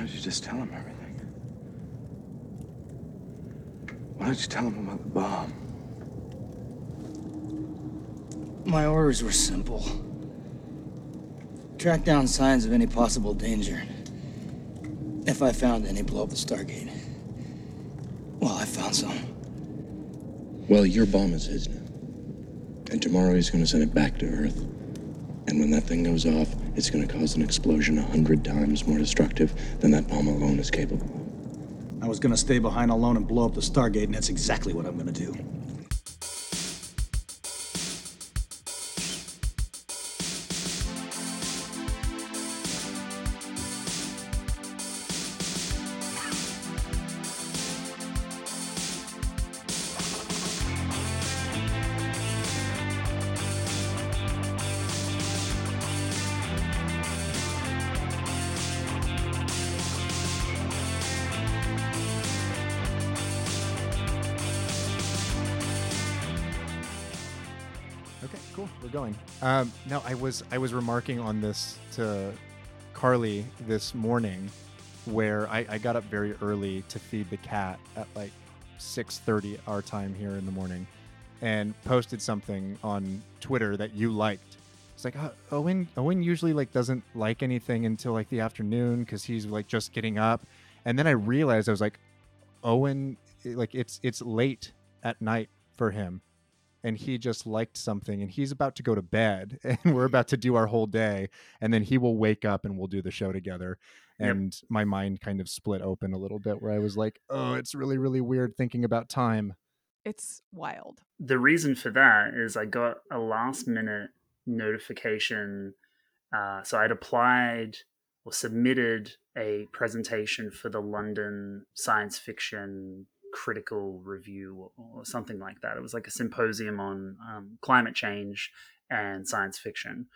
[0.00, 1.14] Why don't you just tell him everything?
[4.16, 5.52] Why don't you tell him about the bomb?
[8.64, 9.84] My orders were simple.
[11.76, 13.82] Track down signs of any possible danger.
[15.26, 16.90] If I found any, blow up the Stargate.
[18.38, 19.18] Well, I found some.
[20.66, 21.76] Well, your bomb is his now.
[22.90, 24.56] And tomorrow he's going to send it back to Earth.
[25.46, 28.86] And when that thing goes off, it's going to cause an explosion a hundred times
[28.86, 31.20] more destructive than that bomb alone is capable of.
[32.02, 34.86] I was gonna stay behind alone and blow up the Stargate, and that's exactly what
[34.86, 35.34] I'm gonna do.
[69.90, 72.32] No, I was I was remarking on this to
[72.94, 74.48] Carly this morning,
[75.06, 78.30] where I, I got up very early to feed the cat at like
[78.78, 80.86] six thirty our time here in the morning,
[81.42, 84.58] and posted something on Twitter that you liked.
[84.94, 89.24] It's like uh, Owen Owen usually like doesn't like anything until like the afternoon because
[89.24, 90.46] he's like just getting up,
[90.84, 91.98] and then I realized I was like,
[92.62, 94.70] Owen like it's it's late
[95.02, 96.22] at night for him
[96.82, 100.28] and he just liked something and he's about to go to bed and we're about
[100.28, 101.28] to do our whole day
[101.60, 103.78] and then he will wake up and we'll do the show together
[104.18, 104.30] Yep.
[104.30, 107.54] and my mind kind of split open a little bit where i was like oh
[107.54, 109.54] it's really really weird thinking about time
[110.04, 111.00] It's wild.
[111.18, 114.10] the reason for that is I got a last minute
[114.46, 115.74] notification.
[116.36, 117.76] Uh, so I'd applied
[118.24, 125.76] or submitted a presentation for the London Science Fiction Critical Review or, something like that.
[125.76, 128.50] It was like a symposium on um, climate change
[128.90, 130.06] and science fiction.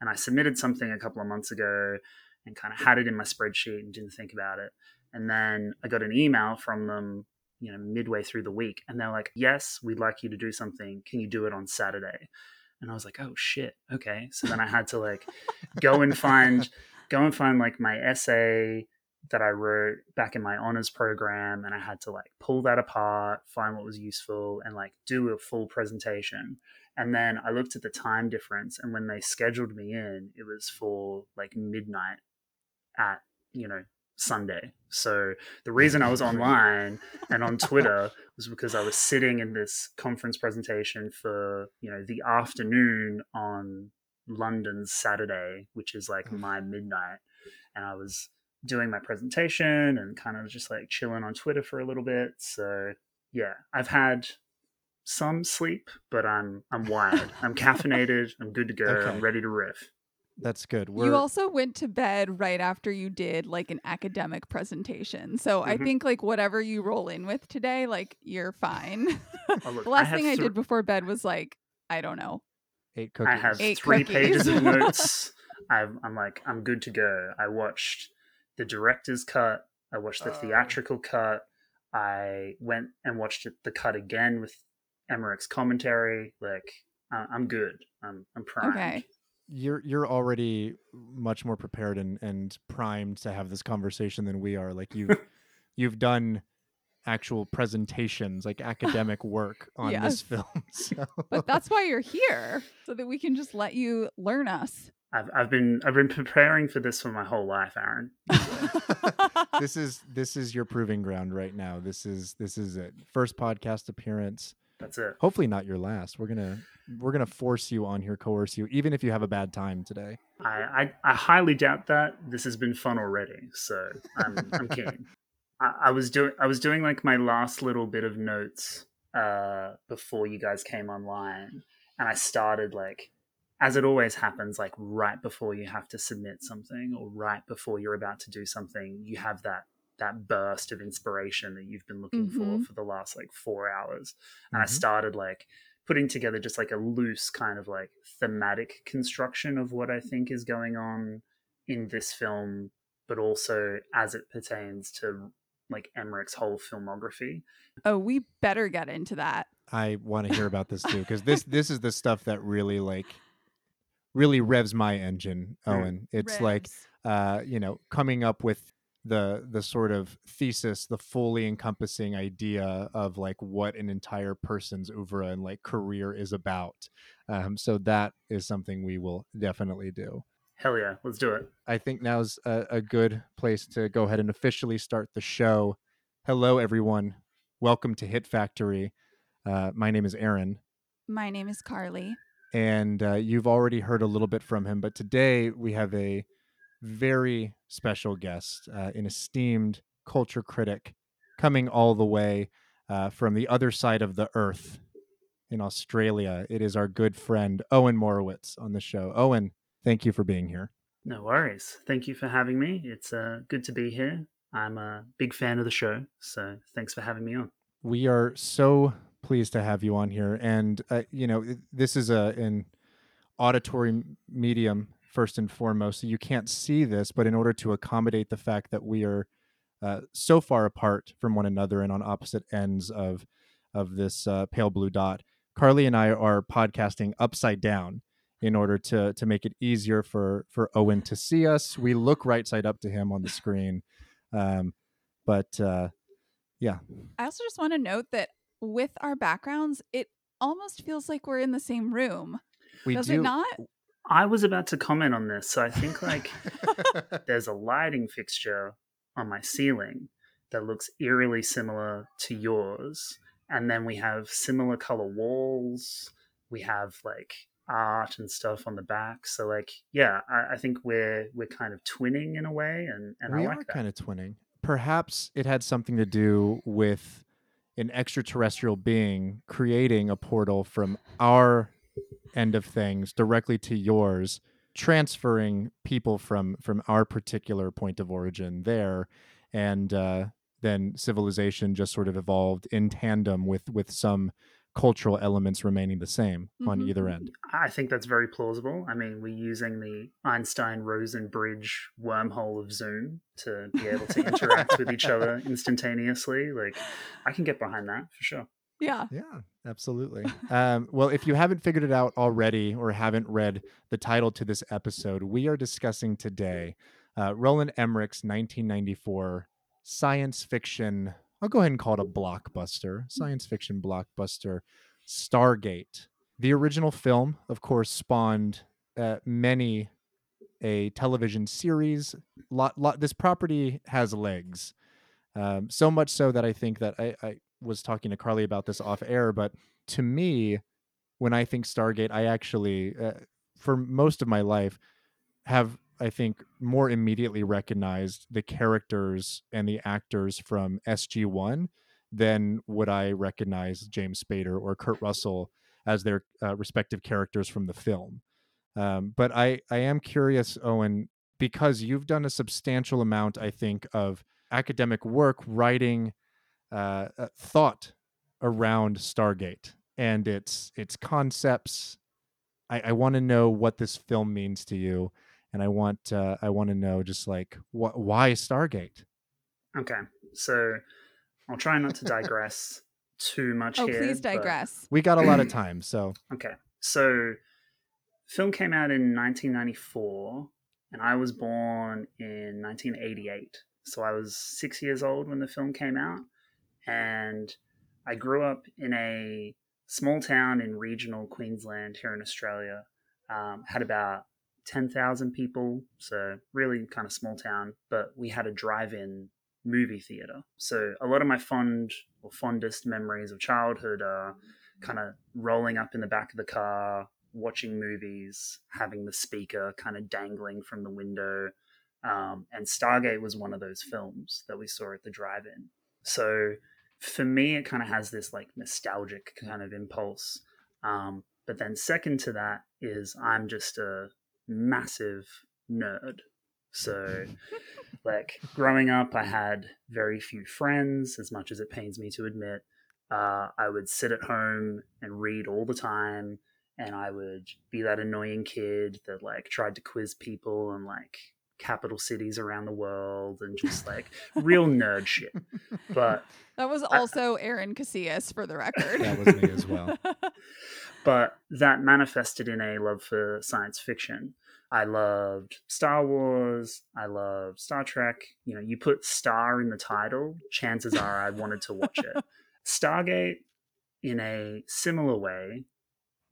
[0.00, 1.98] And I submitted something a couple of months ago
[2.44, 4.72] and kind of had it in my spreadsheet and didn't think about it.
[5.12, 7.26] And then I got an email from them
[7.60, 10.52] you know midway through the week and they're like yes we'd like you to do
[10.52, 12.28] something can you do it on saturday
[12.82, 15.24] and i was like oh shit okay so then i had to like
[15.80, 16.68] go and find
[17.08, 18.86] go and find like my essay
[19.30, 22.78] that i wrote back in my honors program and i had to like pull that
[22.78, 26.56] apart find what was useful and like do a full presentation
[26.96, 30.44] and then i looked at the time difference and when they scheduled me in it
[30.44, 32.18] was for like midnight
[32.98, 33.20] at
[33.52, 33.82] you know
[34.16, 34.72] Sunday.
[34.90, 35.34] So
[35.64, 39.88] the reason I was online and on Twitter was because I was sitting in this
[39.96, 43.90] conference presentation for, you know, the afternoon on
[44.28, 46.38] London's Saturday, which is like mm.
[46.38, 47.18] my midnight.
[47.74, 48.28] And I was
[48.64, 52.32] doing my presentation and kind of just like chilling on Twitter for a little bit.
[52.38, 52.92] So
[53.32, 54.26] yeah, I've had
[55.04, 57.32] some sleep, but I'm I'm wired.
[57.42, 58.30] I'm caffeinated.
[58.40, 58.86] I'm good to go.
[58.86, 59.08] Okay.
[59.10, 59.90] I'm ready to riff.
[60.38, 64.48] that's good we're You also went to bed right after you did like an academic
[64.48, 65.38] presentation.
[65.38, 65.84] So I Mhm.
[65.84, 69.20] think like whatever you roll in with today, like you're fine.
[69.66, 71.56] Oh, look, the last have thing I did before bed was like,
[71.90, 72.42] I don't know.
[72.96, 74.16] eight cookies I have Eight three cookies.
[74.22, 75.32] pages of notes.
[75.70, 77.32] I'm, I'm like, I'm good to go.
[77.38, 78.10] I watched
[78.56, 79.66] the director's cut.
[79.92, 80.34] I watched the Oh.
[80.34, 81.42] theatrical cut.
[81.92, 84.54] I went and watched the cut again with
[85.10, 86.34] Emmerich's commentary.
[86.40, 86.64] Like,
[87.12, 87.76] I- I'm good.
[88.02, 88.74] I'm, I'm primed.
[88.76, 89.04] Okay.
[89.48, 94.56] you're you're already much more prepared and and primed to have this conversation than we
[94.56, 95.10] are like you've
[95.76, 96.40] you've done
[97.06, 100.02] actual presentations like academic work on Yes.
[100.02, 104.08] this film so But that's why you're here, so that we can just let you
[104.16, 104.90] learn us.
[105.12, 108.10] I've, I've been I've been preparing for this for my whole life, Aaron.
[109.60, 113.36] this is this is your proving ground right now this is this is it first
[113.36, 115.14] podcast appearance That's it.
[115.20, 116.58] hopefully not your last we're gonna
[116.98, 119.84] we're gonna force you on here coerce you even if you have a bad time
[119.84, 122.16] today I, I, I highly doubt that.
[122.28, 123.88] This has been fun already, so
[124.18, 125.06] I'm I'm keen.
[125.60, 129.74] I, I was doing I was doing like my last little bit of notes uh,
[129.88, 131.62] before you guys came online,
[131.98, 133.10] and I started like
[133.60, 137.78] as it always happens, like right before you have to submit something or right before
[137.78, 139.64] you're about to do something, you have that
[139.98, 142.66] that burst of inspiration that you've been looking for Mhm.
[142.66, 144.14] for the last like four hours,
[144.52, 144.68] and I Mhm.
[144.68, 145.46] started like
[145.86, 150.30] putting together just like a loose kind of like thematic construction of what I think
[150.30, 151.22] is going on
[151.68, 152.70] in this film,
[153.06, 155.32] but also as it pertains to
[155.74, 157.42] like Emmerich's whole filmography.
[157.84, 159.48] Oh, we better get into that.
[159.72, 162.80] I want to hear about this too because this this is the stuff that really
[162.80, 163.06] like
[164.14, 165.56] really revs my engine.
[165.66, 166.08] Owen.
[166.12, 166.68] It's like
[167.04, 168.72] uh, you know, coming up with
[169.04, 174.90] the the sort of thesis, the fully encompassing idea of like what an entire person's
[174.90, 176.88] oeuvre and like career is about.
[177.28, 180.24] Um, so that is something we will definitely do.
[180.56, 181.48] Hell yeah, let's do it.
[181.66, 185.76] I think now's a, a good place to go ahead and officially start the show.
[186.26, 187.16] Hello, everyone.
[187.60, 188.92] Welcome to Hit Factory.
[189.44, 190.58] Uh, my name is Aaron,
[191.06, 192.14] My name is Carly.
[192.54, 196.24] and uh, you've already heard a little bit from him, but today we have a
[196.80, 200.94] very special guest, uh, an esteemed culture critic
[201.38, 202.48] coming all the way
[202.88, 204.78] uh, from the other side of the earth
[205.50, 206.46] in Australia.
[206.48, 209.12] It is our good friend Owen Morowitz on the show.
[209.14, 209.52] Owen,
[209.84, 210.70] thank you for being here.
[211.04, 211.78] No worries.
[211.86, 212.80] Thank you for having me.
[212.84, 214.26] It's uh, good to be here.
[214.52, 217.50] I'm a big fan of the show, so thanks for having me on.
[217.82, 222.08] We are so pleased to have you on here, and uh, you know this is
[222.08, 222.66] a an
[223.38, 228.30] auditory medium first and foremost, so you can't see this, but in order to accommodate
[228.30, 229.26] the fact that we are
[229.82, 233.26] uh, so far apart from one another and on opposite ends of
[233.74, 235.22] of this uh, pale blue dot,
[235.56, 238.02] Carly and I are podcasting upside down
[238.44, 241.78] in order to to make it easier for for Owen to see us.
[241.78, 243.82] We look right side up to him on the screen,
[244.32, 244.74] um,
[245.26, 245.58] but.
[245.58, 245.88] Uh,
[246.60, 246.78] yeah,
[247.18, 248.30] I also just want to note that
[248.60, 250.08] with our backgrounds, it
[250.40, 252.40] almost feels like we're in the same room.
[252.86, 253.20] we Does do.
[253.20, 253.46] it not?
[254.08, 256.30] I was about to comment on this, so I think like
[257.26, 258.74] there's a lighting fixture
[259.16, 260.08] on my ceiling
[260.52, 263.18] that looks eerily similar to yours,
[263.48, 266.10] and then we have similar color walls.
[266.50, 267.34] We have like
[267.68, 269.26] art and stuff on the back.
[269.26, 273.14] So like, yeah, I, I think we're we're kind of twinning in a way, and
[273.20, 273.72] and we I like are that.
[273.72, 274.34] kind of twinning.
[274.62, 277.24] Perhaps it had something to do with
[277.76, 281.70] an extraterrestrial being creating a portal from our
[282.34, 284.40] end of things directly to yours,
[284.74, 289.08] transferring people from from our particular point of origin there,
[289.52, 290.26] and uh,
[290.60, 294.32] then civilization just sort of evolved in tandem with with some
[294.74, 296.88] cultural elements remaining the same on Mhm.
[296.88, 297.30] either end.
[297.52, 298.84] I think that's very plausible.
[298.88, 304.20] I mean, we're using the Einstein Rosen bridge wormhole of Zoom to be able to
[304.26, 306.50] interact with each other instantaneously.
[306.52, 306.76] Like,
[307.24, 308.48] I can get behind that for sure.
[308.80, 309.06] Yeah.
[309.12, 310.24] Yeah, absolutely.
[310.50, 314.44] um, well, if you haven't figured it out already or haven't read the title to
[314.44, 316.74] this episode, we are discussing today
[317.16, 319.48] uh, Roland Emmerich's 1994
[319.84, 321.14] science fiction.
[321.42, 324.60] I'll go ahead and call it a blockbuster, science fiction blockbuster,
[325.06, 326.06] Stargate.
[326.38, 328.62] The original film, of course, spawned
[328.96, 329.88] uh, many
[330.62, 332.14] a television series.
[332.50, 334.74] Lot, lot, this property has legs.
[335.36, 338.66] Um, so much so that I think that I, I was talking to Carly about
[338.66, 339.52] this off air, but
[339.88, 340.60] to me,
[341.18, 343.12] when I think Stargate, I actually, uh,
[343.58, 344.78] for most of my life,
[345.46, 351.68] have I think more immediately recognized the characters and the actors from SG One
[352.12, 355.50] than would I recognize James Spader or Kurt Russell
[355.86, 358.20] as their uh, respective characters from the film.
[358.76, 361.08] Um, but I, I am curious, Owen,
[361.38, 366.12] because you've done a substantial amount, I think, of academic work writing
[366.72, 367.92] uh, uh, thought
[368.42, 371.98] around Stargate and its its concepts.
[372.70, 375.12] I, I want to know what this film means to you,
[375.54, 379.04] and I want uh, I want to know just like wh- why Stargate.
[379.78, 380.00] Okay,
[380.34, 380.74] so
[381.48, 382.82] I'll try not to digress
[383.18, 383.98] too much Oh, here.
[384.00, 384.86] please digress.
[384.90, 387.34] We got a lot of time, so Okay, so
[388.26, 390.48] film came out in 1994,
[390.92, 393.56] and I was born in 1988.
[393.86, 396.20] So I was six years old when the film came out,
[396.86, 397.52] and
[398.06, 399.54] I grew up in a
[399.86, 402.82] small town in regional Queensland here in Australia.
[403.30, 404.24] Um, had about
[404.66, 409.28] 10,000 people, so really kind of small town, but we had a drive-in
[409.64, 410.42] movie theater.
[410.56, 411.92] So a lot of my fond
[412.22, 414.36] or fondest memories of childhood are
[414.80, 419.74] kind of rolling up in the back of the car, watching movies, having the speaker
[419.76, 421.50] kind of dangling from the window.
[422.04, 425.66] Um, and Stargate was one of those films that we saw at the drive in.
[426.02, 426.54] So
[426.98, 430.40] for me, it kind of has this like nostalgic kind of impulse.
[430.82, 434.08] Um, but then, second to that, is I'm just a
[434.48, 435.26] massive
[435.70, 436.18] nerd.
[436.72, 437.26] So,
[438.04, 442.26] like, growing up, I had very few friends, as much as it pains me to
[442.26, 442.62] admit.
[443.10, 446.38] Uh, I would sit at home and read all the time,
[446.78, 451.16] and I would be that annoying kid that like tried to quiz people and like
[451.58, 455.32] capital cities around the world and just like real nerd shit.
[455.90, 456.24] But
[456.56, 459.00] That was also Aaron Casillas for the record.
[459.00, 459.98] That was me as well.
[461.04, 464.34] but that manifested in a love for science fiction.
[464.72, 466.82] I loved Star Wars.
[466.96, 468.24] I loved Star Trek.
[468.44, 472.24] You know, you put star in the title, chances are I wanted to watch it.
[472.66, 473.40] Stargate,
[474.02, 475.64] in a similar way,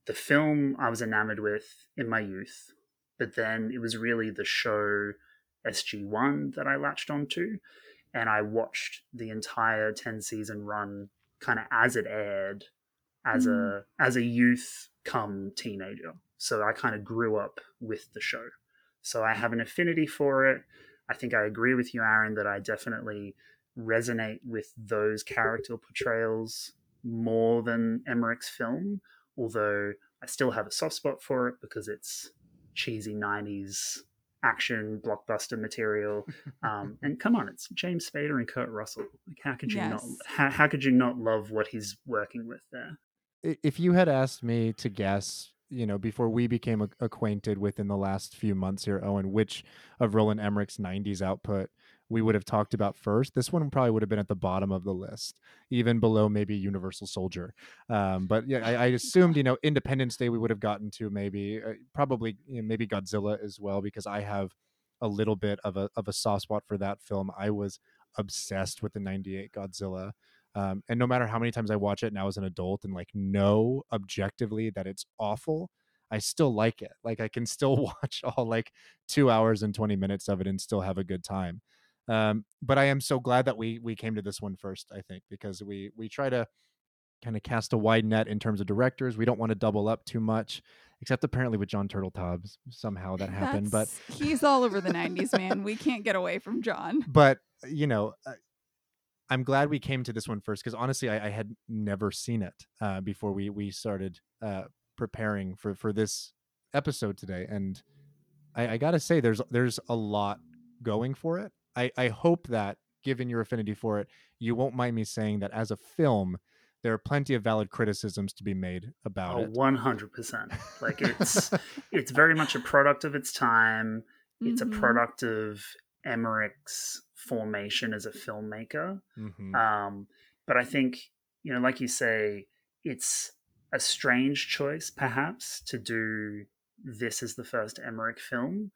[0.06, 2.72] the film I was enamored with in my youth,
[3.18, 5.12] but then it was really the show
[5.66, 7.58] SG1 that I latched onto.
[8.14, 11.08] And I watched the entire 10 season run
[11.40, 12.64] kind of as it aired
[13.24, 13.52] as Mm.
[13.52, 16.14] a as a youth come teenager.
[16.38, 18.48] So I kind of grew up with the show.
[19.00, 20.62] So I have an affinity for it.
[21.08, 23.34] I think I agree with you, Aaron, that I definitely
[23.78, 26.72] resonate with those character portrayals
[27.04, 29.00] more than Emmerich's film,
[29.36, 32.30] although I still have a soft spot for it because it's
[32.74, 33.98] cheesy 90s
[34.44, 36.26] action blockbuster material.
[36.62, 39.02] Um, and come on, it's James Spader and Kurt Russell.
[39.26, 40.02] Like, how could you not?
[40.26, 42.98] How, how could you not love what he's working with there?
[43.42, 47.88] If you had asked me to guess, you know, before we became ac- acquainted within
[47.88, 49.64] the last few months here, Owen, which
[50.00, 51.70] of Roland Emmerich's 90s output
[52.08, 54.70] we would have talked about first, this one probably would have been at the bottom
[54.70, 57.54] of the list, even below maybe Universal Soldier.
[57.88, 61.08] Um, but yeah, I, I assumed, you know, Independence Day we would have gotten to
[61.08, 64.52] maybe, uh, probably you know, maybe Godzilla as well, because I have
[65.00, 67.30] a little bit of a, of a soft spot for that film.
[67.36, 67.80] I was
[68.18, 70.12] obsessed with the 98 Godzilla
[70.54, 72.94] um, and no matter how many times I watch it now as an adult and
[72.94, 75.70] like know objectively that it's awful,
[76.10, 76.92] I still like it.
[77.02, 78.72] Like I can still watch all like
[79.08, 81.62] two hours and 20 minutes of it and still have a good time.
[82.08, 85.00] Um, but I am so glad that we we came to this one first, I
[85.00, 86.46] think, because we we try to
[87.24, 89.16] kind of cast a wide net in terms of directors.
[89.16, 90.60] We don't want to double up too much,
[91.00, 93.70] except apparently with John Turteltaub somehow that happened.
[93.70, 95.62] But he's all over the 90s, man.
[95.62, 97.04] We can't get away from John.
[97.08, 98.32] but you know uh,
[99.32, 102.42] i'm glad we came to this one first because honestly I, I had never seen
[102.42, 104.64] it uh, before we we started uh,
[104.96, 106.32] preparing for for this
[106.74, 107.82] episode today and
[108.54, 110.38] I, I gotta say there's there's a lot
[110.82, 114.08] going for it i i hope that given your affinity for it
[114.38, 116.38] you won't mind me saying that as a film
[116.82, 120.50] there are plenty of valid criticisms to be made about Oh, it one hundred percent.
[120.80, 121.50] Like it's
[121.92, 124.02] it's very much a product of its time.
[124.40, 124.66] It's Mhm.
[124.74, 125.62] a product of
[126.04, 129.00] Emmerich's formation as a filmmaker.
[129.16, 129.54] Mhm.
[129.54, 130.08] Um,
[130.46, 131.10] but I think
[131.44, 132.46] you know, like you say,
[132.84, 133.32] it's
[133.72, 136.46] a strange choice, perhaps, to do
[136.78, 138.70] this as the first Emmerich film.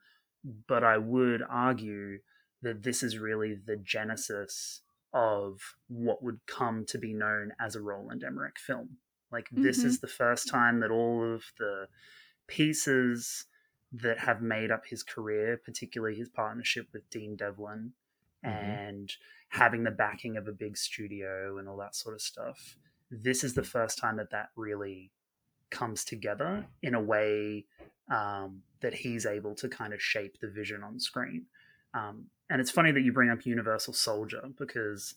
[0.67, 2.19] But I would argue
[2.63, 7.81] that this is really the genesis of what would come to be known as a
[7.81, 8.99] Roland Emmerich film.
[9.31, 9.87] Like this Mhm.
[9.87, 11.89] is the first time that all of the
[12.49, 13.47] pieces
[13.93, 17.95] that have made up his career, particularly his partnership with Dean Devlin,
[18.45, 18.49] Mhm.
[18.49, 19.17] and
[19.49, 22.77] having the backing of a big studio and all that sort of stuff.
[23.11, 25.11] This is the first time that that really
[25.71, 27.67] comes together in a way
[28.09, 31.47] um, that he's able to kind of shape the vision on screen.
[31.95, 35.15] Um, and it's funny that you bring up Universal Soldier because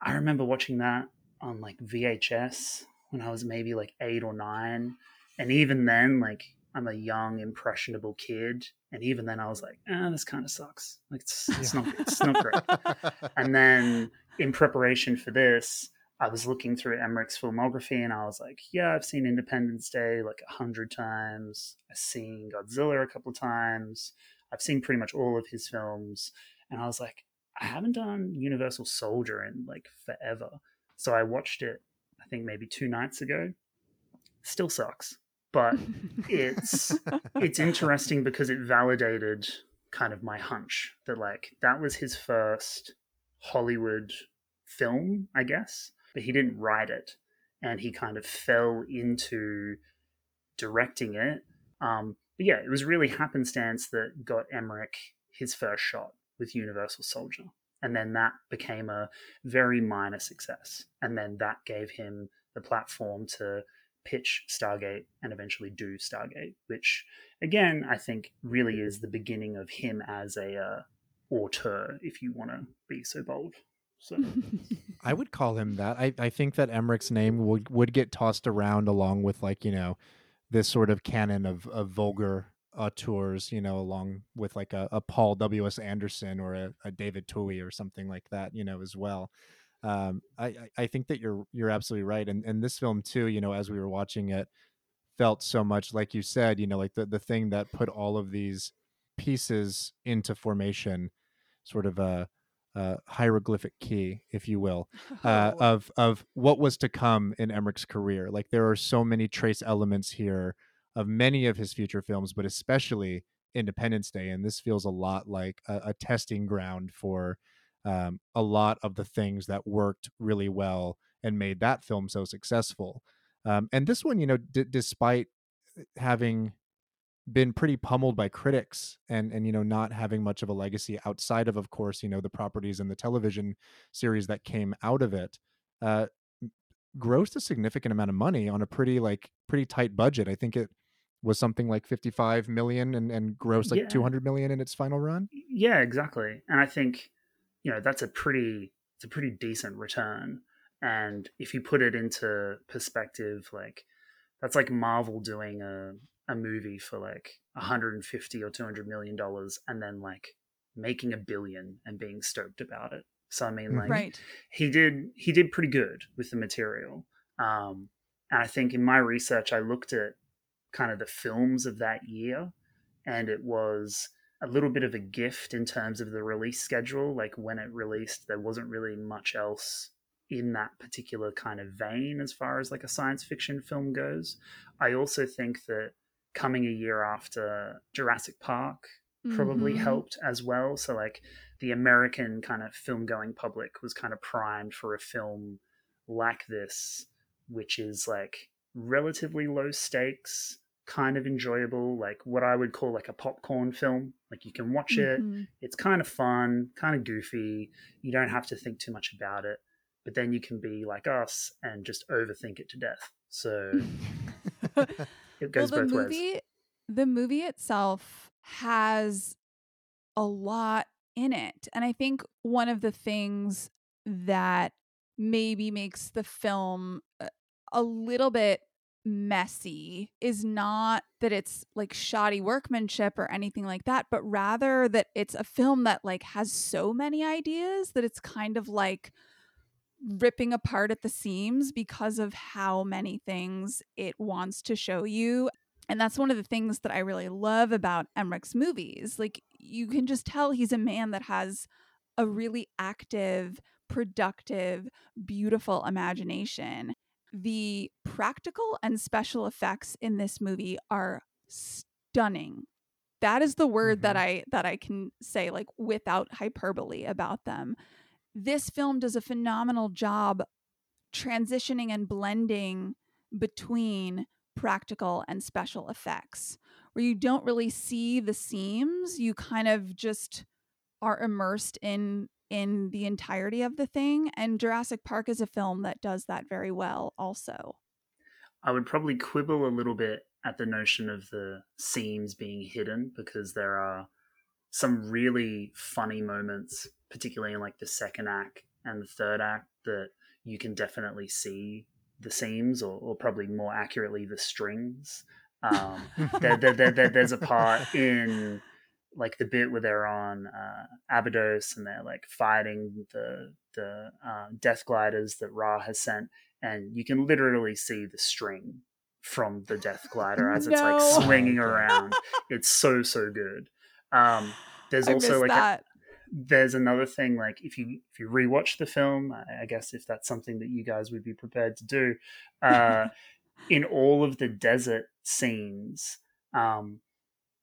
[0.00, 1.08] I remember watching that
[1.40, 4.96] on like VHS when I was maybe like eight or nine.
[5.38, 8.66] And even then, like, I'm a young, impressionable kid.
[8.92, 10.98] And even then, I was like, ah, this kind of sucks.
[11.10, 13.12] Like, it's, it's, not, it's not great.
[13.36, 18.38] And then in preparation for this, I was looking through Emmerich's filmography and I was
[18.38, 21.76] like, yeah, I've seen Independence Day like a hundred times.
[21.90, 24.12] I've seen Godzilla a couple of times.
[24.52, 26.30] I've seen pretty much all of his films.
[26.70, 27.24] And I was like,
[27.60, 30.60] I haven't done Universal Soldier in like forever.
[30.96, 31.82] So I watched it,
[32.20, 33.52] I think maybe two nights ago.
[34.44, 35.18] Still sucks.
[35.52, 35.74] But
[36.28, 36.98] it's
[37.36, 39.46] it's interesting because it validated
[39.90, 42.94] kind of my hunch that like that was his first
[43.38, 44.12] Hollywood
[44.64, 47.12] film, I guess, but he didn't write it,
[47.62, 49.76] and he kind of fell into
[50.56, 51.44] directing it.
[51.80, 54.96] Um, but yeah, it was really happenstance that got Emmerich
[55.30, 57.44] his first shot with Universal Soldier,
[57.82, 59.10] and then that became a
[59.44, 63.62] very minor success, and then that gave him the platform to
[64.04, 67.04] pitch Stargate and eventually do Stargate, which
[67.40, 70.82] again I think really is the beginning of him as a uh,
[71.32, 73.54] auteur, if you want to be so bold.
[73.98, 74.16] So
[75.04, 75.96] I would call him that.
[75.98, 79.72] I, I think that Emmerich's name would, would get tossed around along with like, you
[79.72, 79.96] know,
[80.50, 85.00] this sort of canon of, of vulgar auteurs, you know, along with like a, a
[85.00, 85.78] Paul W.S.
[85.78, 89.30] Anderson or a, a David Twohy or something like that, you know, as well.
[89.82, 92.28] Um, I, I- think that you're you're absolutely right.
[92.28, 94.48] And and this film too, you know, as we were watching it,
[95.18, 98.16] felt so much like you said, you know, like the, the thing that put all
[98.16, 98.72] of these
[99.18, 101.10] pieces into formation,
[101.64, 102.28] sort of a
[102.74, 104.88] uh, hieroglyphic key, if you will,
[105.24, 105.64] uh, Oh.
[105.74, 108.30] of of what was to come in Emmerich's career.
[108.30, 110.54] Like there are so many trace elements here
[110.96, 113.24] of many of his future films, but especially
[113.54, 117.38] Independence Day, and this feels a lot like a, a testing ground for
[117.84, 122.24] um, a lot of the things that worked really well and made that film so
[122.24, 123.02] successful.
[123.44, 125.28] Um, and this one, you know, d- despite
[125.96, 126.54] having
[127.32, 130.98] been pretty pummeled by critics and and you know not having much of a legacy
[131.06, 133.54] outside of of course you know the properties and the television
[133.92, 135.38] series that came out of it
[135.82, 136.06] uh
[136.98, 140.56] grossed a significant amount of money on a pretty like pretty tight budget i think
[140.56, 140.70] it
[141.22, 143.88] was something like 55 million and and grossed like Yeah.
[143.88, 146.42] 200 million in its final run Yeah, exactly.
[146.48, 147.10] And I think,
[147.62, 150.42] you know, that's a pretty it's a pretty decent return.
[150.80, 153.84] And if you put it into perspective, like
[154.40, 155.94] that's like Marvel doing a
[156.28, 160.28] a movie for like 150 or 200 million dollars and then like
[160.76, 163.04] making a billion and being stoked about it.
[163.30, 163.88] So I mean Mhm.
[163.88, 164.20] like right.
[164.50, 167.06] he did he did pretty good with the material.
[167.38, 167.90] Um,
[168.30, 170.14] and I think in my research, I looked at
[170.72, 172.52] kind of the films of that year,
[173.06, 174.08] and it was
[174.42, 177.14] a little bit of a gift in terms of the release schedule.
[177.14, 179.90] Like when it released, there wasn't really much else
[180.28, 184.38] in that particular kind of vein as far as like a science fiction film goes.
[184.80, 185.92] I also think that
[186.34, 188.88] coming a year after Jurassic Park
[189.36, 189.78] probably Mhm.
[189.78, 190.76] helped as well.
[190.76, 191.22] So like
[191.60, 195.60] the American kind of film going public was kind of primed for a film
[196.08, 197.06] like this,
[197.48, 203.08] which is like relatively low stakes, kind of enjoyable, like what I would call like
[203.08, 204.14] a popcorn film.
[204.30, 205.46] Like you can watch it, Mhm.
[205.60, 207.70] it's kind of fun, kind of goofy.
[208.02, 209.58] You don't have to think too much about it.
[210.04, 213.12] But then you can be like us and just overthink it to death.
[213.28, 213.80] So
[215.40, 216.40] it goes well, the both movie, ways.
[216.88, 219.36] the movie itself has
[220.16, 223.70] a lot in it, and I think one of the things
[224.06, 224.72] that
[225.18, 227.02] maybe makes the film
[227.72, 228.60] a little bit
[229.04, 235.08] messy is not that it's like shoddy workmanship or anything like that but rather that
[235.16, 239.12] it's a film that like has so many ideas that it's kind of like
[240.08, 245.50] ripping apart at the seams because of how many things it wants to show you.
[245.88, 249.18] And that's one of the things that I really love about Emmerich's movies.
[249.18, 251.66] Like, you can just tell he's a man that has
[252.16, 254.88] a really active, productive,
[255.24, 256.94] beautiful imagination.
[257.32, 262.64] The practical and special effects in this movie are stunning.
[263.20, 264.38] That is the word that mm-hmm.
[264.40, 267.76] I that I can say like without hyperbole about them.
[268.34, 270.42] This film does a phenomenal job
[271.14, 272.94] transitioning and blending
[273.36, 276.58] between practical and special effects
[276.92, 279.18] where you don't really see the seams.
[279.18, 280.44] You kind of just
[281.00, 285.82] are immersed in in the entirety of the thing and Jurassic Park is a film
[285.82, 287.76] that does that very well also
[288.62, 293.10] I would probably quibble a little bit at the notion of the seams being hidden
[293.16, 294.08] because there are
[294.70, 300.08] some really funny moments, particularly in like the second act and the third act, that
[300.44, 301.86] you can definitely see
[302.20, 305.24] the seams, or, or probably more accurately, the strings.
[305.62, 306.02] Um,
[306.40, 308.62] there, there, there, there- there's a part in
[309.16, 314.46] like the bit where they're on uh, Abydos and they're like fighting the the uh,
[314.60, 316.28] death gliders that Ra has sent,
[316.62, 318.80] and you can literally see the string
[319.22, 322.14] from the death glider as it's like swinging around.
[322.50, 323.68] It's so so good.
[324.12, 324.52] Um,
[324.90, 325.80] there's I also like a,
[326.32, 330.06] there's another thing like if you if you rewatch the film I, I guess if
[330.06, 332.14] that's something that you guys would be prepared to do
[332.62, 333.08] uh
[333.70, 336.18] in all of the desert scenes
[336.54, 337.00] um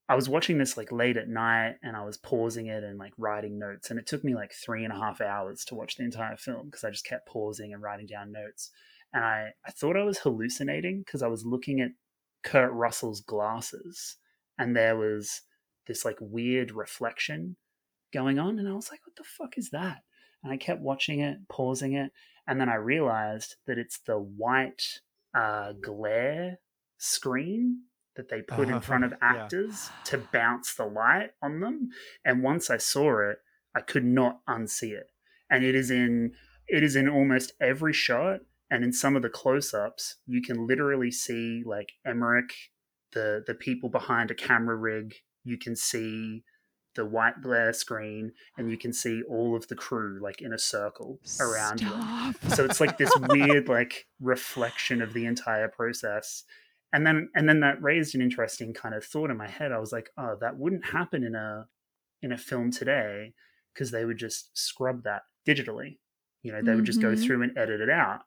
[0.10, 3.14] i was watching this like late at night and i was pausing it and like
[3.18, 6.04] writing notes and it took me like three and a half hours to watch the
[6.04, 8.72] entire film because i just kept pausing and writing down notes
[9.14, 11.92] and i i thought i was hallucinating because i was looking at
[12.44, 14.18] kurt russell's glasses
[14.58, 15.42] and there was
[15.88, 17.56] this like weird reflection
[18.14, 20.00] going on and I was like, what the fuck is that?
[20.44, 22.12] And I kept watching it, pausing it,
[22.48, 24.84] and then I realized that it's the white
[25.34, 26.60] uh, glare
[26.98, 27.84] screen
[28.16, 29.44] that they put in front of Uh-huh, yeah.
[29.44, 31.90] actors to bounce the light on them.
[32.26, 33.38] And once I saw it,
[33.76, 35.12] I could not unsee it.
[35.50, 36.34] And it is in
[36.68, 41.10] it is in almost every shot and in some of the close-ups, you can literally
[41.12, 42.54] see like Emmerich,
[43.14, 45.16] the the people behind a camera rig.
[45.44, 46.44] You can see
[46.96, 50.60] the white glare screen and you can see all of the crew like in a
[50.60, 51.80] circle around.
[51.80, 52.36] Stop.
[52.56, 56.44] So it's like this weird like reflection of the entire process.
[56.92, 59.72] And then and then that raised an interesting kind of thought in my head.
[59.72, 61.68] I was like, oh, that wouldn't happen in a
[62.22, 63.34] in a film today
[63.74, 66.00] because they would just scrub that digitally.
[66.42, 67.24] You know, they would just go Mhm.
[67.24, 68.22] through and edit it out.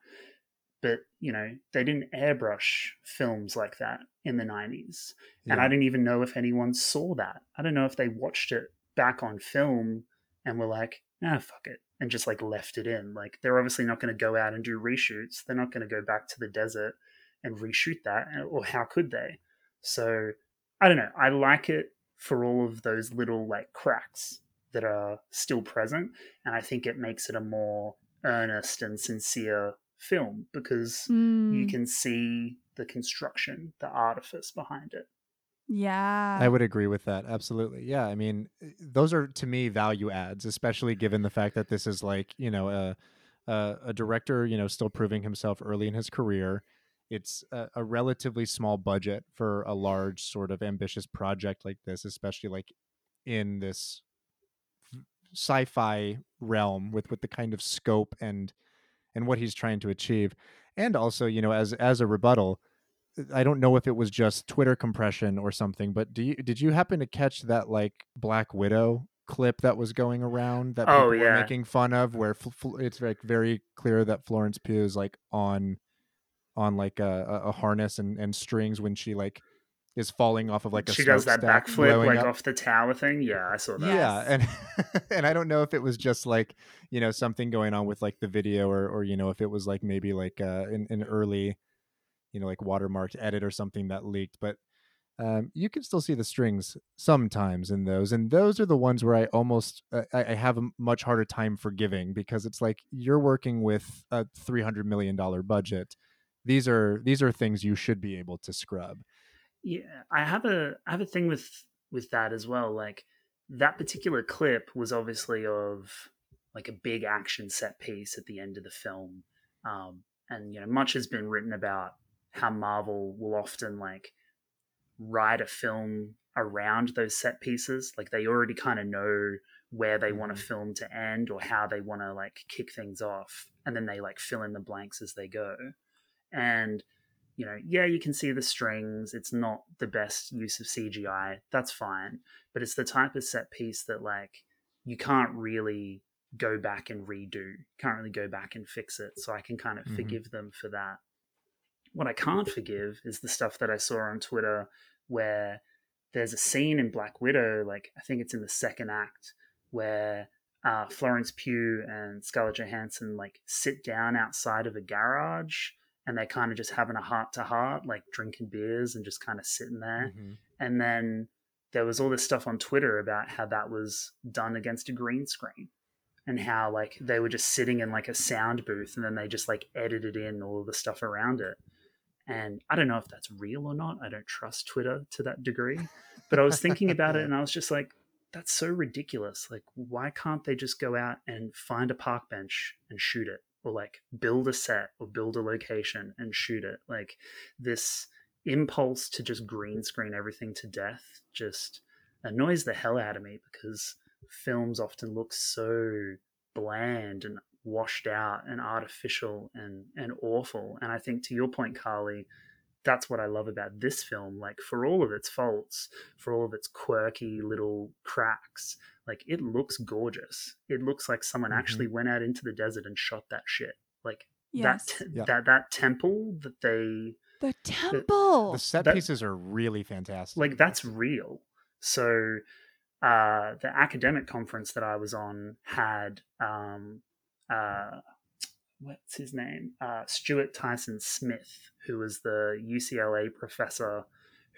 [0.81, 5.14] But, you know, they didn't airbrush films like that in the 90s.
[5.48, 5.68] And I Yeah.
[5.68, 7.42] didn't even know if anyone saw that.
[7.57, 10.07] I don't know if they watched it back on film
[10.44, 13.14] and were like, ah, fuck it, and just like left it in.
[13.14, 15.44] Like, they're obviously not going to go out and do reshoots.
[15.44, 16.96] They're not going to go back to the desert
[17.42, 19.40] and reshoot that, or how could they?
[19.81, 20.33] So,
[20.81, 21.11] I don't know.
[21.16, 24.40] I like it for all of those little like cracks
[24.72, 26.12] that are still present.
[26.44, 31.12] And I think it makes it a more earnest and sincere film because
[31.48, 35.09] you Mm, can see the construction, the artifice behind it.
[35.68, 36.44] yeah.
[36.44, 37.26] I would agree with that.
[37.26, 37.85] Absolutely.
[37.85, 38.07] Yeah.
[38.07, 41.87] I mean, uh, those are to me value adds, especially given the fact that this
[41.87, 42.96] is like, you know, a
[43.46, 46.62] a, a director, you know, still proving himself early in his career.
[47.12, 52.05] It's a, a relatively small budget for a large sort of ambitious project like this,
[52.05, 52.72] especially like
[53.27, 54.03] in this
[55.35, 58.53] sci-fi realm with with the kind of scope and
[59.14, 60.35] and what he's trying to achieve.
[60.77, 62.61] And also, you know, as as a rebuttal,
[63.35, 66.61] I don't know if it was just Twitter compression or something, but do you did
[66.61, 71.11] you happen to catch that like Black Widow clip that was going around that Oh,
[71.11, 74.83] people were making fun of, where Fl- Fl- it's like very clear that Florence Pugh
[74.83, 75.79] is like on
[76.56, 79.40] on like a, a harness and, and strings when she like
[79.94, 82.26] is falling off of like a she does that backflip like up.
[82.26, 83.20] off the tower thing.
[83.22, 83.86] Yeah, I saw that.
[83.86, 84.48] Yeah, and
[85.10, 86.54] and I don't know if it was just like
[86.90, 89.50] you know something going on with like the video, or or you know if it
[89.50, 91.58] was like maybe like uh, an an early,
[92.32, 94.38] you know, like watermarked edit or something that leaked.
[94.40, 94.56] But
[95.18, 99.04] um, you can still see the strings sometimes in those, and those are the ones
[99.04, 102.78] where I almost uh, I, I have a much harder time forgiving because it's like
[102.90, 105.96] you're working with a three hundred million dollar budget.
[106.44, 109.02] These are these are things you should be able to scrub.
[109.62, 111.48] Yeah, I have a I have a thing with
[111.90, 112.72] with that as well.
[112.72, 113.05] Like
[113.48, 116.11] that particular clip was obviously of
[116.55, 119.24] like a big action set piece at the end of the film,
[119.64, 121.92] um, and you know much has been written about
[122.33, 124.12] how Marvel will often like
[124.98, 127.92] write a film around those set pieces.
[127.98, 129.37] Like they already kind of know
[129.70, 130.38] where they want a Mhm.
[130.48, 134.00] film to end or how they want to like kick things off, and then they
[134.00, 135.57] like fill in the blanks as they go.
[136.32, 136.82] And
[137.36, 139.14] you know, yeah, you can see the strings.
[139.14, 141.38] It's not the best use of CGI.
[141.50, 142.20] That's fine.
[142.52, 144.44] But it's the type of set piece that, like,
[144.84, 146.02] you can't really
[146.36, 147.54] go back and redo.
[147.78, 149.12] Can't really go back and fix it.
[149.16, 149.96] So I can kind of Mhm.
[149.96, 150.98] forgive them for that.
[151.94, 154.68] What I can't forgive is the stuff that I saw on Twitter
[155.08, 155.62] where
[156.12, 159.32] there's a scene in Black Widow, like, I think it's in the second act,
[159.70, 160.28] where
[160.64, 165.70] uh, Florence Pugh and Scarlett Johansson, like, sit down outside of a garage
[166.06, 169.24] and they're kind of just having a heart to heart, like drinking beers and just
[169.24, 170.12] kind of sitting there.
[170.16, 170.36] Mhm.
[170.58, 171.28] And then
[171.72, 175.26] there was all this stuff on Twitter about how that was done against a green
[175.26, 175.68] screen
[176.26, 179.26] and how like they were just sitting in like a sound booth and then they
[179.26, 181.56] just like edited in all the stuff around it.
[182.26, 183.98] And I don't know if that's real or not.
[184.02, 185.80] I don't trust Twitter to that degree.
[186.30, 187.92] But I was thinking about it and I was just like,
[188.32, 189.48] that's so ridiculous.
[189.50, 193.42] Like, why can't they just go out and find a park bench and shoot it?
[193.64, 196.81] Or like build a set or build a location and shoot it?
[196.88, 197.16] Like,
[197.59, 198.09] this
[198.44, 201.81] impulse to just green screen everything to death just
[202.25, 203.96] annoys the hell out of me because
[204.29, 206.14] films often look so
[206.55, 211.79] bland and washed out and artificial and and awful and i think to your point
[211.79, 212.27] carly
[212.85, 216.44] that's what i love about this film like for all of its faults for all
[216.44, 221.58] of its quirky little cracks like it looks gorgeous it looks like someone Mhm.
[221.58, 224.86] actually went out into the desert and shot that shit like Yes.
[224.98, 225.24] that Yeah.
[225.24, 228.52] that that temple that they the temple.
[228.52, 230.36] The set that- pieces are really fantastic.
[230.36, 231.42] like that's real
[231.80, 232.38] so
[233.02, 237.02] uh the academic conference that i was on had um
[237.50, 238.00] uh
[238.80, 244.04] what's his name uh stuart tyson smith who was the ucla professor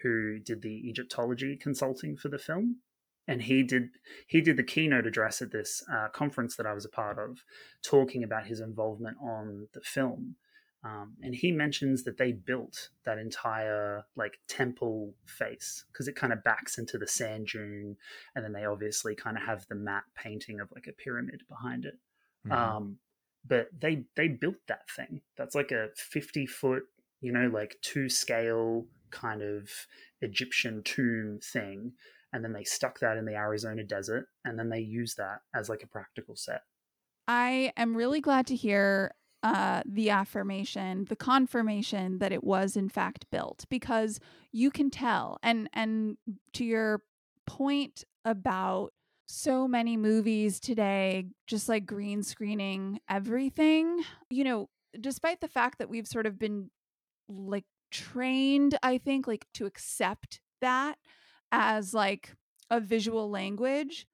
[0.03, 2.81] who did the egyptology consulting for the film
[3.27, 3.91] and he did
[4.27, 7.45] he did the keynote address at this uh, conference that i was a part of
[7.83, 10.37] talking about his involvement on the film.
[10.87, 16.31] Um, and he mentions that they built that entire like temple face because it kind
[16.31, 17.97] of backs into the sand dune
[18.35, 21.87] and then they obviously kind of have the matte painting of like a pyramid behind
[21.87, 21.99] it.
[22.47, 22.53] Mhm.
[22.53, 22.99] um,
[23.47, 25.23] but they they built that thing.
[25.39, 26.83] That's like a 50 foot
[27.25, 29.71] you know like two scale kind of
[30.21, 31.93] egyptian tomb thing
[32.35, 35.71] and then they stuck that in the arizona desert and then they used that as
[35.71, 36.61] like a practical set
[37.27, 42.89] I am really glad to hear uh, the affirmation, the confirmation that it was in
[42.89, 44.21] fact built, because
[44.53, 45.39] you can tell.
[45.43, 46.17] And and
[46.55, 47.03] to your
[47.47, 48.93] point about
[49.27, 54.03] so many movies today just like green screening everything.
[54.31, 54.69] You know,
[54.99, 56.71] despite the fact that we've sort of been
[57.29, 60.97] like trained, I think, like to accept that
[61.53, 62.35] as like
[62.71, 64.07] a visual language,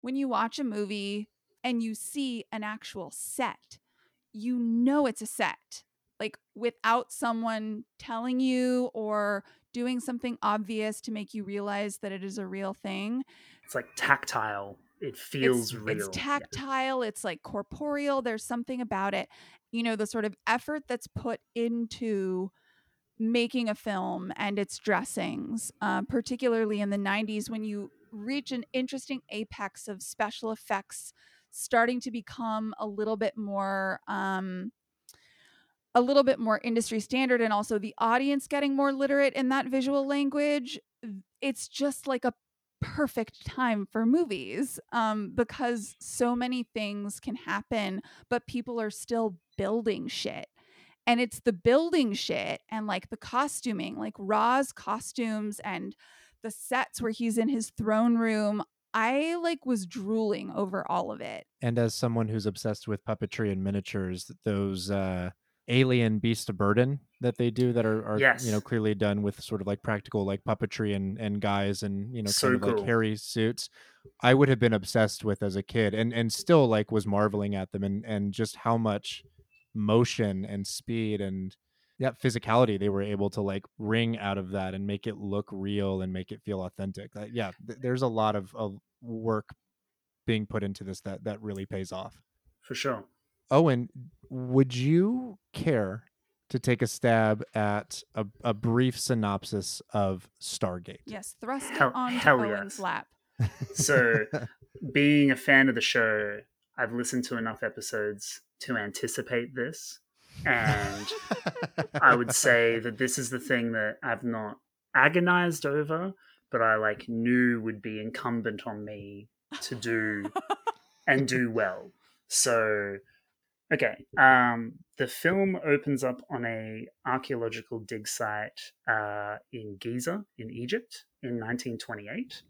[0.00, 1.28] when you watch a movie
[1.62, 3.78] and you see an actual set,
[4.32, 5.84] you know it's a set.
[6.18, 12.24] Like without someone telling you or doing something obvious to make you realize that it
[12.24, 13.24] is a real thing.
[13.64, 14.78] It's like tactile.
[15.00, 15.96] It feels it's, real.
[15.96, 17.08] It's tactile, yeah.
[17.08, 18.20] it's like corporeal.
[18.20, 19.28] There's something about it.
[19.72, 22.50] You know, the sort of effort that's put into
[23.20, 28.64] making a film and its dressings, uh, particularly in the 90s when you reach an
[28.72, 31.12] interesting apex of special effects
[31.50, 34.72] starting to become a little bit more um,
[35.94, 39.66] a little bit more industry standard and also the audience getting more literate in that
[39.66, 40.78] visual language
[41.40, 42.34] it's just like a
[42.80, 49.36] perfect time for movies um, because so many things can happen but people are still
[49.58, 50.46] building shit
[51.10, 55.96] and it's the building shit and like the costuming like Ra's costumes and
[56.44, 58.62] the sets where he's in his throne room
[58.94, 61.46] I like was drooling over all of it.
[61.62, 65.30] And as someone who's obsessed with puppetry and miniatures, those uh
[65.66, 68.44] alien beast of burden that they do that are, are yes.
[68.44, 72.12] you know clearly done with sort of like practical like puppetry and and guys and
[72.12, 72.76] you know so kind of cool.
[72.78, 73.68] like hairy suits
[74.20, 77.54] i would have been obsessed with as a kid and and still like was marveling
[77.54, 79.22] at them and and just how much
[79.74, 81.56] motion and speed and
[81.98, 85.48] yeah, physicality they were able to like wring out of that and make it look
[85.52, 89.50] real and make it feel authentic uh, yeah th- there's a lot of, of work
[90.26, 92.22] being put into this that that really pays off.
[92.60, 93.04] For sure.
[93.50, 93.88] Owen
[94.28, 96.04] would you care
[96.50, 101.00] to take a stab at a, a brief synopsis of stargate?
[101.06, 102.78] Yes thrust hell, it on hell owen's yes.
[102.78, 103.06] lap.
[103.74, 104.26] So
[104.92, 106.38] being a fan of the show
[106.78, 110.00] i've listened to enough episodes to anticipate this
[110.46, 111.06] and
[112.02, 114.58] I would say that this is the thing that I've not
[114.94, 116.12] agonized over,
[116.50, 119.28] but I like knew would be incumbent on me
[119.62, 120.24] to do
[121.06, 121.92] and do well.
[122.28, 122.96] So,
[123.72, 130.50] okay, um, the film opens up on a archaeological dig site uh, in Giza in
[130.50, 132.42] Egypt in 1928.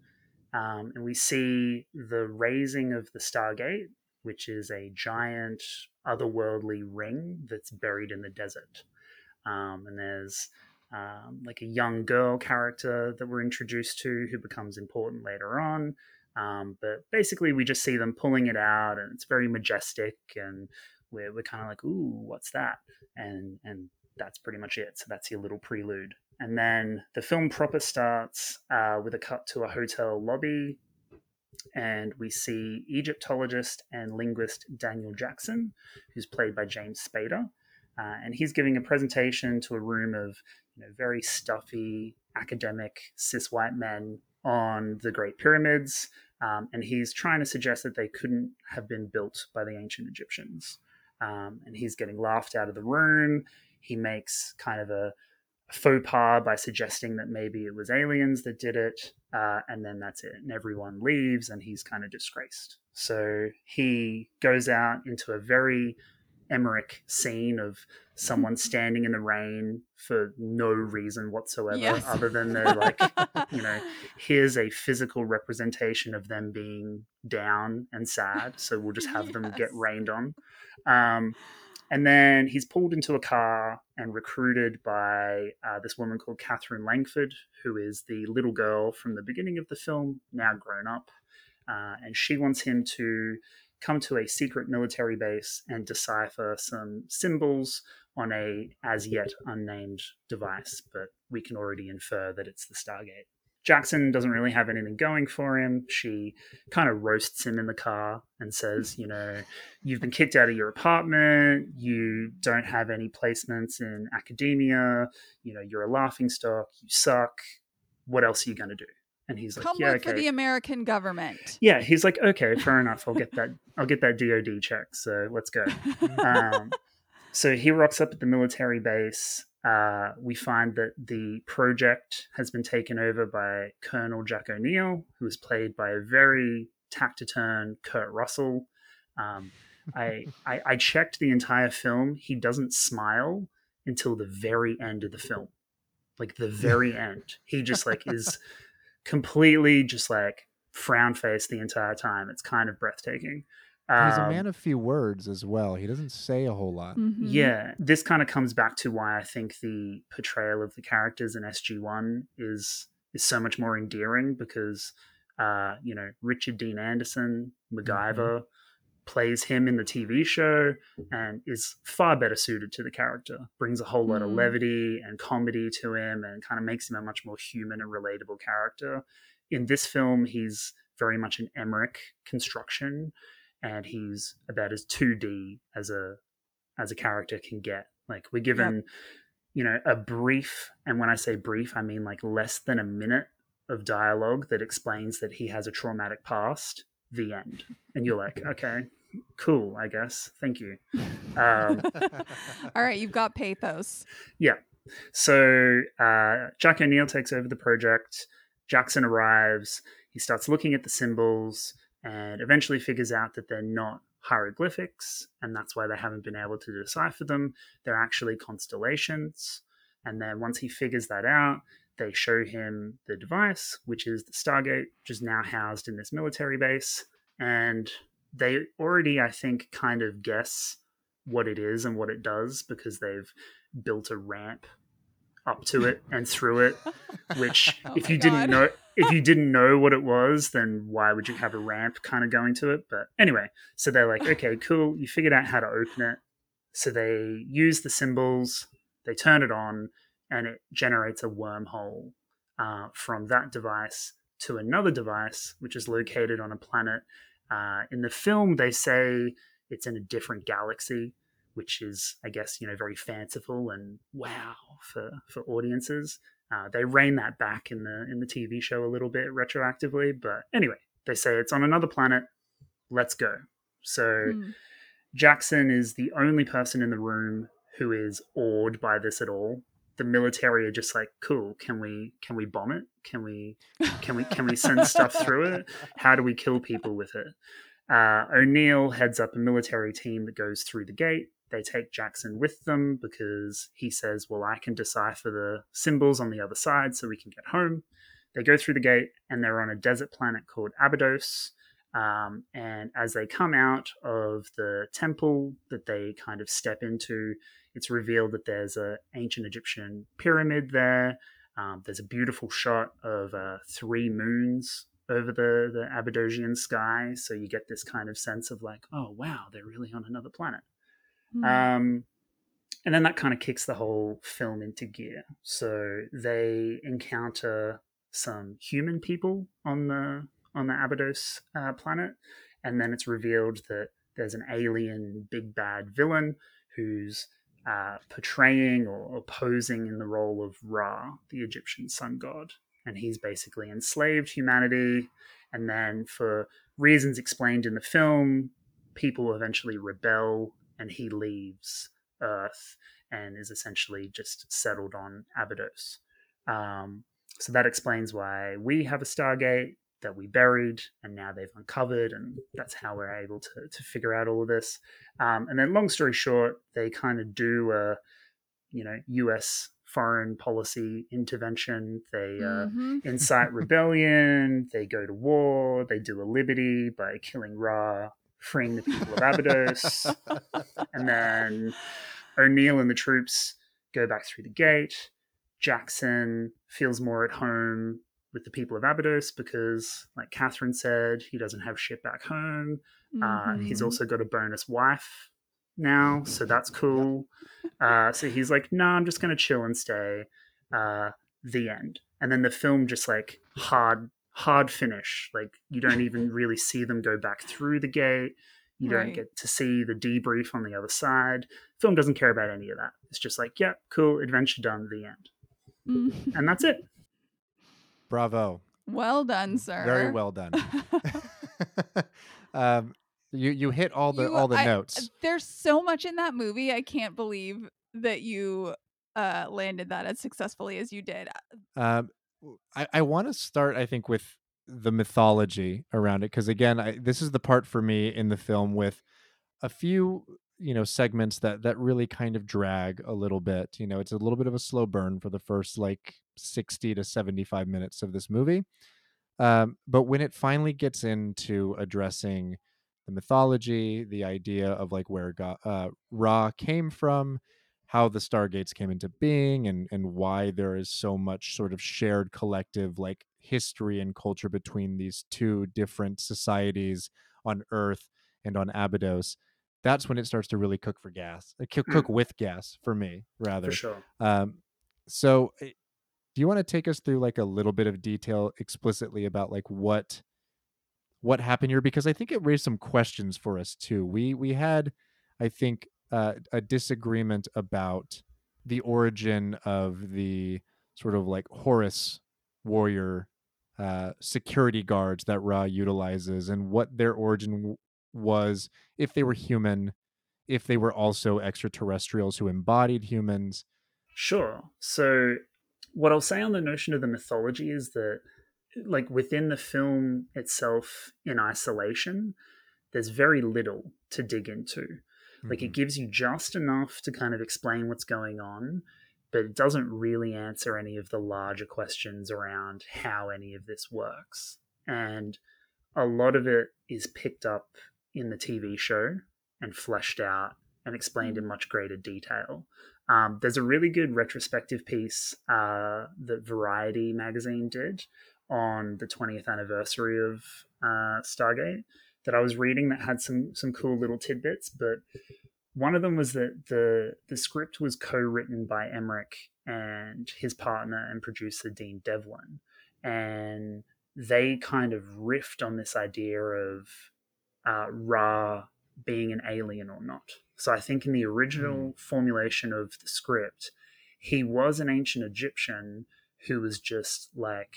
[0.53, 3.87] Um, and we see the raising of the Stargate,
[4.23, 5.63] which is a giant
[6.07, 8.85] otherworldly ring that's buried in the desert.
[9.47, 10.49] Um, and there's
[10.93, 15.95] um, like a young girl character that we're introduced to who becomes important later on.
[16.37, 20.69] Um, but basically, we just see them pulling it out, and it's very majestic, and
[21.11, 22.79] we're, we're kind of like, "Ooh, what's that?"
[23.17, 24.99] And and that's pretty much it.
[24.99, 26.15] So that's your little prelude.
[26.39, 30.79] And then the film proper starts uh, with a cut to a hotel lobby
[31.75, 35.73] and we see Egyptologist and linguist Daniel Jackson,
[36.15, 37.45] who's played by James Spader,
[37.99, 40.37] uh, and he's giving a presentation to a room of
[40.77, 46.09] you know, very stuffy academic cis white men on the Great Pyramids,
[46.41, 50.09] um, and he's trying to suggest that they couldn't have been built by the ancient
[50.09, 50.79] Egyptians.
[51.21, 53.45] Um, and he's getting laughed out of the room.
[53.81, 55.13] He makes kind of a
[55.73, 59.99] faux pas by suggesting that maybe it was aliens that did it, uh, and then
[60.01, 60.35] that's it.
[60.37, 62.77] And everyone leaves, and he's kind of disgraced.
[62.93, 65.97] So he goes out into a very
[66.51, 67.79] Emmerich scene of
[68.17, 72.05] someone standing in the rain for no reason whatsoever, yes.
[72.07, 73.01] other than they're like,
[73.51, 73.81] you know,
[74.19, 78.55] here's a physical representation of them being down and sad.
[78.57, 79.35] So we'll just have yes.
[79.35, 80.35] them get rained on.
[80.87, 81.35] Um,
[81.91, 86.85] and then he's pulled into a car and recruited by uh, this woman called Catherine
[86.85, 91.11] Langford, who is the little girl from the beginning of the film, now grown up.
[91.69, 93.37] Uh, and she wants him to
[93.81, 97.83] come to a secret military base and decipher some symbols
[98.17, 103.27] on a as yet unnamed device, but we can already infer that it's the Stargate.
[103.63, 105.85] Jackson doesn't really have anything going for him.
[105.89, 106.35] She
[106.71, 109.43] kind of roasts him in the car and says, you know,
[109.83, 111.69] you've been kicked out of your apartment.
[111.77, 115.09] You don't have any placements in academia.
[115.43, 116.69] You know, you're a laughing stock.
[116.81, 117.33] You suck.
[118.07, 118.87] What else are you going to do?
[119.29, 120.11] And he's like, Come yeah, work okay.
[120.11, 121.59] for the American government.
[121.61, 123.07] Yeah, he's like, okay, fair enough.
[123.07, 123.51] I'll get that.
[123.79, 124.95] I'll get that DoD check.
[124.95, 125.65] So let's go.
[126.19, 126.71] um,
[127.31, 132.51] so he rocks up at the military base uh, we find that the project has
[132.51, 138.11] been taken over by Colonel Jack O'Neill, who is played by a very taciturn Kurt
[138.11, 138.67] Russell.
[139.19, 139.53] Um,
[139.95, 142.17] I, I, I checked the entire film.
[142.17, 143.47] He doesn't smile
[143.87, 145.49] until the very end of the film,
[146.19, 147.25] like the very end.
[147.45, 148.39] He just like is
[149.05, 152.31] completely just like frown face the entire time.
[152.31, 153.45] It's kind of breathtaking.
[154.07, 155.75] He's a Um, man of few words as well.
[155.75, 156.97] He doesn't say a whole lot.
[156.97, 157.17] Mhm.
[157.19, 161.35] yeah, this kind of comes back to why I think the portrayal of the characters
[161.37, 164.93] in SG1 is is so much more endearing because
[165.39, 168.45] uh, you know, Richard Dean Anderson, MacGyver,
[169.07, 170.75] plays him in the TV show
[171.11, 173.49] and is far better suited to the character.
[173.59, 174.37] Brings a whole lot of Mm.
[174.37, 177.91] levity and comedy to him and kind of makes him a much more human and
[177.91, 179.03] relatable character.
[179.51, 183.13] In this film, he's very much an Emmerich construction
[183.63, 186.17] and he's about as 2D as a
[186.79, 187.87] as a character can get.
[188.09, 188.85] Like we're given,
[189.55, 192.85] you know, a brief, and when I say brief, I mean like less than a
[192.85, 193.29] minute
[193.69, 196.85] of dialogue that explains that he has a traumatic past.
[197.13, 197.65] The end,
[197.97, 198.83] and you're like, okay,
[199.37, 200.31] cool, I guess.
[200.41, 200.79] Thank you.
[201.37, 201.81] Um,
[202.75, 204.05] All right, you've got pathos.
[204.41, 204.55] Yeah.
[205.13, 208.27] So uh, Jack O'Neill takes over the project.
[208.67, 209.81] Jackson arrives.
[210.13, 215.55] He starts looking at the symbols and eventually figures out that they're not hieroglyphics, and
[215.55, 217.55] that's why they haven't been able to decipher them.
[217.85, 219.63] They're actually constellations.
[220.05, 221.61] And then once he figures that out,
[221.99, 226.13] they show him the device, which is the Stargate, which is now housed in this
[226.13, 227.05] military base.
[227.39, 227.91] And
[228.33, 230.77] they already, I think, kind of guess
[231.27, 233.33] what it is and what it does because they've
[233.83, 234.67] built a ramp
[235.47, 236.77] up to it and through it
[237.37, 241.13] which Oh if you didn't know if you didn't know what it was then why
[241.13, 242.87] would you have a ramp kind of going to it?
[242.91, 246.19] But anyway so they're like okay cool you figured out how to open it.
[246.73, 248.67] So they use the symbols
[249.07, 249.91] they turn it on
[250.31, 252.13] and it generates a wormhole
[252.59, 257.03] uh, from that device to another device which is located on a planet.
[257.51, 259.35] Uh, in the film they say
[259.71, 261.15] it's in a different galaxy
[261.55, 266.19] which is i guess you know very fanciful and wow for for audiences.
[266.53, 270.13] Uh, they rein that back in the in the tv show a little bit retroactively
[270.21, 270.75] but anyway
[271.07, 272.25] they say it's on another planet.
[272.91, 273.37] Let's go.
[273.83, 274.51] So Hmm.
[275.15, 279.63] jackson is the only person in the room who is awed by this at all.
[279.97, 282.85] The military are just like cool can we can we bomb it?
[283.05, 283.57] Can we
[284.03, 285.71] can we can we send stuff through it?
[285.97, 287.29] How do we kill people with it?
[287.89, 291.29] Uh, O'Neill heads up a military team that goes through the gate.
[291.51, 296.31] They take Jackson with them because he says, Well, I can decipher the symbols on
[296.31, 297.83] the other side so we can get home.
[298.35, 301.53] They go through the gate and they're on a desert planet called Abydos.
[301.93, 307.35] Um, and as they come out of the temple that they kind of step into,
[307.75, 311.19] it's revealed that there's an ancient Egyptian pyramid there.
[311.57, 317.49] Um, there's a beautiful shot of uh, three moons over the the sky, so you
[317.49, 320.61] get this kind of sense of like, oh wow, they're really on another planet.
[321.33, 321.45] Hmm.
[321.45, 322.05] Um,
[322.85, 325.25] and then that kind of kicks the whole film into gear.
[325.43, 332.15] So they encounter some human people on the on the Abydos uh, planet,
[332.65, 336.37] and then it's revealed that there's an alien big bad villain
[336.75, 337.29] who's
[337.67, 342.53] uh, portraying or, or posing in the role of Ra, the Egyptian sun god,
[342.85, 345.09] and he's basically enslaved humanity.
[345.53, 348.51] And then, for reasons explained in the film,
[348.95, 351.91] people eventually rebel, and he leaves
[352.21, 352.77] Earth
[353.13, 355.99] and is essentially just settled on Abydos.
[356.49, 357.05] Um,
[357.39, 362.13] so that explains why we have a Stargate that we buried, and now they've uncovered,
[362.13, 364.79] and that's how we're able to to figure out all of this.
[365.21, 367.97] Um, and then, long story short, they kind of do a,
[368.73, 369.69] you know, U.S.
[369.85, 372.01] foreign policy intervention.
[372.13, 373.05] They uh, Mhm.
[373.05, 374.69] incite rebellion.
[374.73, 375.85] They go to war.
[375.85, 380.07] They do a liberty by killing Ra, freeing the people of Abydos,
[380.95, 381.75] and then
[382.39, 383.55] O'Neill and the troops
[383.95, 385.11] go back through the gate.
[385.61, 388.01] Jackson feels more at home
[388.33, 392.81] with the people of Abydos because, like Catherine said, he doesn't have shit back home.
[393.23, 393.85] Uh, he's Mhm.
[393.87, 395.31] also got a bonus wife
[395.77, 397.27] now, so that's cool.
[397.81, 400.25] Uh, so he's like, "No, I'm just gonna chill and stay."
[400.71, 401.11] Uh,
[401.43, 405.31] the end, and then the film just like hard, hard finish.
[405.35, 408.33] Like you don't even really see them go back through the gate.
[408.79, 411.45] You don't get to see the debrief on the other side.
[411.79, 412.93] Film doesn't care about any of that.
[413.11, 416.77] It's just like, "Yeah, cool, adventure done." The end, and that's it.
[418.09, 418.63] Bravo.
[418.87, 419.85] Well done, sir.
[419.85, 420.53] Very well done.
[422.55, 422.95] um,
[423.33, 425.11] you you hit all the You- all the I- notes.
[425.23, 426.73] There's so much in that movie.
[426.73, 428.75] I can't believe that you
[429.17, 431.29] uh landed that as successfully as you did.
[431.77, 432.09] Um, w-
[432.75, 434.37] I, I want to start, I think, with
[434.67, 438.37] the mythology around it because again, I, this is the part for me in the
[438.37, 439.03] film with
[439.63, 440.25] a few
[440.61, 443.77] you know segments that that really kind of drag a little bit.
[443.79, 446.95] You know, it's a little bit of a slow burn for the first like sixty
[446.95, 448.65] to seventy five minutes of this movie.
[449.39, 452.59] Um, but when it finally gets into addressing
[453.07, 457.41] the mythology, the idea of like where God, uh, Ra came from,
[457.91, 461.83] how the Stargates came into being, and and why there is so much sort of
[461.83, 467.11] shared collective like history and culture between these two different societies
[467.45, 468.07] on Earth
[468.45, 469.37] and on Abydos.
[469.83, 472.95] That's when it starts to really cook for gas, uh, cook, cook with gas for
[472.95, 473.73] me, rather.
[473.73, 474.05] For sure.
[474.21, 474.59] Um,
[475.09, 475.71] so, eh,
[476.35, 479.51] do you want to take us through like a little bit of detail explicitly about
[479.51, 480.23] like what
[481.23, 481.81] what happened here?
[481.81, 484.07] Because I think it raised some questions for us too.
[484.07, 484.93] We we had,
[485.41, 488.23] I think, uh, a disagreement about
[488.65, 490.61] the origin of the
[490.95, 492.21] sort of like Horus
[492.65, 493.27] warrior
[493.79, 497.77] uh, security guards that Ra utilizes and what their origin w-
[498.13, 499.93] was, if they were human,
[500.47, 503.65] if they were also extraterrestrials who embodied humans.
[504.15, 504.65] Sure.
[504.79, 505.37] So,
[505.95, 508.21] what I'll say on the notion of the mythology is that,
[508.85, 512.35] like, within the film itself in isolation,
[512.93, 514.99] there's very little to dig into.
[515.43, 515.75] Like, it Mhm.
[515.75, 518.83] gives you just enough to kind of explain what's going on,
[519.31, 523.91] but it doesn't really answer any of the larger questions around how any of this
[523.91, 524.59] works.
[524.87, 525.39] And
[525.95, 527.77] a lot of it is picked up
[528.15, 529.21] in the TV show
[529.61, 532.67] and fleshed out and explained in much greater detail.
[533.09, 538.07] Um, there's a really good retrospective piece uh, that Variety magazine did
[538.49, 540.43] on the 20th anniversary of
[540.83, 541.85] uh, Stargate
[542.27, 544.69] that I was reading that had some some cool little tidbits.
[544.69, 544.99] But
[545.75, 551.09] one of them was that the the script was co-written by Emmerich and his partner
[551.11, 552.61] and producer Dean Devlin,
[553.03, 553.85] and
[554.17, 556.89] they kind of riffed on this idea of
[557.67, 558.65] uh, Ra
[559.05, 560.33] being an alien or not.
[560.57, 563.71] So I think in the original formulation of the script,
[564.19, 566.07] he was an ancient Egyptian
[566.47, 567.77] who was just like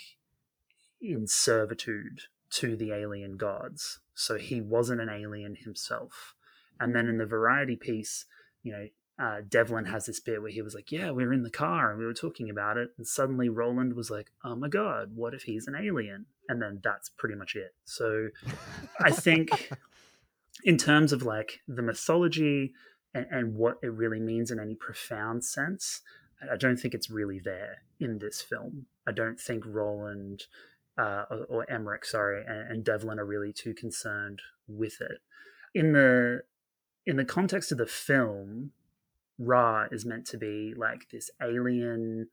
[1.00, 2.20] in servitude
[2.50, 4.00] to the alien gods.
[4.14, 6.34] So he wasn't an alien himself.
[6.80, 8.26] And then in the variety piece,
[8.62, 8.86] you know,
[9.18, 11.90] uh, Devlin has this bit where he was like, "Yeah, we were in the car
[11.90, 15.34] and we were talking about it," and suddenly Roland was like, "Oh my god, what
[15.34, 17.74] if he's an alien?" And then that's pretty much it.
[17.84, 18.30] So
[18.98, 19.70] I think,
[20.64, 22.74] in terms of like the mythology
[23.14, 26.02] and, and what it really means in any profound sense,
[26.50, 28.86] I don't think it's really there in this film.
[29.06, 30.44] I don't think Roland
[30.96, 35.18] uh, or, or Emmerich, sorry, and, and Devlin are really too concerned with it.
[35.74, 36.42] In the
[37.06, 38.72] in the context of the film,
[39.38, 42.28] Ra is meant to be like this alien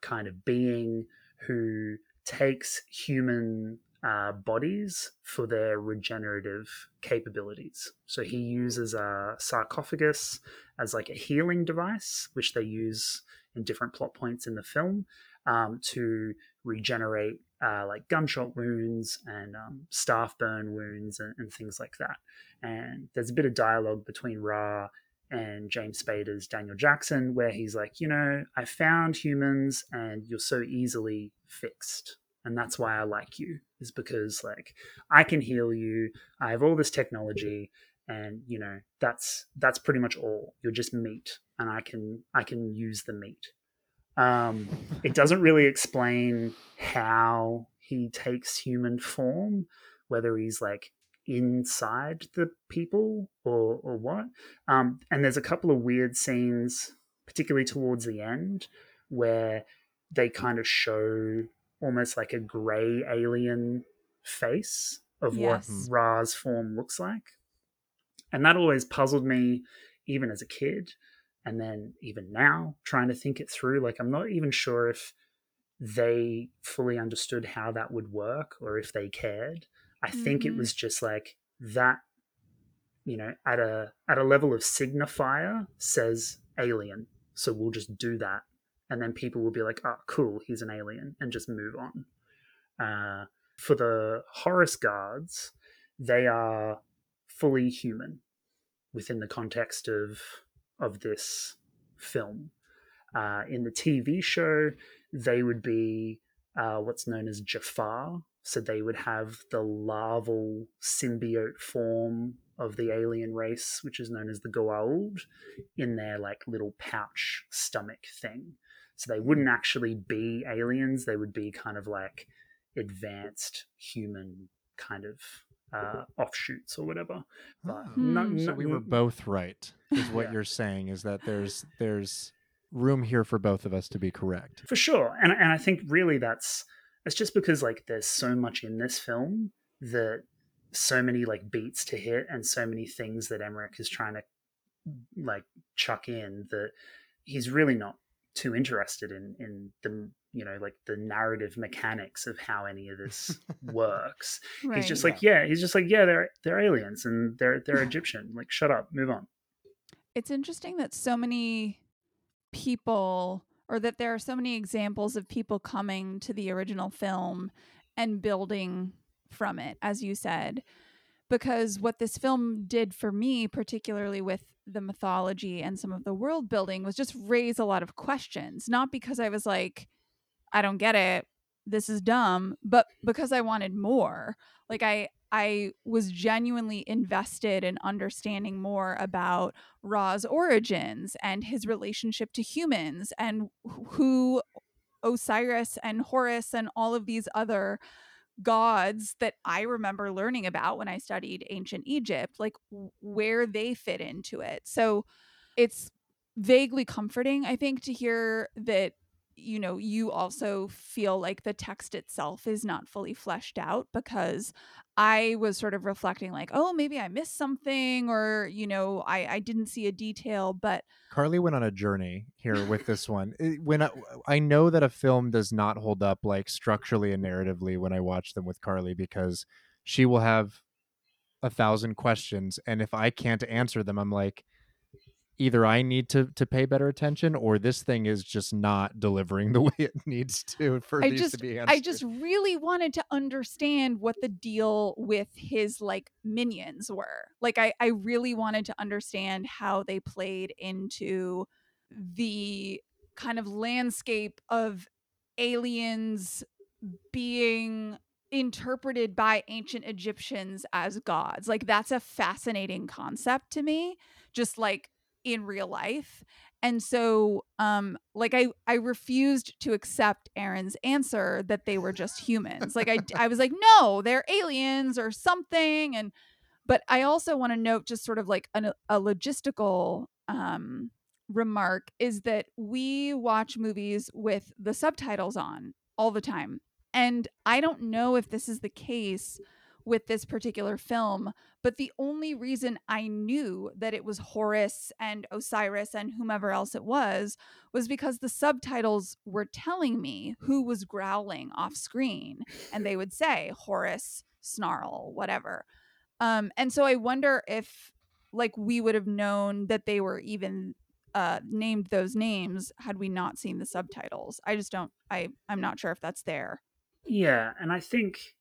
[0.00, 1.06] kind of being
[1.46, 7.92] who takes human uh, bodies for their regenerative capabilities.
[8.06, 10.40] So he uses a sarcophagus
[10.78, 13.22] as like a healing device, which they use
[13.54, 15.06] in different plot points in the film
[15.46, 16.34] um, to
[16.64, 22.16] regenerate uh, like gunshot wounds and um, staff burn wounds and, and things like that.
[22.62, 24.88] And there's a bit of dialogue between Ra
[25.30, 30.38] and James Spader's Daniel Jackson, where he's like, you know, I found humans and you're
[30.38, 32.16] so easily fixed.
[32.44, 34.74] And that's why I like you, is because like
[35.10, 36.10] I can heal you.
[36.40, 37.70] I have all this technology,
[38.08, 40.54] and you know, that's that's pretty much all.
[40.62, 43.48] You're just meat, and I can I can use the meat.
[44.16, 44.68] Um,
[45.02, 49.66] it doesn't really explain how he takes human form,
[50.08, 50.92] whether he's like
[51.26, 54.26] inside the people or or what.
[54.68, 56.92] Um, and there's a couple of weird scenes,
[57.26, 58.68] particularly towards the end,
[59.08, 59.64] where
[60.10, 61.44] they kind of show
[61.80, 63.84] almost like a gray alien
[64.22, 65.68] face of Yes.
[65.88, 67.22] what Ra's form looks like.
[68.32, 69.62] And that always puzzled me,
[70.06, 70.92] even as a kid.
[71.44, 75.14] And then even now, trying to think it through, like I'm not even sure if
[75.80, 79.66] they fully understood how that would work or if they cared.
[80.02, 80.58] I think it Mhm.
[80.58, 82.00] was just like that,
[83.04, 87.06] you know, at a at a level of signifier says alien.
[87.34, 88.42] So we'll just do that.
[88.90, 92.04] And then people will be like, oh, cool, he's an alien, and just move on.
[92.78, 93.26] Uh,
[93.56, 95.52] for the Horus guards,
[95.98, 96.82] they are
[97.26, 98.20] fully human
[98.92, 100.20] within the context of
[100.80, 101.56] of this
[101.96, 102.50] film.
[103.14, 104.70] Uh, in the TV show,
[105.12, 106.20] they would be
[106.56, 108.20] uh, what's known as Jaffa.
[108.42, 114.28] So they would have the larval symbiote form of the alien race, which is known
[114.30, 115.20] as the Goa'uld,
[115.76, 118.54] in their like little pouch stomach thing.
[118.96, 122.26] So they wouldn't actually be aliens; they would be kind of like
[122.76, 125.20] advanced human kind of
[125.72, 127.24] uh, offshoots or whatever.
[127.64, 128.38] But Oh, not, Hmm.
[128.38, 130.32] so we were both right, is what Yeah.
[130.32, 132.32] you're saying, is that there's there's
[132.72, 134.60] room here for both of us to be correct.
[134.68, 136.64] for sure and and i think really that's
[137.04, 139.50] it's just because like there's so much in this film
[139.80, 140.22] that
[140.70, 144.22] so many like beats to hit and so many things that Emmerich is trying to
[145.16, 145.42] like
[145.74, 146.70] chuck in that
[147.24, 147.96] he's really not
[148.34, 152.98] too interested in in the you know like the narrative mechanics of how any of
[152.98, 154.40] this works.
[154.64, 154.76] Right.
[154.76, 158.32] he's just like yeah he's just like yeah they're they're aliens and they're they're egyptian.
[158.34, 159.26] Like shut up move on.
[160.14, 161.80] It's interesting that so many
[162.52, 167.52] people or that there are so many examples of people coming to the original film
[167.96, 168.92] and building
[169.30, 170.60] from it as you said
[171.28, 176.14] because what this film did for me particularly with the mythology and some of the
[176.14, 178.68] world building was just raise a lot of questions.
[178.68, 179.88] Not because i was like
[180.52, 181.26] i don't get it
[181.66, 184.36] this is dumb but because i wanted more
[184.68, 192.32] like i i was genuinely invested in understanding more about Ra's origins and his relationship
[192.32, 193.48] to humans and
[193.92, 194.42] who
[195.02, 197.78] Osiris and Horus and all of these other
[198.42, 202.54] gods that I remember learning about when I studied ancient Egypt, like
[203.00, 204.62] where they fit into it.
[204.64, 205.04] So
[205.56, 205.90] it's
[206.36, 208.94] vaguely comforting, I think, to hear that
[209.40, 214.52] you know you also feel like the text itself is not fully fleshed out because
[214.96, 219.26] I was sort of reflecting like, oh, maybe I missed something or, you know, I,
[219.34, 223.34] I didn't see a detail, but Carly went on a journey here with this one.
[223.40, 223.90] It- When I,
[224.26, 228.00] I know that a film does not hold up like structurally and narratively when I
[228.00, 229.46] watch them with Carly because
[229.84, 230.60] she will have
[231.42, 234.44] a thousand questions and if I can't answer them I'm like
[235.40, 239.52] either I need to to pay better attention or this thing is just not delivering
[239.54, 241.74] the way it needs to for I these just to be answered.
[241.74, 247.26] I just really wanted to understand what the deal with his like minions were.
[247.40, 251.46] Like I I really wanted to understand how they played into
[251.90, 252.80] the
[253.16, 254.86] kind of landscape of
[255.38, 256.44] aliens
[257.12, 257.98] being
[258.30, 261.48] interpreted by ancient Egyptians as gods.
[261.48, 263.96] Like that's a fascinating concept to me,
[264.32, 264.90] just like
[265.24, 266.22] in real life.
[266.62, 272.20] And so um like I I refused to accept Aaron's answer that they were just
[272.20, 272.76] humans.
[272.76, 276.12] Like I I was like no, they're aliens or something and
[276.66, 280.90] but I also want to note just sort of like an, a logistical um
[281.28, 286.60] remark is that we watch movies with the subtitles on all the time.
[286.92, 289.40] And I don't know if this is the case
[289.84, 295.26] with this particular film, but the only reason I knew that it was Horus and
[295.30, 297.36] Osiris and whomever else it was
[297.72, 302.42] was because the subtitles were telling me who was growling off screen.
[302.72, 305.64] And they would say Horus, Snarl, whatever.
[306.20, 307.92] Um, and so I wonder if
[308.32, 310.74] like we would have known that they were even
[311.14, 314.40] uh named those names had we not seen the subtitles.
[314.46, 316.62] I just don't I I'm not sure if that's there.
[317.04, 318.34] Yeah, and I think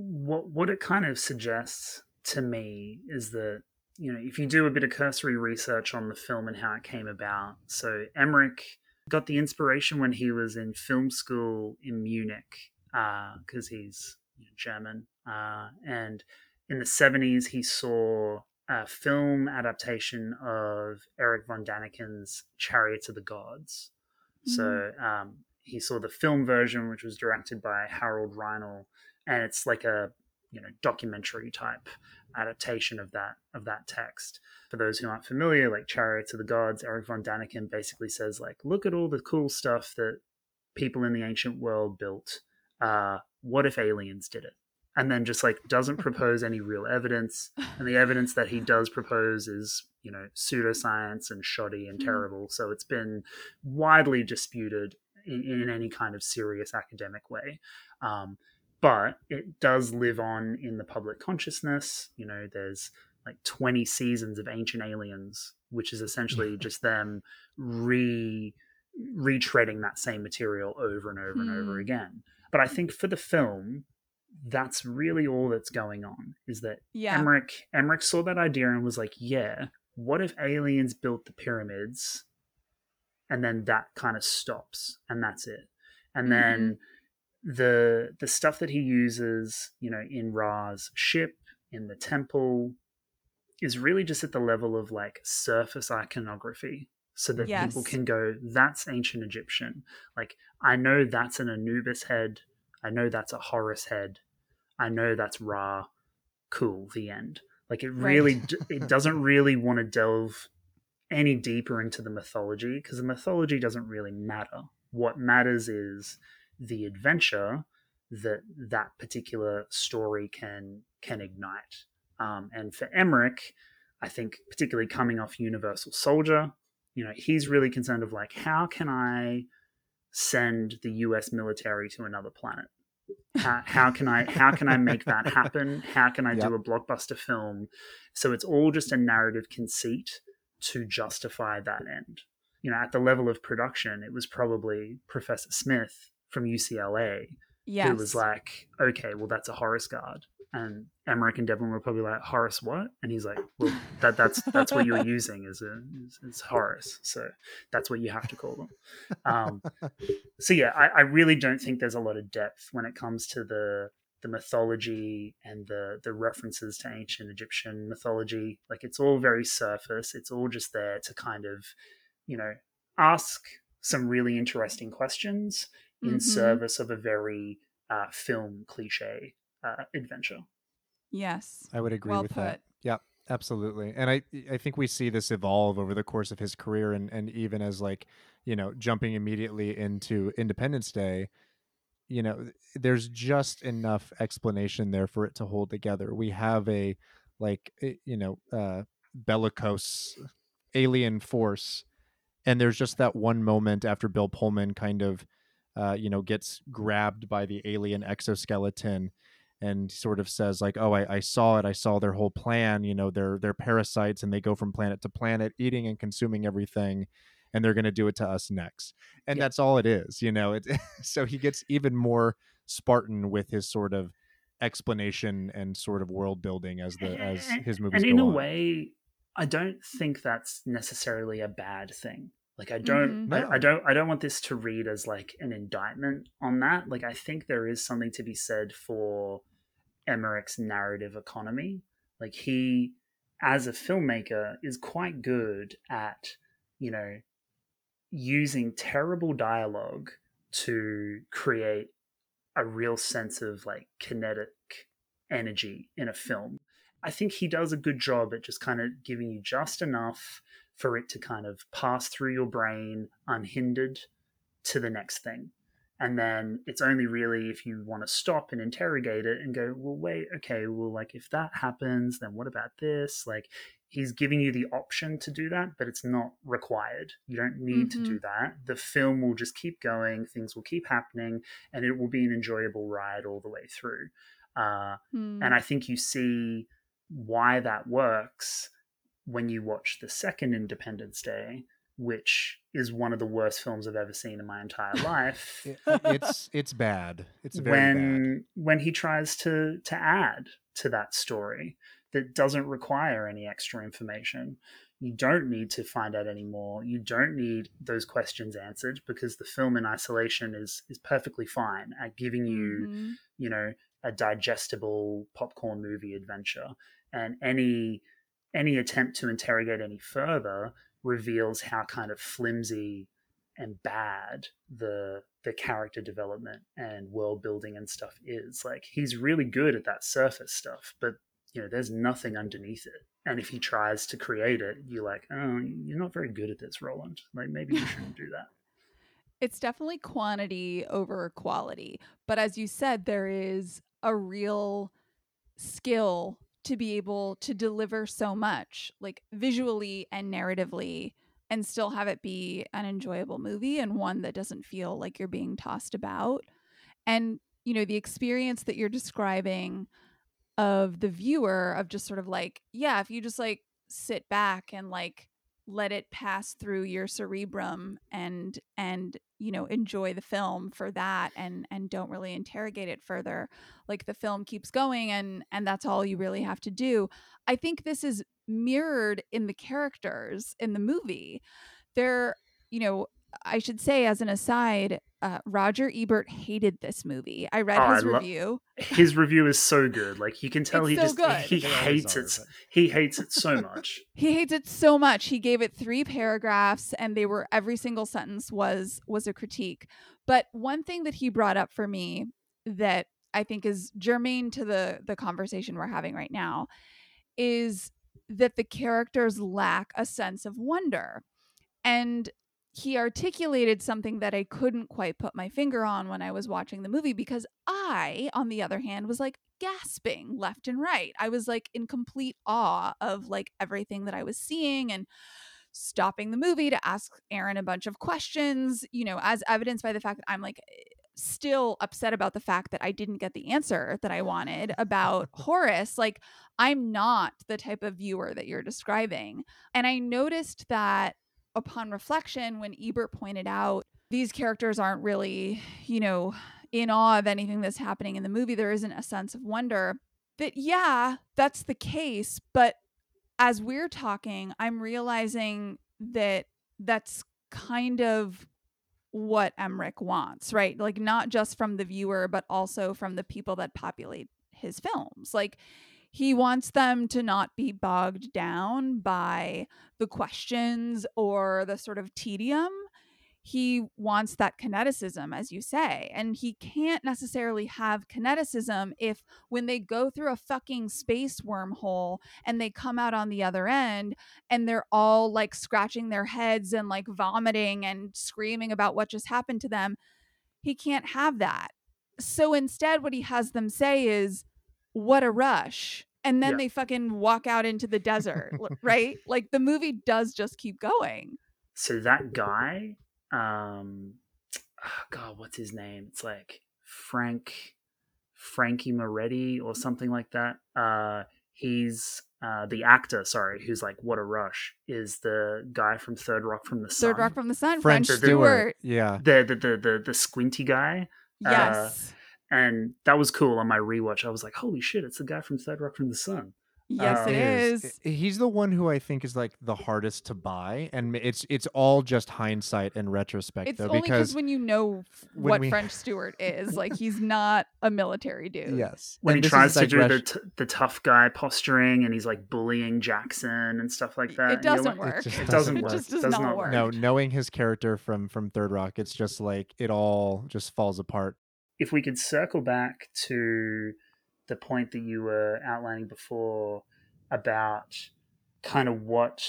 [0.00, 3.62] what what it kind of suggests to me is that
[3.98, 6.74] you know if you do a bit of cursory research on the film and how
[6.74, 8.78] it came about, so Emmerich
[9.08, 14.16] got the inspiration when he was in film school in Munich because he's
[14.56, 16.24] German, uh, and
[16.68, 23.20] in the seventies he saw a film adaptation of Eric von Daniken's Chariots of the
[23.20, 23.90] Gods.
[24.44, 28.86] So um, he saw the film version, which was directed by Harald Reinl,
[29.26, 30.10] and it's like a
[30.52, 31.88] you know documentary type
[32.36, 34.40] adaptation of that of that text.
[34.70, 38.40] For those who aren't familiar, like Chariots of the Gods, Eric von Daniken basically says
[38.40, 40.18] like, look at all the cool stuff that
[40.74, 42.40] people in the ancient world built.
[42.80, 44.54] Uh, what if aliens did it?
[44.96, 48.88] And then just like doesn't propose any real evidence, and the evidence that he does
[48.88, 52.04] propose is you know pseudoscience and shoddy and Mm.
[52.04, 52.48] terrible.
[52.48, 53.22] So it's been
[53.62, 54.94] widely disputed
[55.26, 57.60] in, in any kind of serious academic way.
[58.00, 58.38] Um,
[58.80, 62.08] but it does live on in the public consciousness.
[62.16, 62.90] You know, there's
[63.26, 67.22] like 20 seasons of Ancient Aliens, which is essentially just them
[67.56, 68.54] re
[69.16, 71.80] retreading that same material over and over and over Hmm.
[71.80, 72.22] again.
[72.50, 73.84] But I think for the film,
[74.46, 77.18] that's really all that's going on is that Yeah.
[77.18, 82.24] Emmerich Emmerich saw that idea and was like, yeah, what if aliens built the pyramids
[83.28, 85.68] and then that kind of stops and that's it.
[86.14, 86.78] And then
[87.42, 91.36] the the stuff that he uses, you know, in Ra's ship,
[91.72, 92.72] in the temple,
[93.60, 96.88] is really just at the level of like surface iconography.
[97.14, 99.82] So that people can go, that's ancient Egyptian.
[100.16, 102.40] Like, I know that's an Anubis head.
[102.82, 104.20] I know that's a Horus head.
[104.78, 105.84] I know that's Ra.
[106.48, 107.40] Cool, the end.
[107.68, 110.48] Like, it really, d it doesn't really want to delve
[111.10, 114.62] any deeper into the mythology because the mythology doesn't really matter.
[114.90, 116.18] What matters is
[116.60, 117.64] the adventure
[118.10, 118.40] that
[118.70, 121.86] that particular story can can ignite.
[122.18, 123.54] Um, and for Emmerich,
[124.02, 126.52] I think particularly coming off Universal Soldier,
[126.94, 129.44] you know, he's really concerned of like how can I
[130.12, 131.32] send the U.S.
[131.32, 132.66] military to another planet?
[133.36, 135.82] How, how can I how can I make that happen?
[135.94, 136.40] How can I Yep.
[136.40, 137.68] do a blockbuster film?
[138.12, 140.20] So it's all just a narrative conceit
[140.62, 142.22] to justify that end.
[142.60, 147.26] You know, at the level of production, it was probably Professor Smith from UCLA
[147.66, 147.88] Yes.
[147.88, 150.26] who was like, okay, well, that's a Horus guard.
[150.52, 152.88] And Emmerich and Devlin were probably like, Horus what?
[153.02, 156.98] And he's like, well, that, that's that's what you're using as a is, is Horus.
[157.02, 157.28] So
[157.70, 158.68] that's what you have to call them.
[159.24, 159.62] Um,
[160.40, 163.28] so yeah, I, I really don't think there's a lot of depth when it comes
[163.28, 163.90] to the
[164.22, 168.58] the mythology and the the references to ancient Egyptian mythology.
[168.68, 170.16] Like it's all very surface.
[170.16, 171.64] It's all just there to kind of,
[172.26, 172.54] you know,
[172.98, 173.40] ask
[173.80, 175.68] some really interesting questions
[176.04, 176.20] in Mhm.
[176.20, 180.40] service of a very uh, film cliche uh, adventure.
[181.10, 181.68] yes.
[181.72, 182.34] I would agree Well with put.
[182.34, 182.62] that.
[182.82, 182.98] Yeah,
[183.28, 183.92] absolutely.
[183.94, 187.10] And I I think we see this evolve over the course of his career and
[187.12, 188.06] and even as like,
[188.44, 191.28] you know, jumping immediately into Independence Day,
[192.08, 196.14] you know, there's just enough explanation there for it to hold together.
[196.14, 196.96] We have a
[197.40, 198.84] like eh, you know, uh
[199.14, 200.18] bellicose
[200.74, 201.84] alien force
[202.46, 205.26] and there's just that one moment after Bill Pullman kind of
[205.80, 209.12] uh, you know, gets grabbed by the alien exoskeleton
[209.62, 211.64] and sort of says like, "Oh, I, I saw it.
[211.64, 212.84] I saw their whole plan.
[212.84, 216.46] You know, they're they're parasites and they go from planet to planet, eating and consuming
[216.46, 217.06] everything,
[217.54, 218.94] and they're going to do it to us next."
[219.26, 220.20] And that's all it is.
[220.20, 220.66] You know, it.
[221.02, 224.12] so he gets even more Spartan with his sort of
[224.62, 228.34] explanation and sort of world building as the as his movies and in a on.
[228.34, 228.90] way,
[229.36, 232.32] I don't think that's necessarily a bad thing.
[232.60, 233.32] Like I don't, Mhm.
[233.32, 236.90] I, I don't, I don't want this to read as like an indictment on that.
[236.90, 239.40] Like I think there is something to be said for
[240.06, 241.80] Emmerich's narrative economy.
[242.20, 242.92] Like he,
[243.40, 246.36] as a filmmaker, is quite good at,
[246.78, 247.20] you know,
[248.10, 250.10] using terrible dialogue
[250.52, 251.88] to create
[252.54, 254.52] a real sense of like kinetic
[255.30, 256.60] energy in a film.
[257.02, 260.42] I think he does a good job at just kind of giving you just enough
[260.80, 263.98] for it to kind of pass through your brain unhindered
[264.64, 265.50] to the next thing.
[265.98, 269.74] And then it's only really if you want to stop and interrogate it and go,
[269.76, 273.26] well, wait, okay, well, like if that happens, then what about this?
[273.26, 273.50] Like
[273.88, 277.12] he's giving you the option to do that, but it's not required.
[277.26, 278.06] You don't need to Mhm.
[278.06, 278.56] do that.
[278.64, 281.42] The film will just keep going, things will keep happening,
[281.74, 284.08] and it will be an enjoyable ride all the way through.
[284.56, 285.42] Uh, Hmm.
[285.42, 286.66] and I think you see
[287.08, 288.70] why that works
[289.30, 291.64] when you watch the second Independence Day,
[291.96, 295.66] which is one of the worst films I've ever seen in my entire life.
[295.86, 297.26] It's it's bad.
[297.44, 297.94] It's very bad.
[297.94, 301.76] when when he tries to to add to that story
[302.12, 304.56] that doesn't require any extra information.
[305.02, 306.84] You don't need to find out any more.
[306.84, 311.94] You don't need those questions answered because the film in isolation is is perfectly fine
[312.02, 313.14] at giving you Mhm.
[313.38, 313.72] you know
[314.02, 316.70] a digestible popcorn movie adventure
[317.12, 318.02] and any
[318.54, 320.72] any attempt to interrogate any further
[321.02, 323.08] reveals how kind of flimsy
[323.56, 328.64] and bad the the character development and world building and stuff is.
[328.64, 331.14] Like he's really good at that surface stuff but
[331.54, 333.06] you know there's nothing underneath it.
[333.26, 336.58] And if he tries to create it you're like oh you're not very good at
[336.58, 337.20] this roland.
[337.34, 338.48] Like maybe you shouldn't do that.
[339.40, 341.98] It's definitely quantity over quality.
[342.26, 344.92] But as you said, there is a real
[345.56, 351.14] skill to be able to deliver so much, like visually and narratively,
[351.48, 355.28] and still have it be an enjoyable movie and one that doesn't feel like you're
[355.28, 356.44] being tossed about.
[357.06, 359.86] And, you know, the experience that you're describing
[360.58, 364.70] of the viewer of just sort of like, yeah, if you just like sit back
[364.72, 365.28] and like
[365.66, 371.32] let it pass through your cerebrum and and you know enjoy the film for that
[371.34, 373.48] and and don't really interrogate it further
[373.88, 377.08] like the film keeps going and and that's all you really have to do.
[377.48, 381.42] I think this is mirrored in the characters in the movie.
[381.96, 382.36] They're
[382.70, 383.06] you know
[383.44, 387.48] i should say as an aside uh, roger ebert hated this movie.
[387.52, 388.60] I read Oh, his I lo- review.
[388.76, 390.18] his review is so good.
[390.18, 391.36] Like you can tell It's he so just good.
[391.42, 392.38] he hates are, it
[392.70, 394.00] he hates it so much.
[394.14, 395.26] He hates it so much.
[395.26, 399.86] He gave it three paragraphs and they were every single sentence was was a critique.
[400.26, 402.26] But one thing that he brought up for me
[402.66, 406.66] that i think is germane to the the conversation we're having right now
[407.38, 407.90] is
[408.28, 411.22] that the characters lack a sense of wonder.
[411.84, 412.28] And
[412.72, 416.82] he articulated something that I couldn't quite put my finger on when I was watching
[416.82, 421.12] the movie because I, on the other hand, was like gasping left and right.
[421.18, 425.06] I was like in complete awe of like everything that I was seeing and
[425.72, 429.92] stopping the movie to ask Aaron a bunch of questions, you know, as evidenced by
[429.92, 430.60] the fact that I'm like
[431.16, 435.28] still upset about the fact that I didn't get the answer that I wanted about
[435.34, 435.98] Horus.
[435.98, 436.22] Like,
[436.58, 439.44] I'm not the type of viewer that you're describing.
[439.74, 441.16] And I noticed that
[441.54, 446.34] upon reflection, when Ebert pointed out these characters aren't really, you know,
[446.72, 449.96] in awe of anything that's happening in the movie, there isn't a sense of wonder.
[450.38, 452.40] That, yeah, that's the case.
[452.52, 452.76] But
[453.38, 456.46] as we're talking, I'm realizing that
[456.78, 458.46] that's kind of
[459.10, 460.78] what Emmerich wants, right?
[460.78, 465.34] Like not just from the viewer, but also from the people that populate his films.
[465.34, 465.56] Like
[466.10, 469.66] he wants them to not be bogged down by
[469.98, 472.70] the questions or the sort of tedium
[473.42, 476.10] he wants that kineticism, as you say.
[476.14, 482.18] And he can't necessarily have kineticism if, when they go through a fucking space wormhole
[482.44, 484.14] and they come out on the other end
[484.50, 489.28] and they're all like scratching their heads and like vomiting and screaming about what just
[489.28, 489.96] happened to them,
[490.62, 491.68] he can't have that.
[492.18, 494.44] So instead, what he has them say is,
[494.92, 496.06] What a rush.
[496.22, 496.56] And then yeah.
[496.58, 499.16] they fucking walk out into the desert, right?
[499.26, 501.38] Like the movie does just keep going.
[501.74, 502.96] So that guy
[503.32, 504.14] um
[504.84, 507.74] oh god what's his name it's like frank
[508.34, 511.22] frankie moretti or something like that uh
[511.52, 516.44] he's uh the actor sorry who's like what a rush is the guy from third
[516.44, 519.54] rock from the sun third rock from the sun french, french stewart yeah the, the
[519.54, 521.06] the the the squinty guy
[521.46, 522.14] uh, yes uh,
[522.50, 525.40] and that was cool on my rewatch i was like holy shit it's the guy
[525.40, 526.52] from third rock from the sun
[526.92, 528.00] Yes, um, it is.
[528.02, 531.68] He's the one who I think is like the hardest to buy, and it's it's
[531.68, 533.68] all just hindsight and retrospect.
[533.68, 535.70] It's though, only because when you know what we...
[535.70, 538.76] French Stewart is, like he's not a military dude.
[538.76, 542.26] Yes, when and he tries to do the t- the tough guy posturing, and he's
[542.26, 544.50] like bullying Jackson and stuff like that.
[544.50, 545.26] It doesn't like, work.
[545.26, 545.92] It, it doesn't work.
[545.92, 546.72] It just does, does not, not work.
[546.72, 550.98] No, knowing his character from from Third Rock, it's just like it all just falls
[550.98, 551.36] apart.
[551.80, 553.92] If we could circle back to
[554.46, 556.84] the point that you were outlining before
[557.30, 557.96] about
[558.62, 559.42] kind of what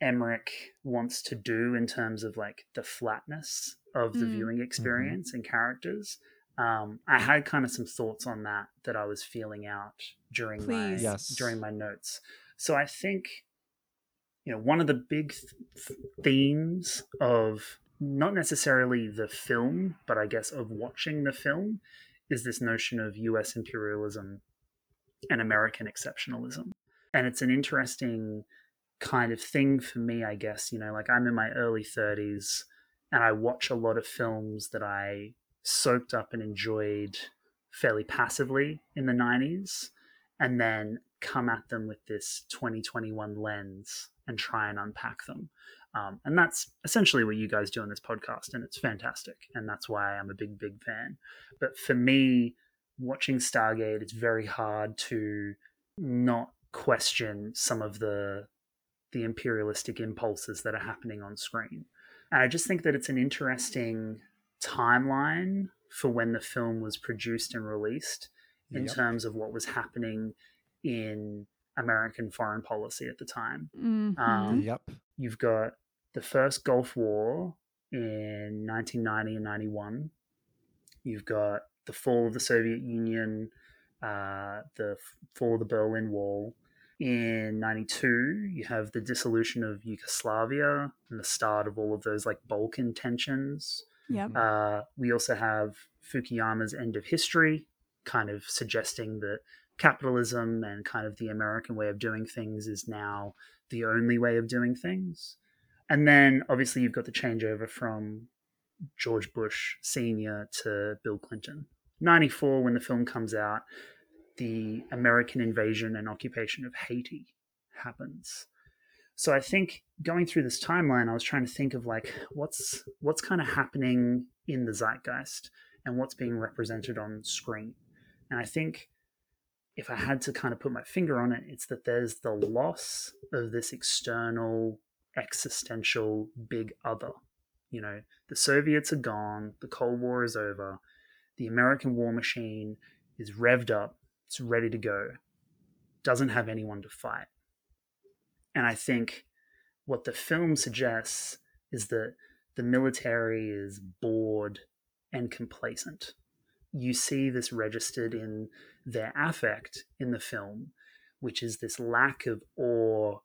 [0.00, 0.50] Emmerich
[0.82, 4.32] wants to do in terms of like the flatness of the mm.
[4.32, 4.64] viewing mm-hmm.
[4.64, 5.36] experience mm-hmm.
[5.36, 6.18] and characters.
[6.58, 9.94] Um, I had kind of some thoughts on that that I was feeling out
[10.32, 11.02] during Please.
[11.02, 11.28] my yes.
[11.28, 12.20] during my notes.
[12.56, 13.26] So I think
[14.44, 15.34] you know one of the big
[15.86, 21.80] th- themes of not necessarily the film, but I guess of watching the film
[22.28, 23.56] is this notion of U.S.
[23.56, 24.40] imperialism
[25.28, 26.72] and American exceptionalism
[27.12, 28.44] and it's an interesting
[28.98, 32.64] kind of thing for me i guess you know like i'm in my early 30s
[33.10, 35.32] and i watch a lot of films that i
[35.62, 37.16] soaked up and enjoyed
[37.70, 39.90] fairly passively in the 90s
[40.38, 45.48] and then come at them with this 2021 lens and try and unpack them
[45.94, 49.68] um, and that's essentially what you guys do on this podcast and it's fantastic and
[49.68, 51.16] that's why i'm a big big fan
[51.60, 52.54] but for me
[52.98, 55.54] watching stargate it's very hard to
[55.98, 58.46] not question some of the
[59.12, 61.84] the imperialistic impulses that are happening on screen.
[62.30, 64.20] And I just think that it's an interesting
[64.62, 68.28] timeline for when the film was produced and released
[68.72, 68.94] in yep.
[68.94, 70.34] terms of what was happening
[70.84, 71.46] in
[71.80, 73.70] American foreign policy at the time.
[73.76, 74.20] Mm-hmm.
[74.20, 74.82] Um, yep.
[75.18, 75.74] You've got
[76.12, 77.54] the first Gulf War
[77.92, 80.10] in 1990 and 91.
[81.04, 83.50] You've got the fall of the Soviet Union,
[84.02, 84.96] uh, the
[85.34, 86.54] fall of the Berlin Wall,
[87.00, 92.26] in 92 you have the dissolution of yugoslavia and the start of all of those
[92.26, 94.30] like balkan tensions yep.
[94.36, 95.74] Uh, we also have
[96.04, 97.64] fukuyama's end of history
[98.04, 99.38] kind of suggesting that
[99.80, 103.34] capitalism and kind of the american way of doing things is now
[103.70, 105.36] the only way of doing things
[105.88, 108.28] and then obviously you've got the changeover from
[108.96, 111.66] george bush senior to bill clinton
[112.00, 113.62] 94 when the film comes out
[114.40, 117.26] the American invasion and occupation of Haiti
[117.84, 118.46] happens.
[119.14, 122.82] So I think going through this timeline, I was trying to think of like what's
[123.00, 125.50] what's kind of happening in the zeitgeist
[125.84, 127.74] and what's being represented on screen.
[128.30, 128.88] And I think
[129.76, 132.32] if I had to kind of put my finger on it, it's that there's the
[132.32, 134.78] loss of this external
[135.16, 137.12] existential big other.
[137.70, 140.80] You know, the Soviets are gone, the Cold War is over,
[141.36, 142.76] the American war machine
[143.18, 143.96] is revved up
[144.30, 145.08] it's ready to go,
[146.04, 147.26] doesn't have anyone to fight.
[148.54, 149.24] And I think
[149.86, 151.38] what the film suggests
[151.72, 152.14] is that
[152.54, 154.60] the military is bored
[155.12, 156.12] and complacent.
[156.72, 158.48] You see this registered in
[158.86, 160.72] their affect in the film,
[161.20, 163.18] which is this lack of awe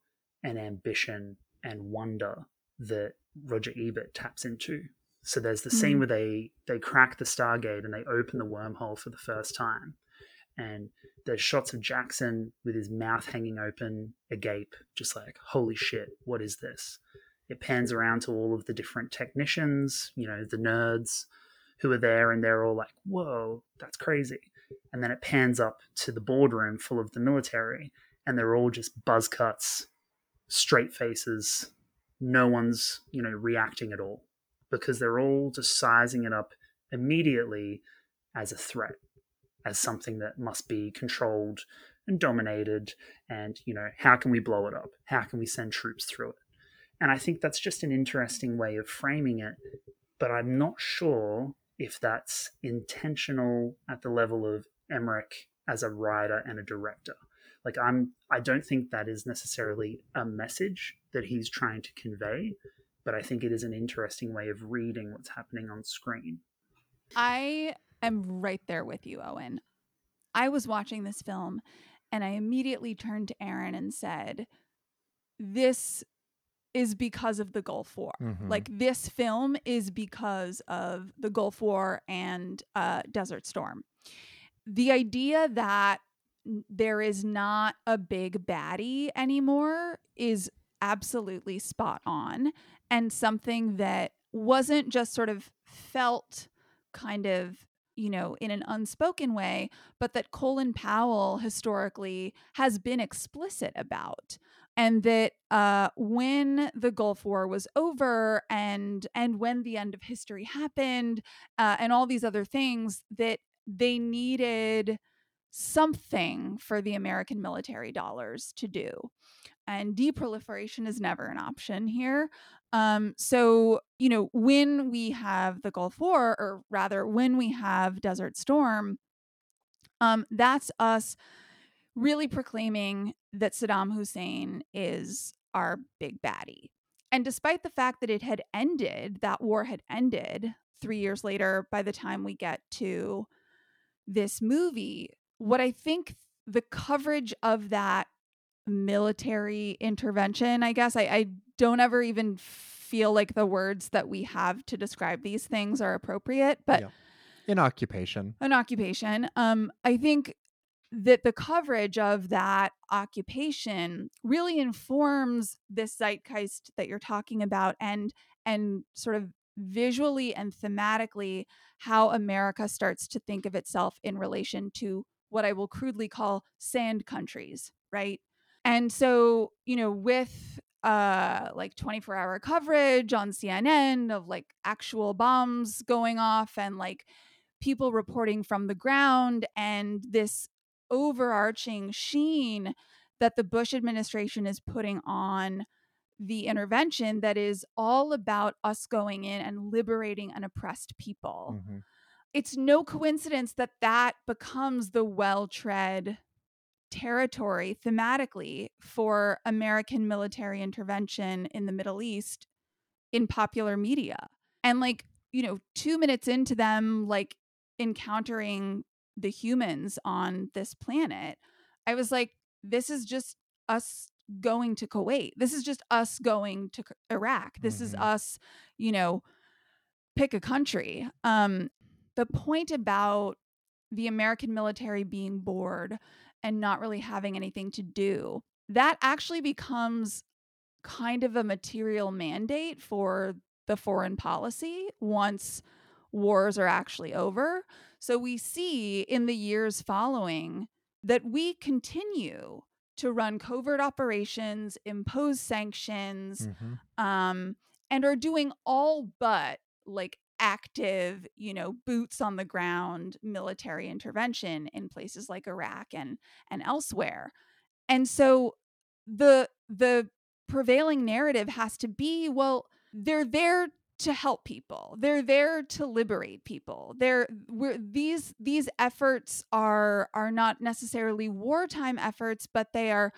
[0.44, 2.46] and ambition and wonder
[2.80, 4.84] that Roger Ebert taps into.
[5.24, 6.00] So there's the scene Mhm.
[6.00, 9.96] where they they crack the Stargate and they open the wormhole for the first time,
[10.58, 10.92] and
[11.26, 16.42] there's shots of Jackson with his mouth hanging open, agape, just like holy shit, what
[16.42, 17.00] is this?
[17.50, 21.26] It pans around to all of the different technicians, you know, the nerds
[21.78, 24.52] who are there, and they're all like, "Whoa, that's crazy!"
[24.92, 27.92] And then it pans up to the boardroom full of the military,
[28.26, 29.88] and they're all just buzz cuts,
[30.48, 31.72] straight faces.
[32.20, 34.24] No one's, you know, reacting at all
[34.72, 36.54] because they're all just sizing it up
[36.92, 37.82] immediately
[38.36, 38.96] as a threat,
[39.66, 41.62] as something that must be controlled
[42.08, 42.94] and dominated.
[43.30, 44.90] And, you know, how can we blow it up?
[45.06, 46.36] How can we send troops through it?
[47.00, 49.56] And I think that's just an interesting way of framing it.
[50.20, 56.44] But I'm not sure if that's intentional at the level of Emmerich as a writer
[56.46, 57.16] and a director.
[57.64, 62.54] Like I'm I don't think that is necessarily a message that he's trying to convey,
[63.04, 66.40] but I think it is an interesting way of reading what's happening on screen.
[67.16, 69.62] I am right there with you, Owen.
[70.34, 71.62] I was watching this film
[72.12, 74.46] and I immediately turned to Aaron and said,
[75.40, 76.04] This
[76.76, 78.12] is because of the Gulf War.
[78.22, 78.50] Mhm.
[78.50, 83.84] Like, this film is because of the Gulf War and uh, Desert Storm.
[84.68, 86.02] The idea that
[86.70, 90.52] there is not a big baddie anymore is
[90.82, 92.52] absolutely spot on
[92.92, 96.48] and something that wasn't just sort of felt
[96.94, 97.66] kind of
[97.96, 99.70] you know in an unspoken way
[100.00, 104.38] but that colin powell historically has been explicit about
[104.78, 110.04] and that uh, when the gulf war was over and and when the end of
[110.04, 111.22] history happened
[111.58, 114.98] uh, and all these other things that they needed
[115.52, 118.92] something for the american military dollars to do
[119.68, 122.30] and deproliferation is never an option here.
[122.74, 128.02] Um, so, you know, when we have the Gulf War, or rather, when we have
[128.02, 128.98] Desert Storm,
[130.02, 131.16] um, that's us
[131.96, 136.70] really proclaiming that Saddam Hussein is our big baddie.
[137.12, 141.68] And despite the fact that it had ended, that war had ended three years later
[141.72, 143.28] by the time we get to
[144.08, 146.16] this movie, what I think
[146.46, 148.08] the coverage of that
[148.68, 150.96] military intervention, I guess.
[150.96, 151.28] I, I
[151.58, 155.94] don't ever even feel like the words that we have to describe these things are
[155.94, 156.88] appropriate, but Yeah.
[157.48, 158.34] In occupation.
[158.42, 159.30] an occupation.
[159.36, 160.34] Um, I think
[160.92, 168.14] that the coverage of that occupation really informs this zeitgeist that you're talking about and
[168.46, 171.46] and sort of visually and thematically
[171.80, 176.44] how America starts to think of itself in relation to what I will crudely call
[176.60, 178.22] sand countries, right?
[178.64, 185.14] And so, you know, with uh like 24 hour coverage on CNN of like actual
[185.14, 187.06] bombs going off and like
[187.62, 190.50] people reporting from the ground and this
[190.92, 192.74] overarching sheen
[193.20, 195.66] that the Bush administration is putting on
[196.20, 201.58] the intervention that is all about us going in and liberating an oppressed people.
[201.58, 201.84] Mhm.
[202.34, 206.18] It's no coincidence that that becomes the well tread
[206.92, 212.48] territory thematically for American military intervention in the Middle East
[213.12, 214.30] in popular media.
[214.64, 217.38] And like, you know, 2 minutes into them like
[217.80, 218.86] encountering
[219.18, 221.38] the humans on this planet,
[221.88, 223.38] I was like this is just
[223.70, 224.08] us
[224.42, 225.32] going to Kuwait.
[225.38, 227.60] This is just us going to Iraq.
[227.62, 228.02] This is Mhm.
[228.02, 228.40] us,
[228.78, 229.22] you know,
[230.16, 231.08] pick a country.
[231.24, 231.70] Um
[232.16, 233.38] the point about
[233.92, 235.98] the American military being bored
[236.42, 240.24] and not really having anything to do, that actually becomes
[240.84, 243.36] kind of a material mandate for
[243.68, 245.62] the foreign policy once
[246.16, 247.66] wars are actually over.
[248.00, 250.68] So we see in the years following
[251.04, 252.62] that we continue
[252.98, 256.80] to run covert operations, impose sanctions, Mhm.
[256.98, 257.58] um,
[257.92, 264.68] and are doing all but like active, you know, boots on the ground military intervention
[264.68, 266.18] in places like Iraq and
[266.50, 267.32] and elsewhere.
[267.90, 268.56] And so
[269.08, 270.10] the the
[270.48, 274.98] prevailing narrative has to be well, they're there to help people.
[275.00, 276.96] They're there to liberate people.
[276.98, 283.14] They're we're, these these efforts are are not necessarily wartime efforts, but they are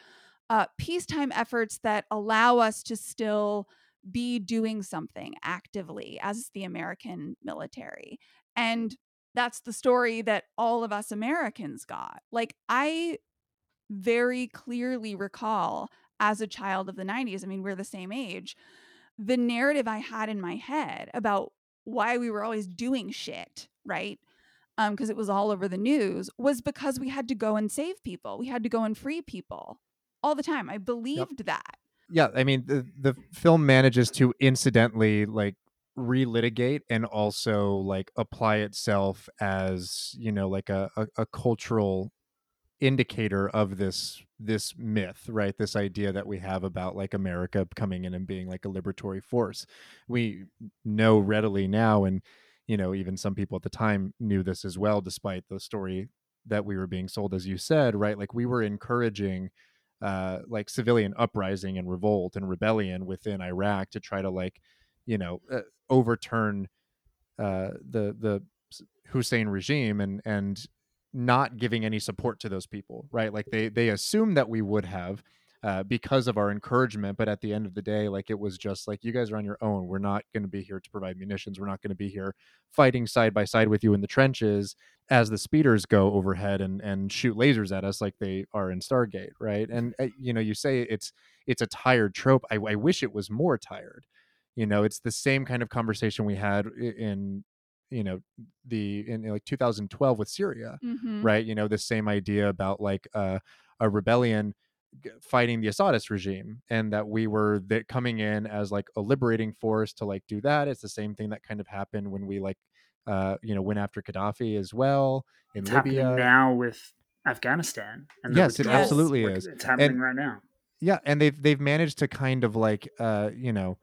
[0.50, 3.68] uh, peacetime efforts that allow us to still
[4.10, 8.20] be doing something actively as the American military.
[8.56, 8.96] And
[9.36, 12.22] that's the story that all of us Americans got.
[12.32, 13.18] Like, I
[13.90, 18.56] very clearly recall as a child of the 90s, I mean, we're the same age,
[19.18, 21.52] the narrative I had in my head about
[21.84, 24.20] why we were always doing shit, right?
[24.78, 27.72] Um, because it was all over the news, was because we had to go and
[27.72, 28.38] save people.
[28.38, 29.80] We had to go and free people
[30.22, 30.70] all the time.
[30.70, 31.78] I believed that.
[32.10, 35.56] Yeah, I mean the the film manages to incidentally like
[35.98, 42.12] relitigate and also like apply itself as you know like a, a, a cultural
[42.80, 45.58] indicator of this this myth right?
[45.58, 49.24] This idea that we have about like america coming in and being like a liberatory
[49.24, 49.66] force.
[50.08, 50.46] We
[50.86, 52.22] know readily now and
[52.68, 56.10] you know even some people at the time knew this as well despite the story
[56.46, 58.18] that we were being sold as you said right?
[58.18, 59.50] Like we were encouraging
[60.02, 64.62] uh like civilian uprising and revolt and rebellion within iraq to try to like
[65.08, 66.68] you know uh, overturn
[67.40, 68.44] uh the the
[69.10, 70.66] hussein regime and and
[71.18, 73.34] not giving any support to those people right?
[73.34, 75.24] Like they they assume that we would have
[75.64, 78.58] uh, because of our encouragement but at the end of the day like it was
[78.58, 79.88] just like you guys are on your own.
[79.88, 81.60] We're not going to be here to provide munitions.
[81.60, 82.36] We're not going to be here
[82.72, 84.76] fighting side by side with you in the trenches
[85.10, 88.80] as the speeders go overhead and and shoot lasers at us like they are in
[88.80, 89.70] stargate right?
[89.70, 91.12] And uh, you know you say it's
[91.48, 92.44] it's a tired trope.
[92.52, 94.06] I, I wish it was more tired.
[94.56, 97.44] You know it's the same kind of conversation we had in
[97.90, 98.20] you know
[98.66, 101.24] the in like 2012 with syria Mhm.
[101.24, 103.40] right you know the same idea about like uh,
[103.80, 104.54] a rebellion
[105.22, 109.54] fighting the assadist regime and that we were that coming in as like a liberating
[109.54, 112.40] force to like do that it's the same thing that kind of happened when we
[112.40, 112.58] like
[113.06, 115.26] uh you know went after gaddafi as well
[115.56, 116.94] in It's libya now with
[117.26, 118.08] Afghanistan.
[118.24, 119.48] And Yes, it absolutely is.
[119.48, 120.42] It's happening And- right now.
[120.80, 123.78] yeah and they've they've managed to kind of like uh you know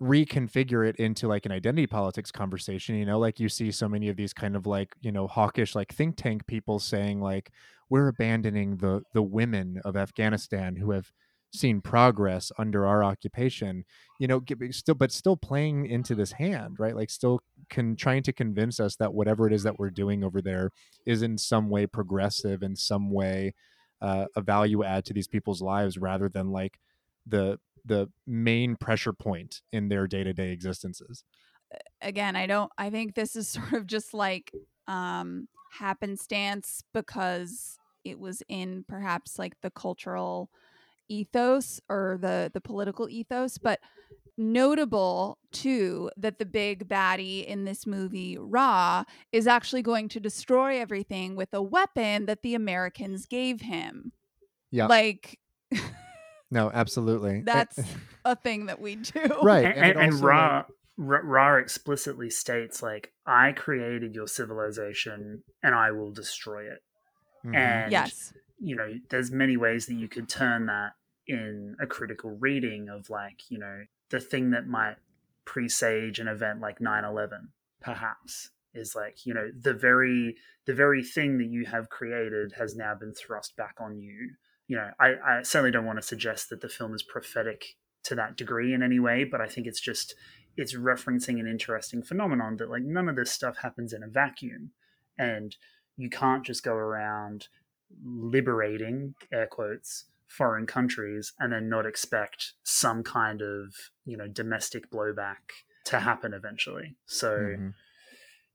[0.00, 4.08] reconfigure it into like an identity politics conversation you know like you see so many
[4.08, 7.50] of these kind of like you know hawkish like think tank people saying like
[7.88, 11.12] we're abandoning the the women of afghanistan who have
[11.52, 13.84] seen progress under our occupation
[14.18, 16.96] you know still but still playing into this hand right?
[16.96, 17.40] Like still
[17.70, 20.70] can trying to convince us that whatever it is that we're doing over there
[21.06, 23.54] is in some way progressive in some way
[24.00, 26.78] uh, a value add to these people's lives rather than like
[27.26, 31.24] the the main pressure point in their day-to-day existences
[32.00, 34.52] again, I don't I think this is sort of just like
[34.86, 40.50] um happenstance because it was in perhaps like the cultural
[41.08, 43.80] ethos or the the political ethos, but
[44.38, 50.78] notable too that the big baddie in this movie Ra is actually going to destroy
[50.78, 54.12] everything with a weapon that the Americans gave him.
[54.70, 54.88] Yeah.
[54.88, 55.38] Like
[56.56, 57.78] no absolutely that's
[58.24, 59.20] a thing that we do.
[59.42, 60.64] right And, and, and, and also, Ra,
[60.96, 66.80] Ra Ra explicitly states, like, I created your civilization and I will destroy it.
[67.44, 67.54] Mhm.
[67.54, 68.32] And, Yes.
[68.58, 70.92] you know, there's many ways that you could turn that
[71.26, 74.96] in a critical reading of, like, you know, the thing that might
[75.44, 77.48] presage an event like 9-11,
[77.80, 80.36] perhaps is like you know the very
[80.66, 84.32] the very thing that you have created has now been thrust back on you
[84.68, 88.14] you know i, I certainly don't want to suggest that the film is prophetic to
[88.14, 90.14] that degree in any way but i think it's just
[90.56, 94.70] it's referencing an interesting phenomenon that like none of this stuff happens in a vacuum
[95.18, 95.56] and
[95.96, 97.48] you can't just go around
[98.04, 104.90] liberating air quotes foreign countries and then not expect some kind of you know domestic
[104.90, 105.36] blowback
[105.84, 107.74] to happen eventually so Mhm.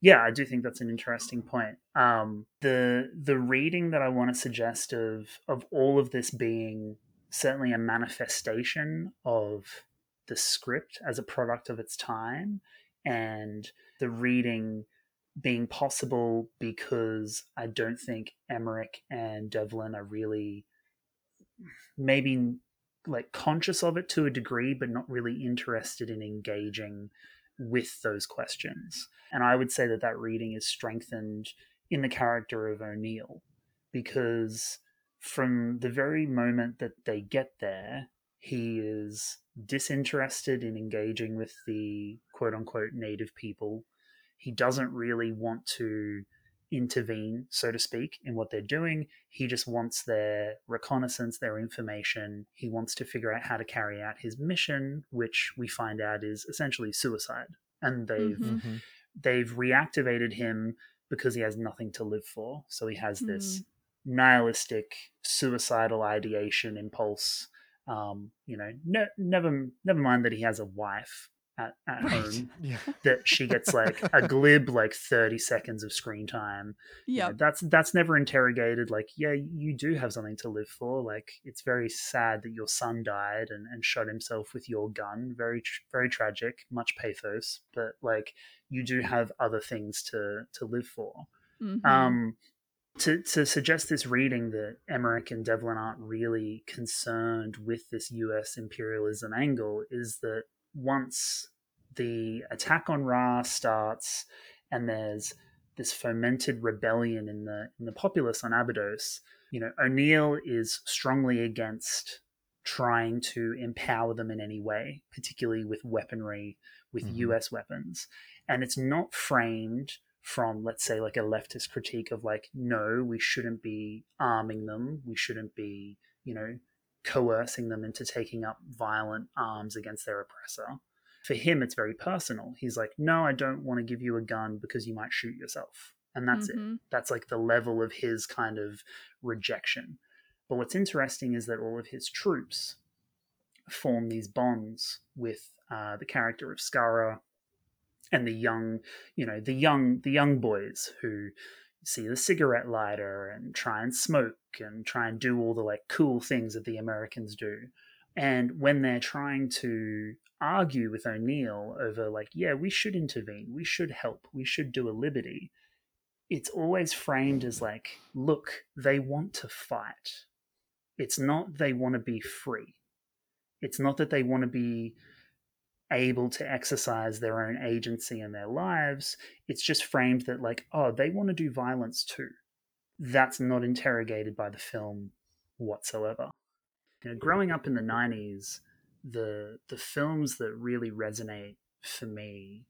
[0.01, 1.77] Yeah i do think that's an interesting point.
[1.95, 6.97] Um the the reading that i want to suggest of of all of this being
[7.29, 9.65] certainly a manifestation of
[10.27, 12.61] the script as a product of its time
[13.05, 14.85] and the reading
[15.39, 20.65] being possible because i don't think emmerich and devlin are really
[21.97, 22.55] maybe
[23.07, 27.09] like conscious of it to a degree but not really interested in engaging
[27.70, 31.49] with those questions and I would say that that reading is strengthened
[31.89, 33.41] in the character of O'Neill
[33.91, 34.80] because
[35.20, 38.09] from the very moment that they get there,
[38.39, 43.86] he is disinterested in engaging with the quote unquote native people.
[44.38, 46.24] He doesn't really want to
[46.72, 49.07] intervene, so to speak, in what they're doing.
[49.30, 52.45] He just wants their reconnaissance, their information.
[52.53, 56.24] He wants to figure out how to carry out his mission, which we find out
[56.24, 57.47] is essentially suicide.
[57.82, 58.61] And they've Mhm.
[58.61, 58.82] Mhm.
[59.22, 60.78] they've reactivated him
[61.09, 62.63] because he has nothing to live for.
[62.69, 63.63] So he has this
[64.05, 67.47] nihilistic, suicidal ideation impulse
[67.88, 71.30] Um, you know, ne- never never mind that he has a wife
[71.68, 72.12] at, at Right.
[72.12, 72.78] home Yeah.
[73.03, 76.76] that she gets like a glib like 30 seconds of screen time
[77.14, 81.01] you know, that's that's never interrogated like yeah you do have something to live for
[81.01, 85.34] like it's very sad that your son died and, and shot himself with your gun
[85.38, 88.34] very very tragic much pathos but like
[88.70, 91.28] you do have other things to to live for
[91.62, 91.82] Mhm.
[91.86, 92.36] um
[92.97, 98.57] to to suggest this reading that Emmerich and Devlin aren't really concerned with this US
[98.57, 100.43] imperialism angle is that
[100.74, 101.49] once
[101.95, 104.25] the attack on Ra starts
[104.71, 105.33] and there's
[105.77, 109.21] this fomented rebellion in the in the populace on Abydos,
[109.51, 112.21] you know, O'Neill is strongly against
[112.63, 116.57] trying to empower them in any way, particularly with weaponry,
[116.93, 117.15] with Mhm.
[117.17, 118.07] US weapons.
[118.47, 123.19] And it's not framed from, let's say, like a leftist critique of like, no, we
[123.19, 126.59] shouldn't be arming them, we shouldn't be, you know,
[127.03, 130.79] coercing them into taking up violent arms against their oppressor.
[131.24, 132.53] For him, it's very personal.
[132.57, 135.36] He's like, no, I don't want to give you a gun because you might shoot
[135.36, 135.93] yourself.
[136.15, 136.57] And that's it.
[136.57, 136.80] Mhm.
[136.89, 138.84] That's like the level of his kind of
[139.22, 139.99] rejection.
[140.49, 142.76] But what's interesting is that all of his troops
[143.69, 147.19] form these bonds with uh, the character of Skaara
[148.11, 148.80] and the young,
[149.15, 151.30] you know, the young, the young boys who
[151.86, 155.88] see the cigarette lighter and try and smoke and try and do all the like
[155.88, 157.69] cool things that the Americans do.
[158.16, 163.64] And when they're trying to argue with O'Neill over like, yeah, we should intervene, we
[163.64, 165.51] should help, we should do a liberty,
[166.30, 170.26] it's always framed as like, look, they want to fight.
[170.97, 172.76] It's not they want to be free.
[173.62, 174.95] It's not that they want to be
[175.91, 179.18] able to exercise their own agency in their lives.
[179.47, 182.30] It's just framed that, like, oh, they want to do violence too.
[182.97, 185.12] That's not interrogated by the film
[185.57, 186.30] whatsoever.
[187.03, 188.59] Know, growing up in the 90s,
[189.03, 192.65] the the films that really resonate for me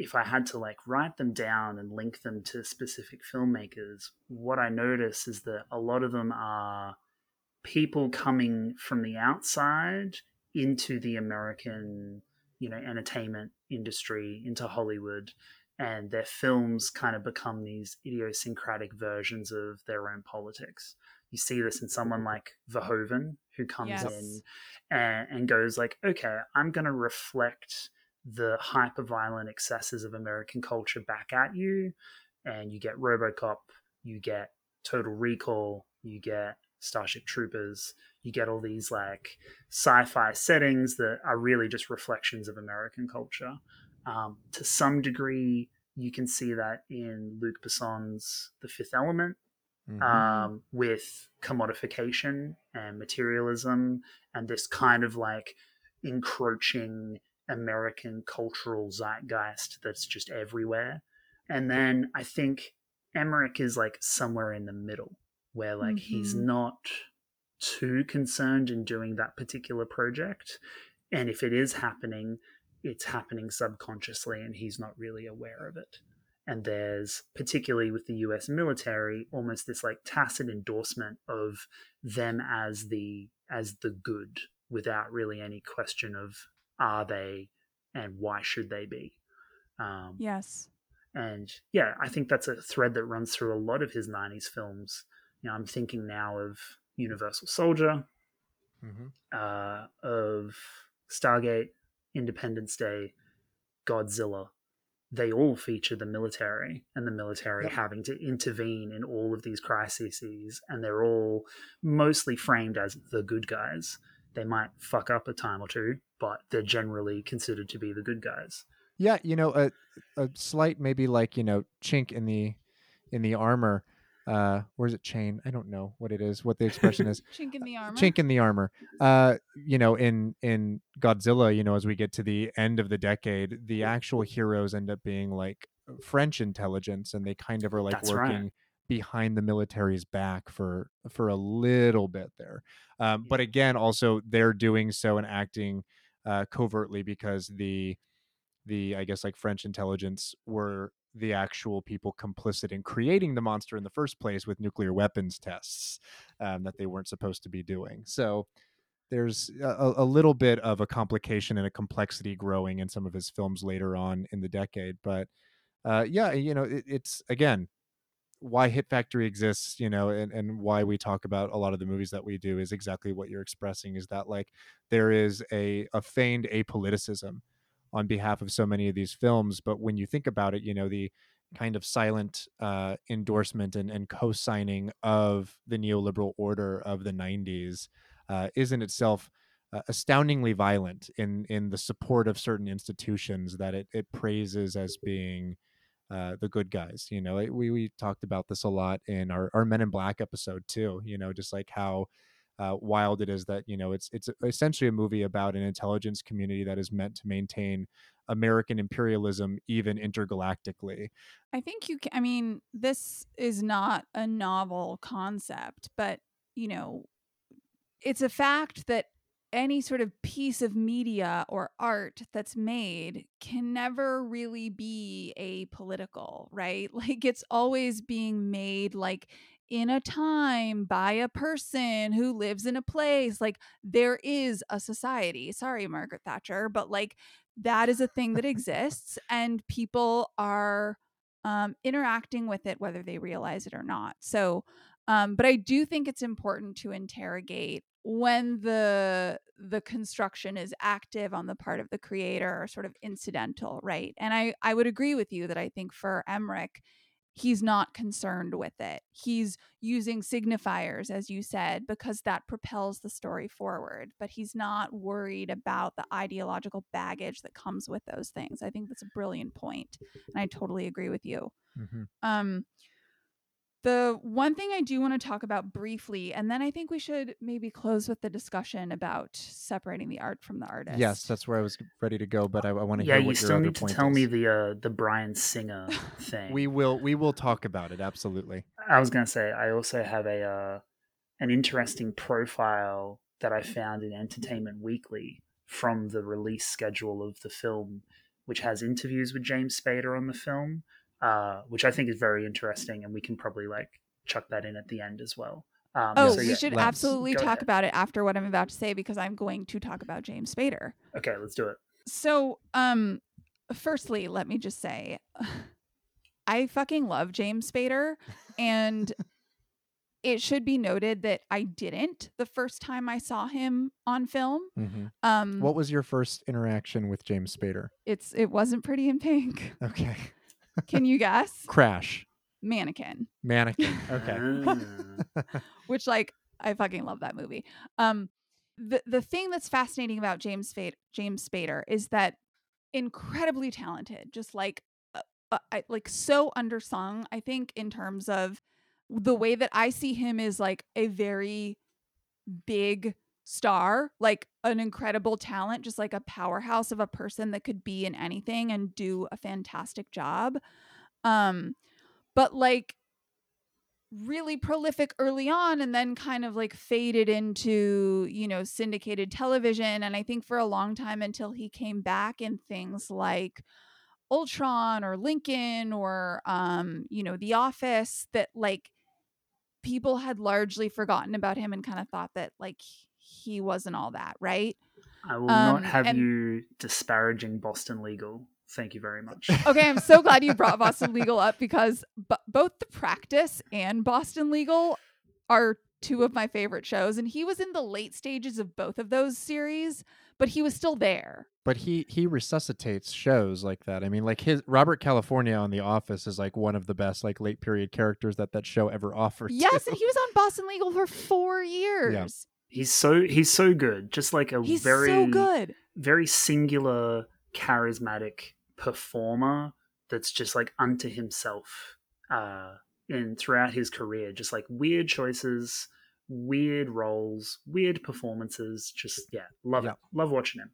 [0.00, 4.58] if I had to like write them down and link them to specific filmmakers, what
[4.58, 6.96] I notice is that a lot of them are
[7.62, 10.16] people coming from the outside
[10.54, 12.22] into the American,
[12.58, 15.32] you know, entertainment industry, into Hollywood,
[15.78, 20.94] and their films kind of become these idiosyncratic versions of their own politics.
[21.30, 24.12] You see this in someone like Verhoeven, who comes Yes.
[24.12, 24.42] in
[24.90, 27.90] and, and goes like, "Okay, I'm going to reflect."
[28.24, 31.92] the hyper violent excesses of American culture back at you,
[32.44, 33.56] and you get Robocop,
[34.02, 34.50] you get
[34.84, 39.38] Total Recall, you get Starship Troopers, you get all these like
[39.70, 43.56] sci fi settings that are really just reflections of American culture.
[44.06, 49.36] Um, to some degree, you can see that in Luc Besson's The Fifth Element,
[49.90, 50.02] Mhm.
[50.02, 54.02] um, with commodification and materialism
[54.34, 55.56] and this kind of like
[56.02, 57.18] encroaching
[57.48, 61.02] American cultural zeitgeist that's just everywhere.
[61.48, 62.74] And then I think
[63.14, 65.16] Emmerich is like somewhere in the middle
[65.52, 66.44] where like he's Mhm.
[66.44, 66.90] not
[67.58, 70.58] too concerned in doing that particular project.
[71.12, 72.38] And if it is happening,
[72.82, 76.00] it's happening subconsciously and he's not really aware of it.
[76.50, 81.68] And there's, particularly with the US military, almost this like tacit endorsement of
[82.02, 86.48] them as the as the good without really any question of
[86.78, 87.50] are they
[87.94, 89.12] and why should they be.
[89.78, 90.68] Um, Yes.
[91.14, 94.48] and yeah, I think that's a thread that runs through a lot of his 90s
[94.48, 95.04] films.
[95.42, 96.58] You know, I'm thinking now of
[96.96, 98.04] Universal Soldier,
[98.84, 99.12] Mhm.
[99.32, 100.56] uh, of
[101.08, 101.70] Stargate,
[102.14, 103.14] Independence Day,
[103.86, 104.50] Godzilla.
[105.12, 107.72] They all feature the military and the military Yep.
[107.72, 111.46] having to intervene in all of these crises, and they're all
[111.82, 113.98] mostly framed as the good guys.
[114.34, 118.02] They might fuck up a time or two, but they're generally considered to be the
[118.02, 118.64] good guys.
[118.98, 119.72] Yeah, you know, a
[120.16, 122.54] a slight maybe like you know chink in the
[123.10, 123.82] in the armor.
[124.26, 125.40] Uh, or is it chain?
[125.44, 126.44] I don't know what it is.
[126.44, 127.22] What the expression is.
[127.36, 127.96] Chink in the armor.
[127.96, 128.70] chink in the armor
[129.00, 132.88] uh you know in in godzilla you know as we get to the end of
[132.88, 135.66] the decade the actual heroes end up being like
[136.02, 138.30] french intelligence and they kind of are like That's right.
[138.30, 138.50] working
[138.88, 142.62] behind the military's back for for a little bit there
[142.98, 145.82] um, but again also they're doing so and acting
[146.26, 147.96] uh covertly because the
[148.66, 153.76] the i guess like french intelligence were the actual people complicit in creating the monster
[153.76, 156.00] in the first place with nuclear weapons tests
[156.40, 158.02] um, that they weren't supposed to be doing.
[158.04, 158.46] So
[159.10, 163.12] there's a, a little bit of a complication and a complexity growing in some of
[163.12, 164.96] his films later on in the decade.
[165.02, 165.26] But
[165.84, 167.68] uh, yeah, you know, it, it's again
[168.40, 171.78] why Hit Factory exists, you know, and, and why we talk about a lot of
[171.78, 174.48] the movies that we do is exactly what you're expressing is that like
[174.90, 177.42] there is a, a feigned apoliticism
[177.92, 179.60] on behalf of so many of these films.
[179.60, 181.10] But when you think about it, you know, the
[181.54, 187.12] kind of silent uh, endorsement and, and co signing of the neoliberal order of the
[187.12, 187.88] 90s
[188.28, 189.30] uh, is in itself
[189.72, 194.96] uh, astoundingly violent in, in the support of certain institutions that it, it praises as
[194.96, 195.56] being.
[196.12, 199.48] Uh, the good guys, you know, we we talked about this a lot in our,
[199.54, 201.00] our Men in Black episode too.
[201.04, 202.06] You know, just like how
[202.60, 206.20] uh, wild it is that you know it's it's essentially a movie about an intelligence
[206.20, 207.86] community that is meant to maintain
[208.28, 211.08] American imperialism even intergalactically.
[211.52, 216.20] I think you can, I mean, this is not a novel concept, but
[216.54, 217.06] you know,
[218.02, 219.06] it's a fact that
[219.52, 225.64] any sort of piece of media or art that's made can never really be a
[225.66, 226.88] political, right?
[226.94, 229.28] Like it's always being made like
[229.70, 233.40] in a time by a person who lives in a place.
[233.40, 235.52] Like there is a society.
[235.52, 237.16] Sorry, Margaret Thatcher, but like
[237.56, 240.98] that is a thing that exists and people are
[241.44, 244.16] um, interacting with it whether they realize it or not.
[244.20, 244.64] So,
[245.08, 251.34] um, but I do think it's important to interrogate when the the construction is active
[251.34, 254.86] on the part of the creator or sort of incidental right and i i would
[254.86, 256.80] agree with you that i think for emmerich
[257.34, 259.02] he's not concerned with it.
[259.12, 264.92] He's using signifiers as you said because that propels the story forward but he's not
[264.92, 268.62] worried about the ideological baggage that comes with those things.
[268.62, 269.96] I think that's a brilliant point
[270.34, 271.50] and i totally agree with you.
[271.78, 272.02] Mm-hmm.
[272.22, 272.64] um
[273.82, 276.98] the one thing I do want to talk about briefly, and then I think we
[276.98, 280.98] should maybe close with the discussion about separating the art from the artist.
[280.98, 283.22] Yes, that's where I was ready to go, but I, I want to yeah, hear
[283.22, 284.14] you what still your other need to tell is.
[284.14, 285.88] me the uh, the Bryan Singer
[286.20, 286.52] thing.
[286.52, 288.64] We will we will talk about it absolutely.
[288.88, 290.78] I was going to say I also have a uh,
[291.40, 297.48] an interesting profile that I found in Entertainment Weekly from the release schedule of the
[297.48, 298.02] film,
[298.44, 300.82] which has interviews with James Spader on the film,
[301.22, 303.88] uh, which I think is very interesting, and we can probably like
[304.26, 305.64] chuck that in at the end as well.
[305.94, 307.62] Um, Oh, so, we yeah, should absolutely talk ahead.
[307.62, 310.54] about it after what I'm about to say because I'm going to talk about James
[310.54, 310.92] Spader.
[311.16, 311.76] Okay, let's do it.
[312.06, 313.20] So, um,
[313.74, 315.18] firstly, let me just say,
[316.46, 318.14] I fucking love James Spader,
[318.58, 319.12] and
[320.22, 324.62] it should be noted that I didn't the first time I saw him on film.
[324.76, 327.88] hmm Um, What was your first interaction with James Spader?
[328.06, 329.72] it's it wasn't Pretty in Pink.
[329.82, 330.16] Okay,
[330.86, 331.52] Can you guess?
[331.66, 332.26] Crash,
[332.62, 333.26] Mannequin.
[333.42, 333.98] Mannequin.
[334.10, 334.38] Okay,
[335.36, 335.44] Ah.
[335.86, 337.64] which like I fucking love that movie.
[337.98, 338.28] Um
[338.78, 342.34] the the thing that's fascinating about James Spade James Spader is that
[342.92, 344.82] incredibly talented, just like
[345.14, 345.20] uh,
[345.52, 348.60] uh, I, like so undersung, I think in terms of
[349.08, 351.76] the way that I see him is like a very
[352.66, 353.14] big
[353.50, 358.06] star, like an incredible talent, just like a powerhouse of a person that could be
[358.06, 360.56] in anything and do a fantastic job.
[361.24, 361.74] Um
[362.34, 362.94] but like
[364.12, 370.02] really prolific early on and then kind of like faded into, you know, syndicated television.
[370.02, 373.62] And I think for a long time until he came back in things like
[374.30, 378.90] Ultron or Lincoln or, um, you know, The Office, that like
[379.82, 382.80] people had largely forgotten about him and kind of thought that like
[383.30, 384.76] he wasn't all that, right?
[385.28, 388.46] I will Um, not have and- you disparaging Boston Legal.
[388.70, 389.50] Thank you very much.
[389.66, 394.04] Okay, I'm so glad you brought Boston Legal up because b- both The Practice and
[394.04, 394.98] Boston Legal
[395.48, 397.18] are two of my favorite shows.
[397.18, 400.04] And he was in the late stages of both of those series,
[400.38, 401.48] but he was still there.
[401.64, 404.02] but he he resuscitates shows like that.
[404.02, 407.22] I mean, like his Robert California on The Office is like one of the best
[407.22, 409.50] like late period characters that that show ever offered.
[409.50, 409.90] Yes, too.
[409.90, 412.46] and he was on Boston Legal for four years.
[412.70, 414.10] He's so he's so good.
[414.12, 415.74] Just like a He's very so good.
[415.96, 419.72] very singular, charismatic performer
[420.08, 421.96] that's just like unto himself
[422.30, 422.74] uh
[423.08, 424.32] in throughout his career.
[424.32, 425.88] Just like weird choices,
[426.28, 428.92] weird roles, weird performances.
[428.94, 429.90] Just yeah, love Yeah.
[429.92, 429.96] it.
[430.14, 430.70] Love watching him.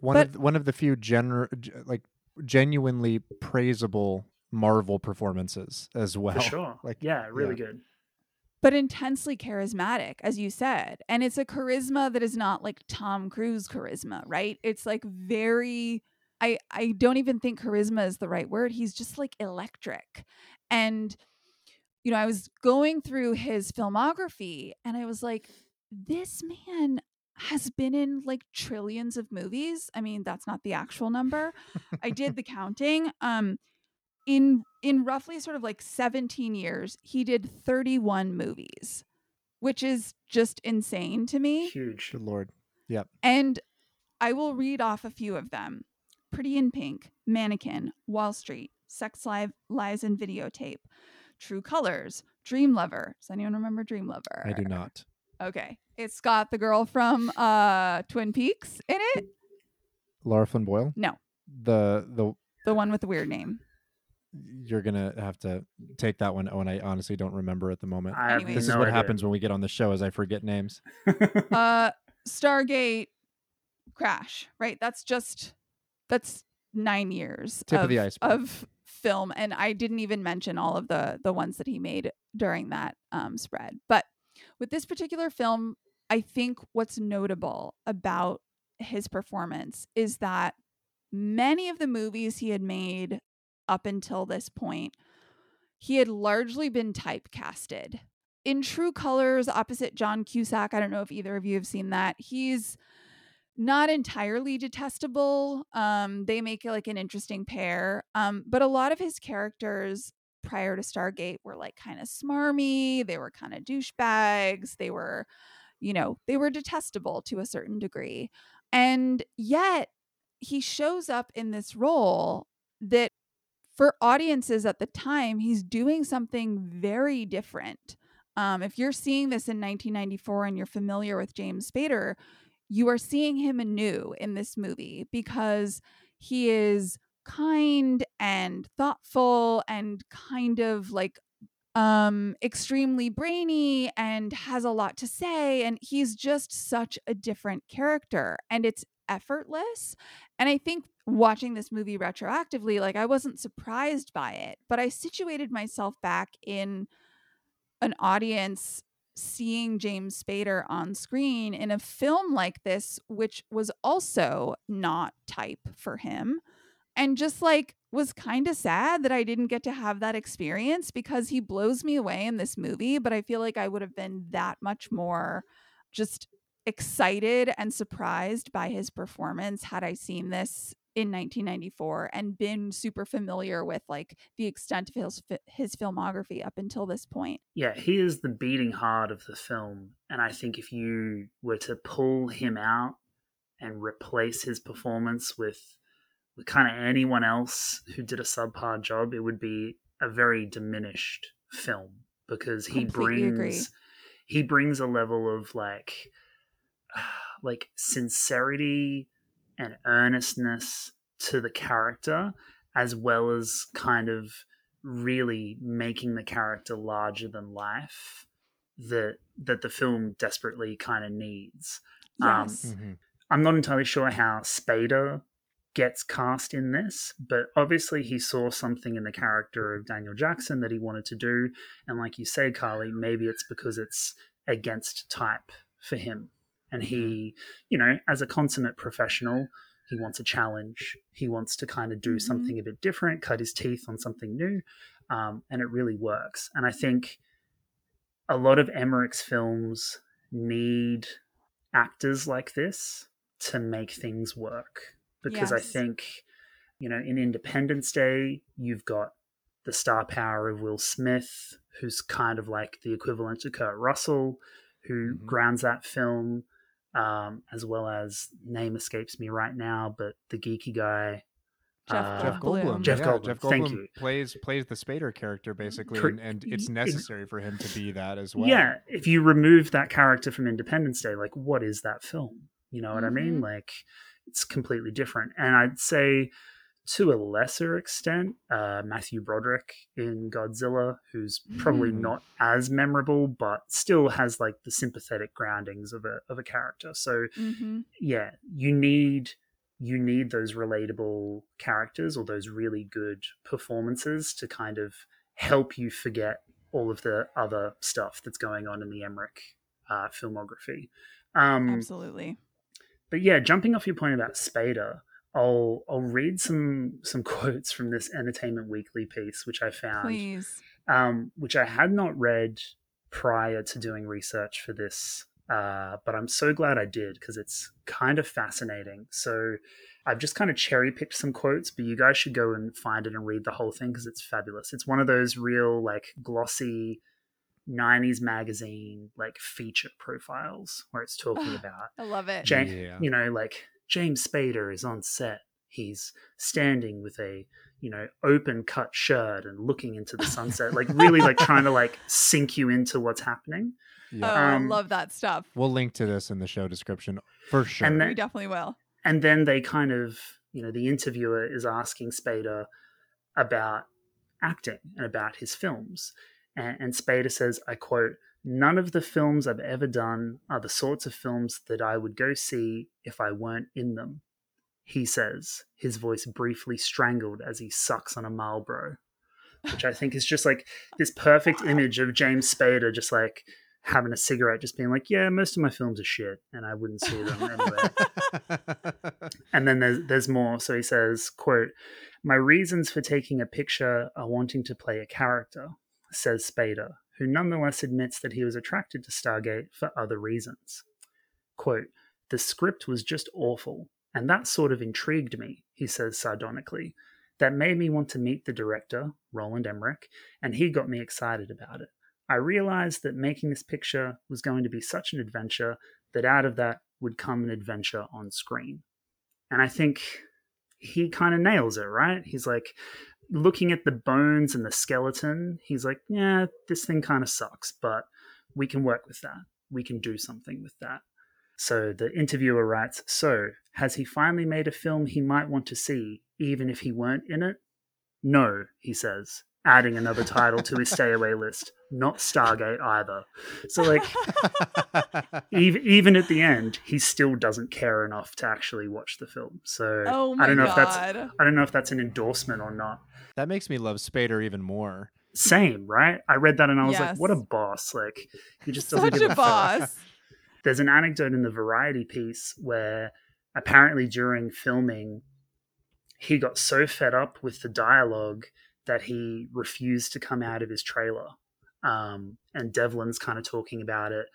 [0.00, 1.48] one But- of one of the few gener-
[1.86, 2.02] like
[2.44, 6.34] genuinely praisable Marvel performances as well.
[6.36, 6.78] For sure.
[6.84, 7.66] Like yeah, really yeah.
[7.66, 7.80] good.
[8.62, 11.02] But intensely charismatic, as you said.
[11.08, 14.58] And it's a charisma that is not like Tom Cruise charisma, right?
[14.62, 16.02] It's like very
[16.40, 18.72] I I don't even think charisma is the right word.
[18.72, 20.24] He's just like electric.
[20.70, 21.14] And
[22.04, 25.48] you know, I was going through his filmography and I was like
[25.90, 27.00] this man
[27.34, 29.90] has been in like trillions of movies.
[29.94, 31.52] I mean, that's not the actual number.
[32.02, 33.10] I did the counting.
[33.20, 33.58] Um
[34.26, 39.04] in in roughly sort of like 17 years, he did 31 movies,
[39.60, 41.68] which is just insane to me.
[41.68, 42.10] Huge.
[42.12, 42.50] Good lord.
[42.88, 43.08] Yep.
[43.22, 43.60] And
[44.20, 45.82] I will read off a few of them.
[46.32, 50.78] Pretty in Pink, Mannequin, Wall Street, Sex Live, Lies and Videotape,
[51.38, 53.14] True Colors, Dream Lover.
[53.20, 54.42] Does anyone remember Dream Lover?
[54.44, 55.04] I do not.
[55.40, 55.76] Okay.
[55.96, 59.26] It's got the girl from uh Twin Peaks in it.
[60.24, 60.92] Lara Flynn Boyle.
[60.96, 61.16] No.
[61.62, 62.32] The the
[62.64, 63.60] The one with the weird name.
[64.64, 65.64] You're gonna have to
[65.98, 66.48] take that one.
[66.50, 68.16] Oh, and I honestly don't remember at the moment.
[68.16, 68.54] I have Anyways.
[68.56, 68.94] this is what idea.
[68.94, 70.80] happens when we get on the show, is I forget names.
[71.52, 71.90] Uh
[72.28, 73.08] Stargate
[73.94, 74.78] Crash, right?
[74.80, 75.54] That's just
[76.08, 76.44] that's
[76.74, 78.30] 9 years Tip of the iceberg.
[78.30, 82.12] of film and I didn't even mention all of the the ones that he made
[82.36, 83.78] during that um spread.
[83.88, 84.04] But
[84.58, 85.76] with this particular film,
[86.08, 88.40] I think what's notable about
[88.78, 90.54] his performance is that
[91.12, 93.20] many of the movies he had made
[93.68, 94.96] up until this point,
[95.78, 98.00] he had largely been typecasted.
[98.44, 101.90] In True Colors, opposite John Cusack, I don't know if either of you have seen
[101.90, 102.16] that.
[102.18, 102.76] He's
[103.56, 105.66] not entirely detestable.
[105.72, 108.04] Um, they make like an interesting pair.
[108.14, 110.12] Um, but a lot of his characters
[110.42, 113.06] prior to Stargate were like kind of smarmy.
[113.06, 114.76] They were kind of douchebags.
[114.78, 115.26] They were,
[115.80, 118.30] you know, they were detestable to a certain degree.
[118.72, 119.88] And yet
[120.40, 122.46] he shows up in this role
[122.80, 123.12] that
[123.82, 127.96] for audiences at the time, he's doing something very different.
[128.36, 132.14] Um, if you're seeing this in 1994 and you're familiar with James Spader,
[132.68, 135.80] you are seeing him anew in this movie because
[136.16, 141.18] he is kind and thoughtful and kind of like
[141.74, 147.64] um extremely brainy and has a lot to say and he's just such a different
[147.66, 149.96] character and it's effortless
[150.38, 154.88] and i think watching this movie retroactively like i wasn't surprised by it but i
[154.88, 156.86] situated myself back in
[157.80, 158.82] an audience
[159.16, 165.60] seeing James Spader on screen in a film like this, which was also not type
[165.76, 166.40] for him.
[166.96, 170.90] And just like was kind of sad that I didn't get to have that experience
[170.90, 172.98] because he blows me away in this movie.
[172.98, 175.44] But I feel like I would have been that much more
[175.90, 176.26] just
[176.66, 183.06] excited and surprised by his performance had I seen this in 1994 and been super
[183.06, 187.40] familiar with like the extent of his his filmography up until this point.
[187.54, 189.92] yeah, he is the beating heart of the film.
[190.10, 192.96] And I think if you were to pull him out
[193.58, 195.76] and replace his performance with,
[196.36, 200.44] with kind of anyone else who did a subpar job, it would be a very
[200.44, 203.36] diminished film because he Completely agree.
[203.36, 203.70] brings
[204.26, 205.92] he brings a level of like
[207.42, 209.08] like sincerity
[209.58, 212.34] and earnestness to the character
[212.74, 214.32] as well as kind of
[214.82, 218.26] really making the character larger than life
[218.78, 221.80] that that the film desperately kind of needs.
[222.20, 222.74] Um, Yes.
[222.74, 222.96] Mhm.
[223.30, 225.22] I'm not entirely sure how Spader
[225.74, 230.60] gets cast in this, but obviously he saw something in the character of Daniel Jackson
[230.60, 231.50] that he wanted to do,
[231.86, 234.14] and like you say, Carly, maybe it's because it's
[234.46, 235.50] against type
[235.80, 236.30] for him,
[236.72, 237.34] and he,
[237.68, 239.46] you know, as a consummate professional,
[239.88, 240.96] he wants a challenge.
[241.12, 242.22] He wants to kind of do Mhm.
[242.22, 244.62] something a bit different, cut his teeth on something new,
[245.10, 246.50] um, and it really works.
[246.54, 247.20] And I think
[248.28, 250.00] a lot of Emmerich's films
[250.30, 251.06] need
[251.74, 253.08] actors like this
[253.38, 256.24] to make things work because I think
[256.78, 259.14] you know in Independence Day you've got
[259.64, 264.38] the star power of Will Smith who's kind of like the equivalent to Kurt Russell
[264.84, 265.26] who Mhm.
[265.26, 266.44] grounds that film
[266.94, 271.22] um, as well as name escapes me right now but the geeky guy
[271.90, 272.62] Jeff uh, Jeff Goldblum.
[272.62, 272.82] Goldblum.
[272.82, 273.86] Jeff yeah, Goldblum, Jeff thank Goldblum you.
[273.96, 278.18] plays plays the Spader character basically, and, and it's necessary for him to be that
[278.18, 278.48] as well.
[278.48, 282.42] Yeah, if you remove that character from Independence Day, like what is that film?
[282.70, 283.40] You know what I mean?
[283.40, 283.42] Mhm.
[283.42, 283.72] Like
[284.26, 285.32] it's completely different.
[285.36, 286.30] And I'd say
[286.84, 292.00] to a lesser extent, uh, Matthew Broderick in Godzilla, who's probably Mm.
[292.00, 296.92] not as memorable, but still has like the sympathetic groundings of a of a character.
[296.94, 299.30] So hmm yeah, you need
[299.78, 304.94] you need those relatable characters or those really good performances to kind of
[305.34, 306.42] help you forget
[306.72, 309.40] all of the other stuff that's going on in the Emmerich
[309.90, 310.88] uh, filmography.
[311.34, 312.38] Um, Absolutely.
[313.10, 315.00] but yeah, jumping off your point about Spader,
[315.34, 320.60] I'll I'll read some some quotes from this Entertainment Weekly piece, which I found Please.
[320.88, 322.60] um, which I had not read
[323.10, 327.72] prior to doing research for this Uh, but I'm so glad I did because it's
[327.84, 329.06] kind of fascinating.
[329.10, 329.56] So
[330.06, 333.06] I've just kind of cherry picked some quotes, but you guys should go and find
[333.06, 334.72] it and read the whole thing because it's fabulous.
[334.72, 337.00] It's one of those real, like, glossy
[337.68, 342.48] 90s magazine, like, feature profiles where it's talking about I love it.
[342.50, 342.98] Ja- Yeah.
[343.00, 345.40] you know, like James Spader is on set.
[345.68, 347.46] He's standing with a,
[347.82, 351.70] you know, open cut shirt and looking into the sunset, like really like trying to
[351.70, 353.74] like sink you into what's happening.
[354.14, 354.32] Oh, Yeah.
[354.32, 355.44] I Um, love that stuff.
[355.54, 357.18] we'll link to this in the show description
[357.50, 357.86] for sure.
[357.86, 358.76] And then- we definitely will.
[359.04, 360.18] And then they kind of,
[360.54, 362.64] you know, the interviewer is asking Spader
[363.36, 363.88] about
[364.42, 366.12] acting and about his films.
[366.56, 368.12] And, and Spader says, I quote,
[368.44, 372.16] None of the films I've ever done are the sorts of films that I would
[372.16, 374.22] go see if I weren't in them.
[374.84, 378.96] He says, his voice briefly strangled as he sucks on a Marlboro,
[379.70, 380.66] which I think is just like
[380.98, 383.44] this perfect image of James Spader just like
[383.82, 386.74] having a cigarette, just being like, Yeah, most of my films are shit, and I
[386.74, 387.88] wouldn't see them anyway
[389.52, 391.68] and then there's there's more so he says quote
[392.22, 395.70] my reasons for taking a picture are wanting to play a character
[396.10, 400.84] says spader who nonetheless admits that he was attracted to stargate for other reasons.
[401.56, 401.86] Quote
[402.30, 406.94] the script was just awful and that sort of intrigued me he says sardonically.
[407.38, 410.08] That made me want to meet the director roland emmerich
[410.42, 411.88] and he got me excited about it.
[412.28, 415.76] I realized that making this picture was going to be such an adventure
[416.14, 418.82] that out of that would come an adventure on screen.
[419.50, 420.00] And I think
[420.78, 422.22] he kind of nails it, right?
[422.24, 422.74] He's like
[423.30, 425.58] looking at the bones and the skeleton.
[425.64, 428.04] He's like, yeah, this thing kind of sucks, but
[428.54, 429.44] we can work with that.
[429.70, 431.00] We can do something with that.
[431.56, 435.76] So the interviewer writes, So, has he finally made a film he might want to
[435.76, 437.56] see, even if he weren't in it?
[438.22, 441.72] No, he says, adding another title to his stay away list.
[441.90, 443.22] Not Stargate either.
[443.68, 444.02] So, like,
[445.52, 449.60] even, even at the end, he still doesn't care enough to actually watch the film.
[449.64, 450.70] So Oh I don't know god.
[450.70, 453.00] if that's I don't know if that's an endorsement or not.
[453.36, 455.10] That makes me love Spader even more.
[455.34, 456.20] Same, right?
[456.28, 457.94] I read that and I was like, what a boss!
[457.94, 458.28] Like
[458.64, 459.80] he just doesn't Such give a a fuck.
[459.80, 459.96] boss.
[460.64, 463.12] There's an anecdote in the Variety piece where
[463.56, 465.22] apparently during filming,
[466.18, 468.46] he got so fed up with the dialogue
[468.86, 471.28] that he refused to come out of his trailer.
[471.82, 474.26] Um, and Devlin's kind of talking about it,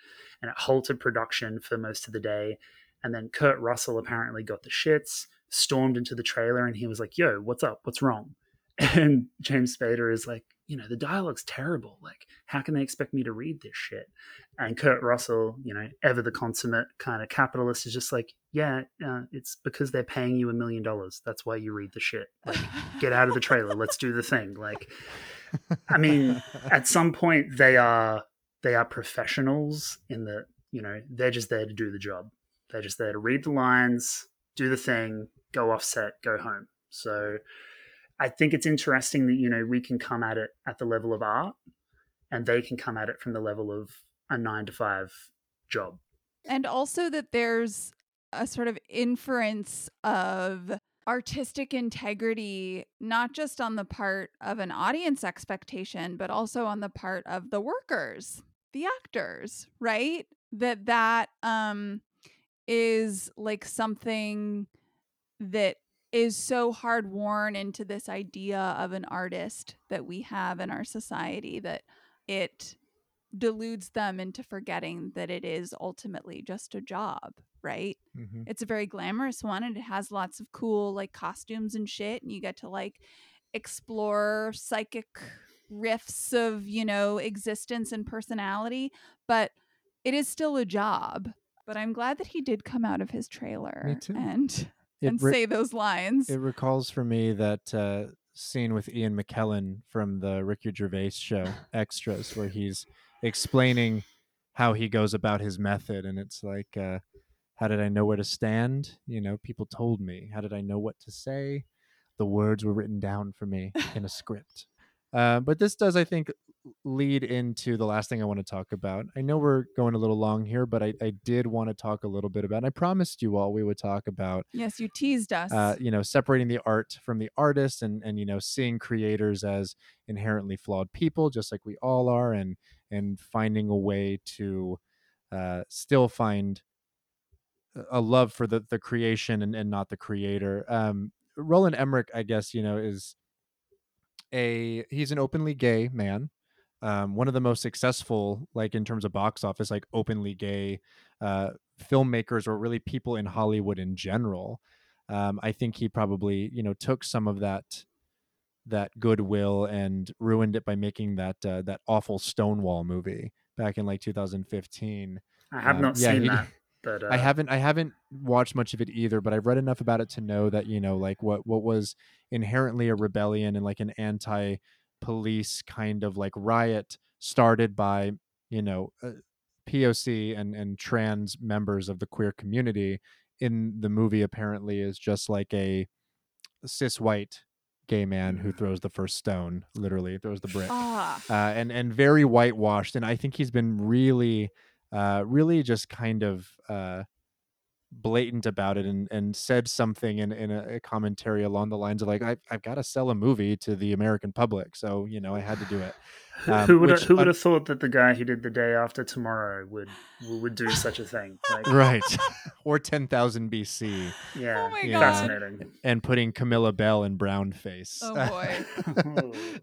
[0.42, 2.58] and it halted production for most of the day.
[3.04, 7.00] And then Kurt Russell apparently got the shits, stormed into the trailer, and he was
[7.00, 7.82] like, "Yo, what's up?
[7.84, 8.36] What's wrong?"
[8.96, 11.98] And James Spader is like, "You know, the dialogue's terrible.
[12.02, 14.10] Like, how can they expect me to read this shit?"
[14.60, 18.84] And Kurt Russell, you know, ever the consummate kind of capitalist, is just like, "Yeah,
[19.04, 21.22] uh, it's because they're paying you a million dollars.
[21.26, 22.28] That's why you read the shit.
[22.46, 22.60] Like,
[23.00, 23.74] get out of the trailer.
[23.74, 24.88] Let's do the thing." Like,
[25.90, 28.24] I mean, at some point they are
[28.64, 32.30] they are professionals in that you know they're just there to do the job
[32.70, 37.38] they're just there to read the lines do the thing go offset, go home so
[38.20, 41.14] i think it's interesting that you know we can come at it at the level
[41.14, 41.56] of art
[42.32, 43.90] and they can come at it from the level of
[44.30, 45.14] a nine to five
[45.70, 45.98] job.
[46.46, 47.94] And also that there's
[48.34, 55.24] a sort of inference of artistic integrity not just on the part of an audience
[55.24, 60.28] expectation but also on the part of the workers the actors right?
[60.52, 62.02] That that um
[62.68, 64.68] is like something
[65.40, 65.78] that
[66.12, 70.84] is so hard worn into this idea of an artist that we have in our
[70.84, 71.84] society that
[72.28, 72.76] it
[73.38, 77.98] deludes them into forgetting that it is ultimately just a job, right?
[78.18, 78.46] Mhm.
[78.48, 82.24] It's a very glamorous one and it has lots of cool like costumes and shit
[82.24, 83.02] and you get to like
[83.54, 85.08] explore psychic
[85.70, 88.92] rifts of, you know, existence and personality,
[89.28, 89.52] but
[90.06, 91.34] it is still a job.
[91.66, 94.16] But I'm glad that he did come out of his trailer too.
[94.16, 94.72] and
[95.02, 96.30] It and re- say those lines.
[96.30, 101.46] It recalls for me that uh, scene with Ian McKellen from the Ricky Gervais show
[101.74, 102.86] Extras, where he's
[103.24, 104.04] explaining
[104.54, 107.00] how he goes about his method, and it's like, uh,
[107.56, 108.92] how did I know where to stand?
[109.06, 110.30] You know, people told me.
[110.34, 111.66] How did I know what to say?
[112.18, 114.66] The words were written down for me in a script.
[115.18, 116.32] Uh, but this does, I think,
[116.84, 119.06] lead into the last thing I want to talk about.
[119.16, 122.04] I know we're going a little long here, but I, I did want to talk
[122.04, 122.58] a little bit about.
[122.58, 125.52] And I promised you all we would talk about yes, you teased us.
[125.52, 129.44] uh, you know separating the art from the artist and and you know seeing creators
[129.44, 129.76] as
[130.08, 132.58] inherently flawed people just like we all are and
[132.92, 134.78] and finding a way to
[135.32, 136.62] uh, still find
[137.76, 142.10] a- a love for the the creation and, and not the creator um roland emmerich
[142.14, 143.16] i guess you know is
[144.34, 146.30] a he's an openly gay man
[146.82, 150.80] um one of the most successful like in terms of box office like openly gay
[151.22, 151.50] uh,
[151.82, 154.62] filmmakers or really people in Hollywood in general.
[155.10, 157.86] Um, I think he probably you know took some of that
[158.66, 163.86] that goodwill and ruined it by making that uh, that awful Stonewall movie back in
[163.86, 165.22] like 2015.
[165.52, 166.50] I have Um, not yeah, seen he- that,
[166.88, 169.82] but uh, I haven't I haven't watched much of it either, but I've read enough
[169.82, 171.96] about it to know that you know like what what was
[172.32, 178.12] inherently a rebellion and like an anti-police kind of like riot started by
[178.50, 179.12] you know uh,
[179.70, 183.00] POC and and trans members of the queer community
[183.40, 185.88] in the movie apparently is just like a
[186.66, 187.42] cis white
[187.88, 191.22] gay man who throws the first stone literally throws the brick Ah.
[191.30, 192.96] uh, and and very whitewashed.
[192.96, 194.50] And I think he's been really,
[194.92, 197.04] uh, really just kind of uh,
[197.92, 202.02] blatant about it and and said something in in a, a commentary along the lines
[202.02, 205.22] of like I've I've got to sell a movie to the American public, so you
[205.22, 205.94] know I had to do it.
[206.44, 208.44] who, um, who would which who would un- have thought that the guy who did
[208.44, 209.88] the day after tomorrow would
[210.42, 211.40] would do such a thing?
[211.50, 212.04] Like, Right,
[212.66, 215.00] or ten thousand BC, yeah, Oh my Yeah.
[215.00, 215.14] God.
[215.14, 215.72] fascinating.
[215.84, 218.00] and putting Camilla Belle in brown face.
[218.04, 218.66] Oh boy.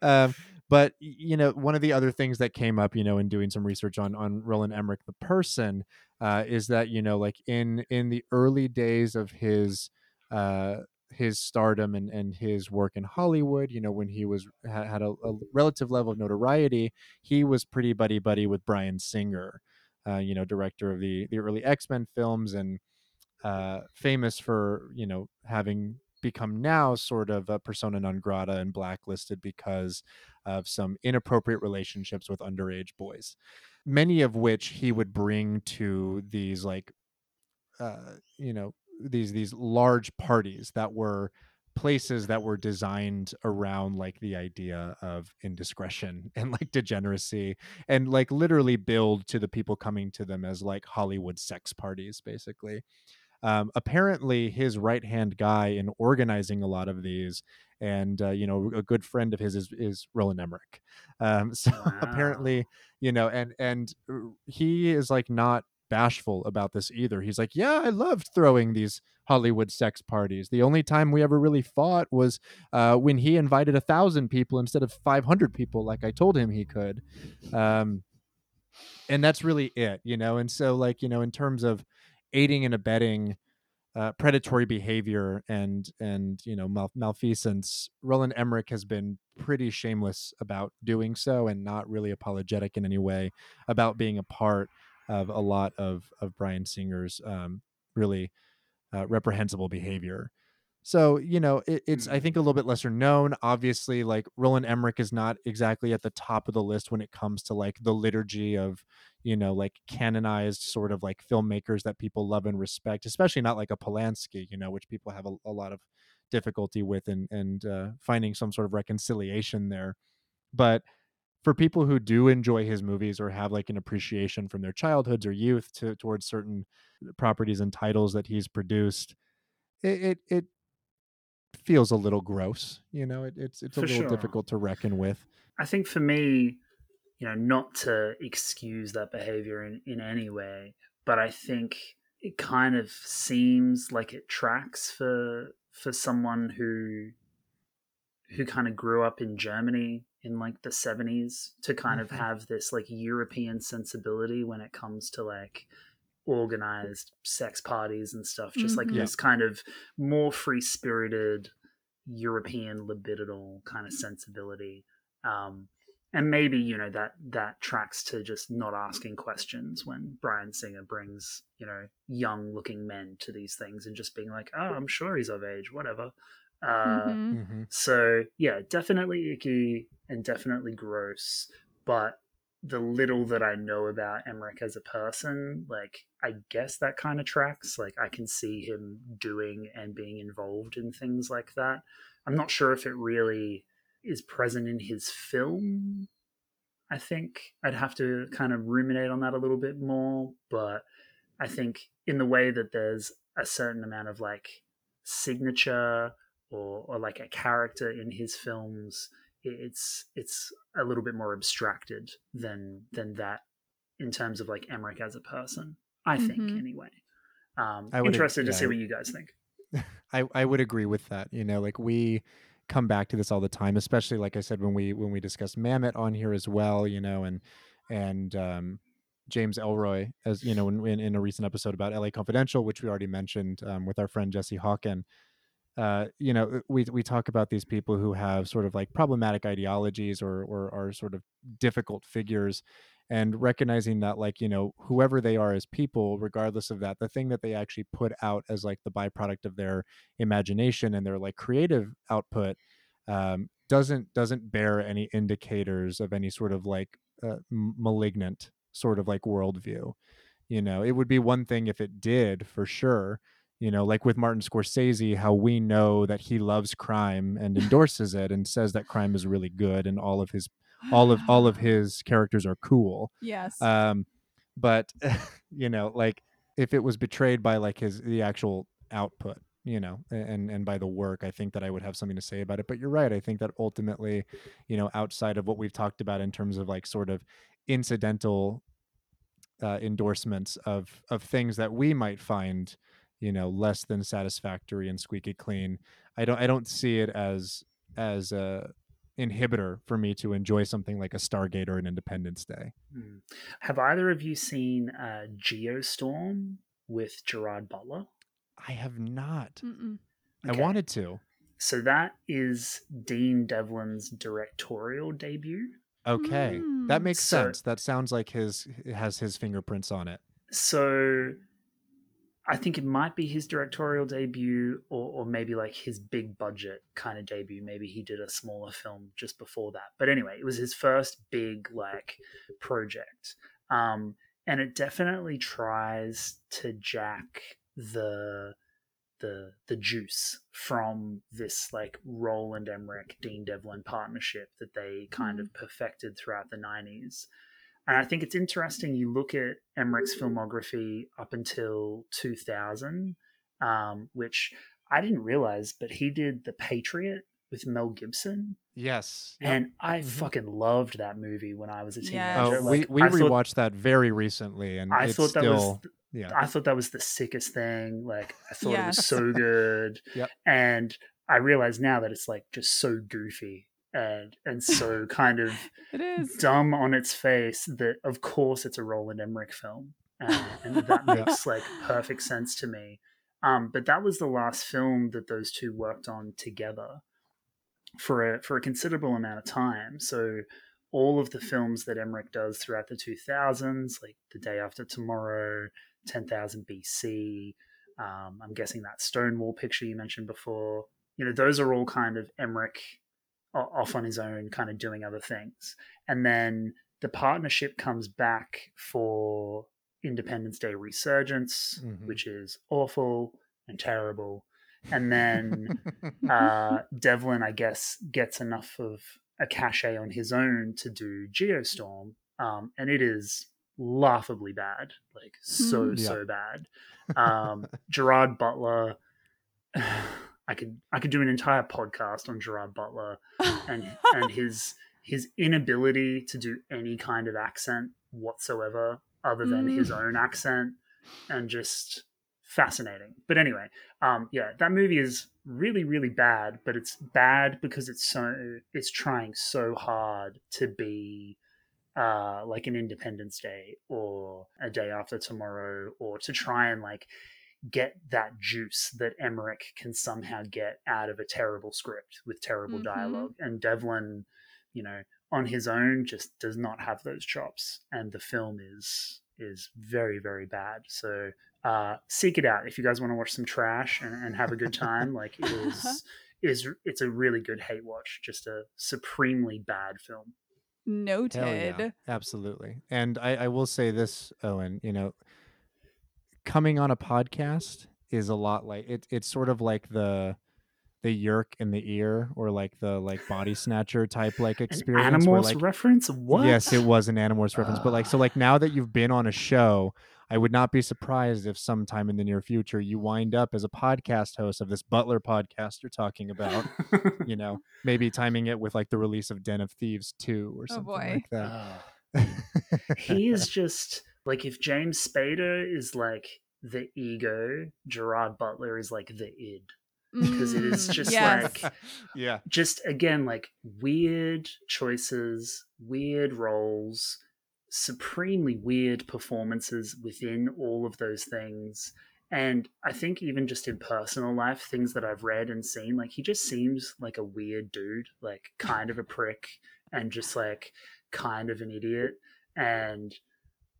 [0.00, 0.34] um,
[0.68, 3.50] but you know, one of the other things that came up, you know, in doing
[3.50, 5.84] some research on on Roland Emmerich the person,
[6.20, 9.90] uh, is that you know, like in in the early days of his
[10.30, 10.76] uh,
[11.10, 15.10] his stardom and and his work in Hollywood, you know, when he was had a,
[15.24, 16.92] a relative level of notoriety,
[17.22, 19.60] he was pretty buddy buddy with Bryan Singer,
[20.08, 22.80] uh, you know, director of the the early X Men films and
[23.42, 28.72] uh, famous for you know having become now sort of a persona non grata and
[28.72, 30.02] blacklisted because
[30.46, 33.36] of some inappropriate relationships with underage boys
[33.86, 36.92] many of which he would bring to these like
[37.80, 41.30] uh you know these these large parties that were
[41.76, 47.56] places that were designed around like the idea of indiscretion and like degeneracy
[47.88, 52.20] and like literally build to the people coming to them as like hollywood sex parties
[52.20, 52.82] basically.
[53.42, 57.42] Um, apparently his right hand guy in organizing a lot of these
[57.84, 60.80] and uh, you know a good friend of his is, is roland emmerich.
[61.20, 61.92] Um, so Wow.
[62.02, 62.66] apparently
[63.00, 67.20] you know and and uh, he is like not bashful about this either.
[67.20, 70.48] He's like yeah i loved throwing these hollywood sex parties.
[70.50, 72.38] The only time we ever really fought was
[72.72, 76.50] uh, when he invited a thousand people instead of 500 people like i told him
[76.50, 77.02] he could.
[77.52, 78.02] Um,
[79.08, 80.36] and that's really it you know?
[80.38, 81.84] And so like you know in terms of
[82.32, 83.36] aiding and abetting
[83.96, 90.34] uh, predatory behavior and and you know mal- malfeasance roland emmerich has been pretty shameless
[90.40, 93.30] about doing so and not really apologetic in any way
[93.68, 94.68] about being a part
[95.08, 97.62] of a lot of of bryan singer's um,
[97.94, 98.32] really
[98.94, 100.30] uh, reprehensible behavior.
[100.86, 103.34] So you know it, it's i think a little bit lesser known.
[103.42, 107.10] Obviously like roland emmerich is not exactly at the top of the list when it
[107.10, 108.84] comes to like the liturgy of
[109.24, 113.56] you know like canonized sort of like filmmakers that people love and respect especially not
[113.56, 115.82] like a polanski you know which people have a, a lot of
[116.30, 119.96] difficulty with and and uh, finding some sort of reconciliation there
[120.54, 120.82] but
[121.44, 125.26] for people who do enjoy his movies or have like an appreciation from their childhoods
[125.26, 126.66] or youth to towards certain
[127.18, 129.14] properties and titles that he's produced
[129.82, 130.44] it it, it
[131.56, 134.04] feels a little gross you know it, it's it's a For little sure.
[134.04, 135.26] difficult to reckon with
[135.58, 136.58] I think for me,
[137.18, 140.74] you know, not to excuse that behavior in, in any way,
[141.04, 141.76] but I think
[142.20, 147.10] it kind of seems like it tracks for for someone who
[148.36, 152.16] who kind of grew up in Germany in like the 70s to kind of Mhm.
[152.18, 155.66] have this like European sensibility when it comes to like
[156.26, 158.96] organized sex parties and stuff just like Mhm.
[158.96, 159.02] Yeah.
[159.02, 159.62] this kind of
[159.98, 161.50] more free spirited
[162.06, 164.84] European libidinal kind of sensibility
[165.24, 165.68] um,
[166.14, 170.82] and maybe you know that that tracks to just not asking questions when Bryan Singer
[170.82, 174.86] brings you know young looking men to these things and just being like, oh, I'm
[174.86, 176.12] sure he's of age, whatever.
[176.62, 177.34] Uh, Mhm.
[177.34, 177.62] mm-hmm.
[177.68, 181.50] So yeah, definitely icky and definitely gross.
[181.84, 182.20] But
[182.62, 187.20] the little that I know about Emmerich as a person, like I guess that kind
[187.20, 187.76] of tracks.
[187.78, 191.82] Like I can see him doing and being involved in things like that.
[192.26, 193.64] I'm not sure if it really
[194.04, 196.08] is present in his film.
[196.90, 200.82] I think I'd have to kind of ruminate on that a little bit more, but
[201.40, 204.46] I think in the way that there's a certain amount of like
[205.02, 206.12] signature
[206.50, 209.08] or, or like a character in his films,
[209.42, 213.40] it's it's a little bit more abstracted than than that
[213.98, 215.76] in terms of like Emmerich as a person.
[216.06, 216.58] I think Mhm.
[216.58, 216.90] anyway.
[217.56, 219.34] Um, I would ag- interested to yeah, see what you guys think.
[220.12, 221.28] I, I would agree with that.
[221.32, 222.22] You know, like we
[222.68, 225.20] come back to this all the time, especially like I said when we when we
[225.20, 226.86] discuss Mammoth on here as well.
[226.86, 227.40] You know, and
[227.90, 228.78] and um,
[229.28, 232.88] James Ellroy, as you know, in, in, a recent episode about LA Confidential, which we
[232.88, 235.04] already mentioned um, with our friend Jesse Hawken.
[235.76, 239.44] Uh, you know, we we talk about these people who have sort of like problematic
[239.44, 241.22] ideologies or or are sort of
[241.58, 242.62] difficult figures,
[243.10, 247.08] and recognizing that like you know whoever they are as people, regardless of that, the
[247.08, 249.84] thing that they actually put out as like the byproduct of their
[250.18, 252.56] imagination and their like creative output
[253.08, 259.08] um, doesn't doesn't bear any indicators of any sort of like uh, malignant sort of
[259.08, 259.92] like worldview.
[260.48, 263.20] You know, it would be one thing if it did for sure.
[263.60, 268.14] You know, like with Martin Scorsese, how we know that he loves crime and endorses
[268.14, 270.48] it and says that crime is really good and all of his
[270.92, 273.10] all of all of his characters are cool.
[273.22, 273.60] Yes.
[273.60, 274.06] Um,
[274.56, 274.92] but
[275.50, 276.22] you know, like
[276.56, 280.78] if it was betrayed by like his the actual output, you know and and by
[280.78, 282.90] the work i think that i would have something to say about it but you're
[282.90, 284.24] right i think that ultimately
[284.68, 287.24] you know outside of what we've talked about in terms of like sort of
[287.66, 288.62] incidental
[289.62, 292.76] uh, endorsements of of things that we might find
[293.20, 295.78] you know less than satisfactory and squeaky clean
[296.18, 297.62] i don't i don't see it as
[297.96, 298.70] as a
[299.18, 303.18] inhibitor for me to enjoy something like a stargate or an independence day hmm.
[303.60, 306.56] have either of you seen uh, geostorm
[306.88, 308.06] with gerard butler
[308.66, 309.60] I have not.
[309.64, 309.98] Mm-mm.
[310.46, 311.20] I wanted to.
[311.58, 315.68] So that is Dean Devlin's directorial debut.
[316.06, 316.88] Okay, mm.
[316.88, 317.62] that makes so, sense.
[317.62, 320.20] That sounds like his has his fingerprints on it.
[320.50, 321.32] So
[322.46, 326.82] I think it might be his directorial debut or, or maybe like his big budget
[326.94, 327.62] kind of debut.
[327.62, 329.92] Maybe he did a smaller film just before that.
[329.98, 332.16] But anyway, it was his first big like
[332.60, 333.36] project.
[333.70, 334.16] Um,
[334.46, 337.40] and it definitely tries to jack
[337.76, 338.54] the
[339.20, 345.46] the the juice from this like Roland Emmerich Dean Devlin partnership that they kind of
[345.46, 345.64] mm-hmm.
[345.64, 347.26] perfected throughout the 90s.
[347.86, 353.16] And I think it's interesting you look at Emmerich's filmography up until 2000
[353.60, 354.52] um, which
[354.90, 358.56] I didn't realize but he did The Patriot with Mel Gibson.
[358.74, 359.36] Yes.
[359.40, 360.08] And I mm-hmm.
[360.08, 362.16] fucking loved that movie when I was a teenager.
[362.16, 362.38] Yes.
[362.40, 365.42] Oh, like, we, we rewatched thought, that very recently and I thought still...
[365.42, 365.78] that was
[366.14, 368.84] yeah i thought that was the sickest thing like i thought yes.
[368.84, 370.30] it was so good yep.
[370.46, 370.96] and
[371.28, 375.52] i realize now that it's like just so goofy and and so kind of
[375.92, 380.44] it is dumb on its face that of course it's a roland emmerich film and,
[380.64, 383.00] and that makes like perfect sense to me
[383.42, 387.02] um, but that was the last film that those two worked on together
[387.98, 390.40] for a for a considerable amount of time so
[390.94, 395.66] all of the films that Emmerich does throughout the 2000s, like The Day After Tomorrow,
[396.06, 397.54] 10,000 BC.
[397.98, 400.84] Um, I'm guessing that Stonewall picture you mentioned before.
[401.16, 402.78] You know, those are all kind of Emmerich
[403.54, 405.76] off on his own, kind of doing other things.
[406.08, 409.66] And then the partnership comes back for
[410.02, 412.06] Independence Day Resurgence, mm-hmm.
[412.06, 413.32] which is awful
[413.68, 414.44] and terrible.
[414.90, 415.80] And then
[416.30, 419.00] uh, Devlin, I guess, gets enough of
[419.40, 423.46] a cachet on his own to do Geostorm, um, and it is
[423.78, 426.06] laughably bad, like so mm, yeah.
[426.06, 426.66] so bad.
[427.16, 428.96] Um, Gerard Butler,
[430.46, 433.18] I could I could do an entire podcast on Gerard Butler
[433.68, 439.76] and and his his inability to do any kind of accent whatsoever other than mm.
[439.76, 440.74] his own accent,
[441.28, 442.04] and just
[442.42, 443.14] fascinating.
[443.26, 443.66] But anyway,
[444.02, 448.90] um, yeah, that movie is really really bad, but it's bad because it's so it's
[448.90, 451.38] trying so hard to be
[451.96, 457.06] uh, like an Independence Day or a day after tomorrow, or to try and like
[457.70, 462.78] get that juice that Emmerich can somehow get out of a terrible script with terrible
[462.78, 462.94] mm-hmm.
[462.94, 463.34] dialogue.
[463.38, 464.24] And Devlin,
[464.72, 469.20] you know, on his own just does not have those chops, and the film is
[469.38, 470.82] is very very bad.
[470.88, 471.30] So
[471.64, 474.52] uh, seek it out if you guys want to watch some trash and, and have
[474.52, 475.14] a good time.
[475.22, 476.04] like it is
[476.42, 480.34] is it's a really good hate watch, just a supremely bad film.
[480.86, 481.76] Noted.
[481.78, 481.90] Yeah.
[482.06, 482.82] Absolutely.
[482.90, 485.14] And I, I will say this, Owen, you know,
[486.44, 490.36] coming on a podcast is a lot like it, it's sort of like the
[491.02, 495.14] the Yeerk in the ear or like the like body snatcher type like experience.
[495.14, 496.08] An Animorphs like, reference?
[496.08, 496.46] What?
[496.46, 497.62] Yes, it was an Animorphs uh...
[497.62, 497.80] reference.
[497.80, 499.92] But like so like now that you've been on a show
[500.30, 503.64] I would not be surprised if sometime in the near future you wind up as
[503.64, 506.64] a podcast host of this Butler podcast you're talking about.
[507.26, 510.64] you know, maybe timing it with like the release of Den of Thieves 2 or
[510.70, 511.82] oh, something oh like that.
[512.16, 512.24] Uh,
[512.96, 516.26] he is just like if James Spader is like
[516.62, 519.62] the ego, Gerard Butler is like the id.
[520.12, 521.42] Because it is mm, just yes.
[521.42, 521.72] like,
[522.14, 523.48] yeah, just again, like
[523.80, 527.18] weird choices, weird roles,
[527.68, 531.92] supremely weird performances within all of those things.
[532.30, 536.10] And I think even just in personal life, things that I've read and seen, like
[536.12, 539.48] he just seems like a weird dude, like kind of a prick
[539.92, 540.72] and just like
[541.10, 542.12] kind of an idiot.
[542.56, 543.12] And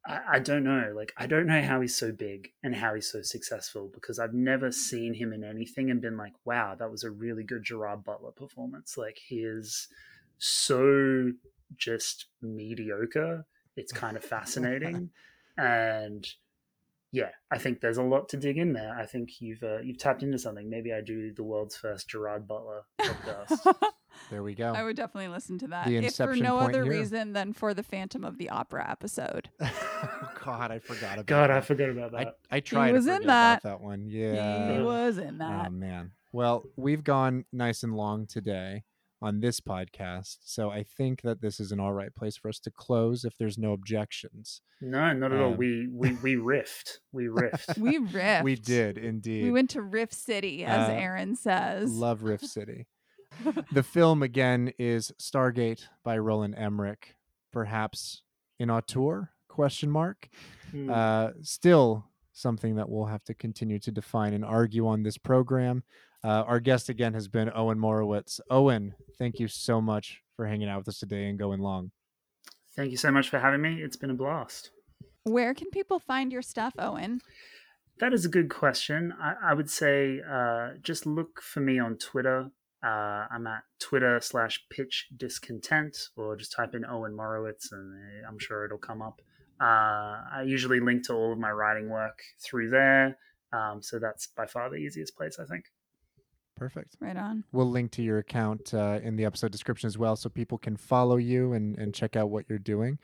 [0.07, 3.11] I, I don't know, like I don't know how he's so big and how he's
[3.11, 7.05] so successful because I've never seen him in anything and been like, wow, that was
[7.05, 8.97] a really good Gerard Butler performance.
[8.99, 9.89] Like he is
[10.39, 11.33] so
[11.77, 13.47] just mediocre.
[13.77, 15.11] It's kind of fascinating.
[15.57, 16.27] and
[17.15, 18.93] yeah, I think there's a lot to dig in there.
[18.99, 20.69] I think you've uh, you've tapped into something.
[20.69, 23.75] Maybe I do the world's first Gerard Butler podcast.
[24.31, 24.73] There we go.
[24.73, 25.87] I would definitely listen to that.
[25.87, 26.93] The if for no other here.
[26.93, 29.49] reason than for the Phantom of the Opera episode.
[30.13, 31.65] oh God, I forgot about God, I that.
[31.67, 32.35] forgot about I, that.
[32.51, 33.61] I tried He was to in forget that.
[33.65, 34.07] about that one.
[34.09, 35.67] Yeah, he was in that.
[35.67, 36.13] Oh man.
[36.33, 38.83] Well, we've gone nice and long today
[39.23, 42.59] on this podcast, so I think that this is an all right place for us
[42.61, 44.61] to close if there's no objections.
[44.81, 45.53] No, not at all.
[45.53, 46.99] Um, We we we riffed.
[47.13, 47.79] We riffed.
[47.79, 48.43] we riffed.
[48.43, 49.45] We did indeed.
[49.45, 51.91] We went to Riff City, as Uh, Aaron says.
[51.93, 52.87] Love Rift City.
[53.73, 57.15] the film again is Stargate by Roland Emmerich,
[57.53, 58.23] perhaps
[58.59, 59.31] in auteur?
[59.55, 60.29] Question mark.
[60.73, 60.91] Hmm.
[60.91, 65.85] Uh, still something that we'll have to continue to define and argue on this program.
[66.25, 68.41] Uh, our guest again has been Owen Morowitz.
[68.51, 71.93] Owen, thank you so much for hanging out with us today and going long.
[72.75, 73.81] Thank you so much for having me.
[73.81, 74.73] It's been a blast.
[75.23, 77.21] Where can people find your stuff, Owen?
[78.01, 79.15] That is a good question.
[79.23, 82.51] I, I would say uh, just look for me on Twitter.
[82.85, 88.29] Uh, I'm at Twitter slash pitch discontent, or just type in Owen Morowitz and uh,
[88.29, 89.21] I'm sure it'll come up.
[89.61, 93.17] Uh, I usually link to all of my writing work through there.
[93.53, 95.67] Um, so that's by far the easiest place, I think.
[96.57, 96.97] Perfect.
[97.01, 97.45] Right on.
[97.53, 100.77] We'll link to your account uh, in the episode description as well so people can
[100.77, 102.99] follow you and, and check out what you're doing.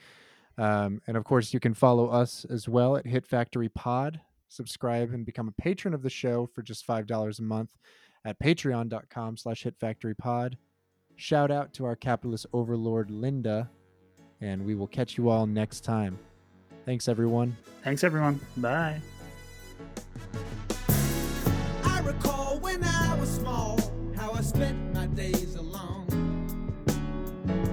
[0.58, 4.20] Um, and of course, you can follow us as well at Hit Factory Pod.
[4.48, 7.76] Subscribe and become a patron of the show for just $5 a month
[8.24, 10.54] at patreon.com slash hitfactorypod.
[11.16, 13.70] Shout out to our capitalist overlord, Linda,
[14.40, 16.18] and we will catch you all next time.
[16.84, 17.56] Thanks, everyone.
[17.84, 18.40] Thanks, everyone.
[18.56, 19.00] Bye.
[21.84, 23.78] I recall when I was small,
[24.16, 26.06] how I spent my days alone.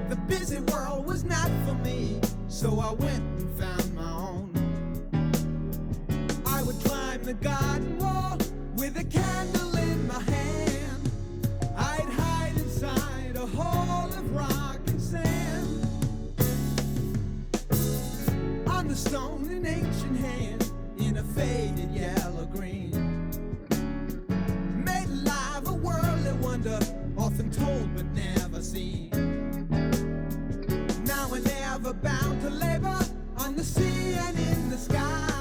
[0.09, 4.51] The busy world was not for me, so I went and found my own.
[6.45, 8.37] I would climb the garden wall
[8.75, 9.56] with a candle
[20.07, 22.91] clutching hand in a faded yellow green.
[24.83, 26.79] Made live a worldly wonder,
[27.17, 29.09] often told but never seen.
[31.05, 32.99] Now and ever bound to labor
[33.37, 35.36] on the sea and in the sky.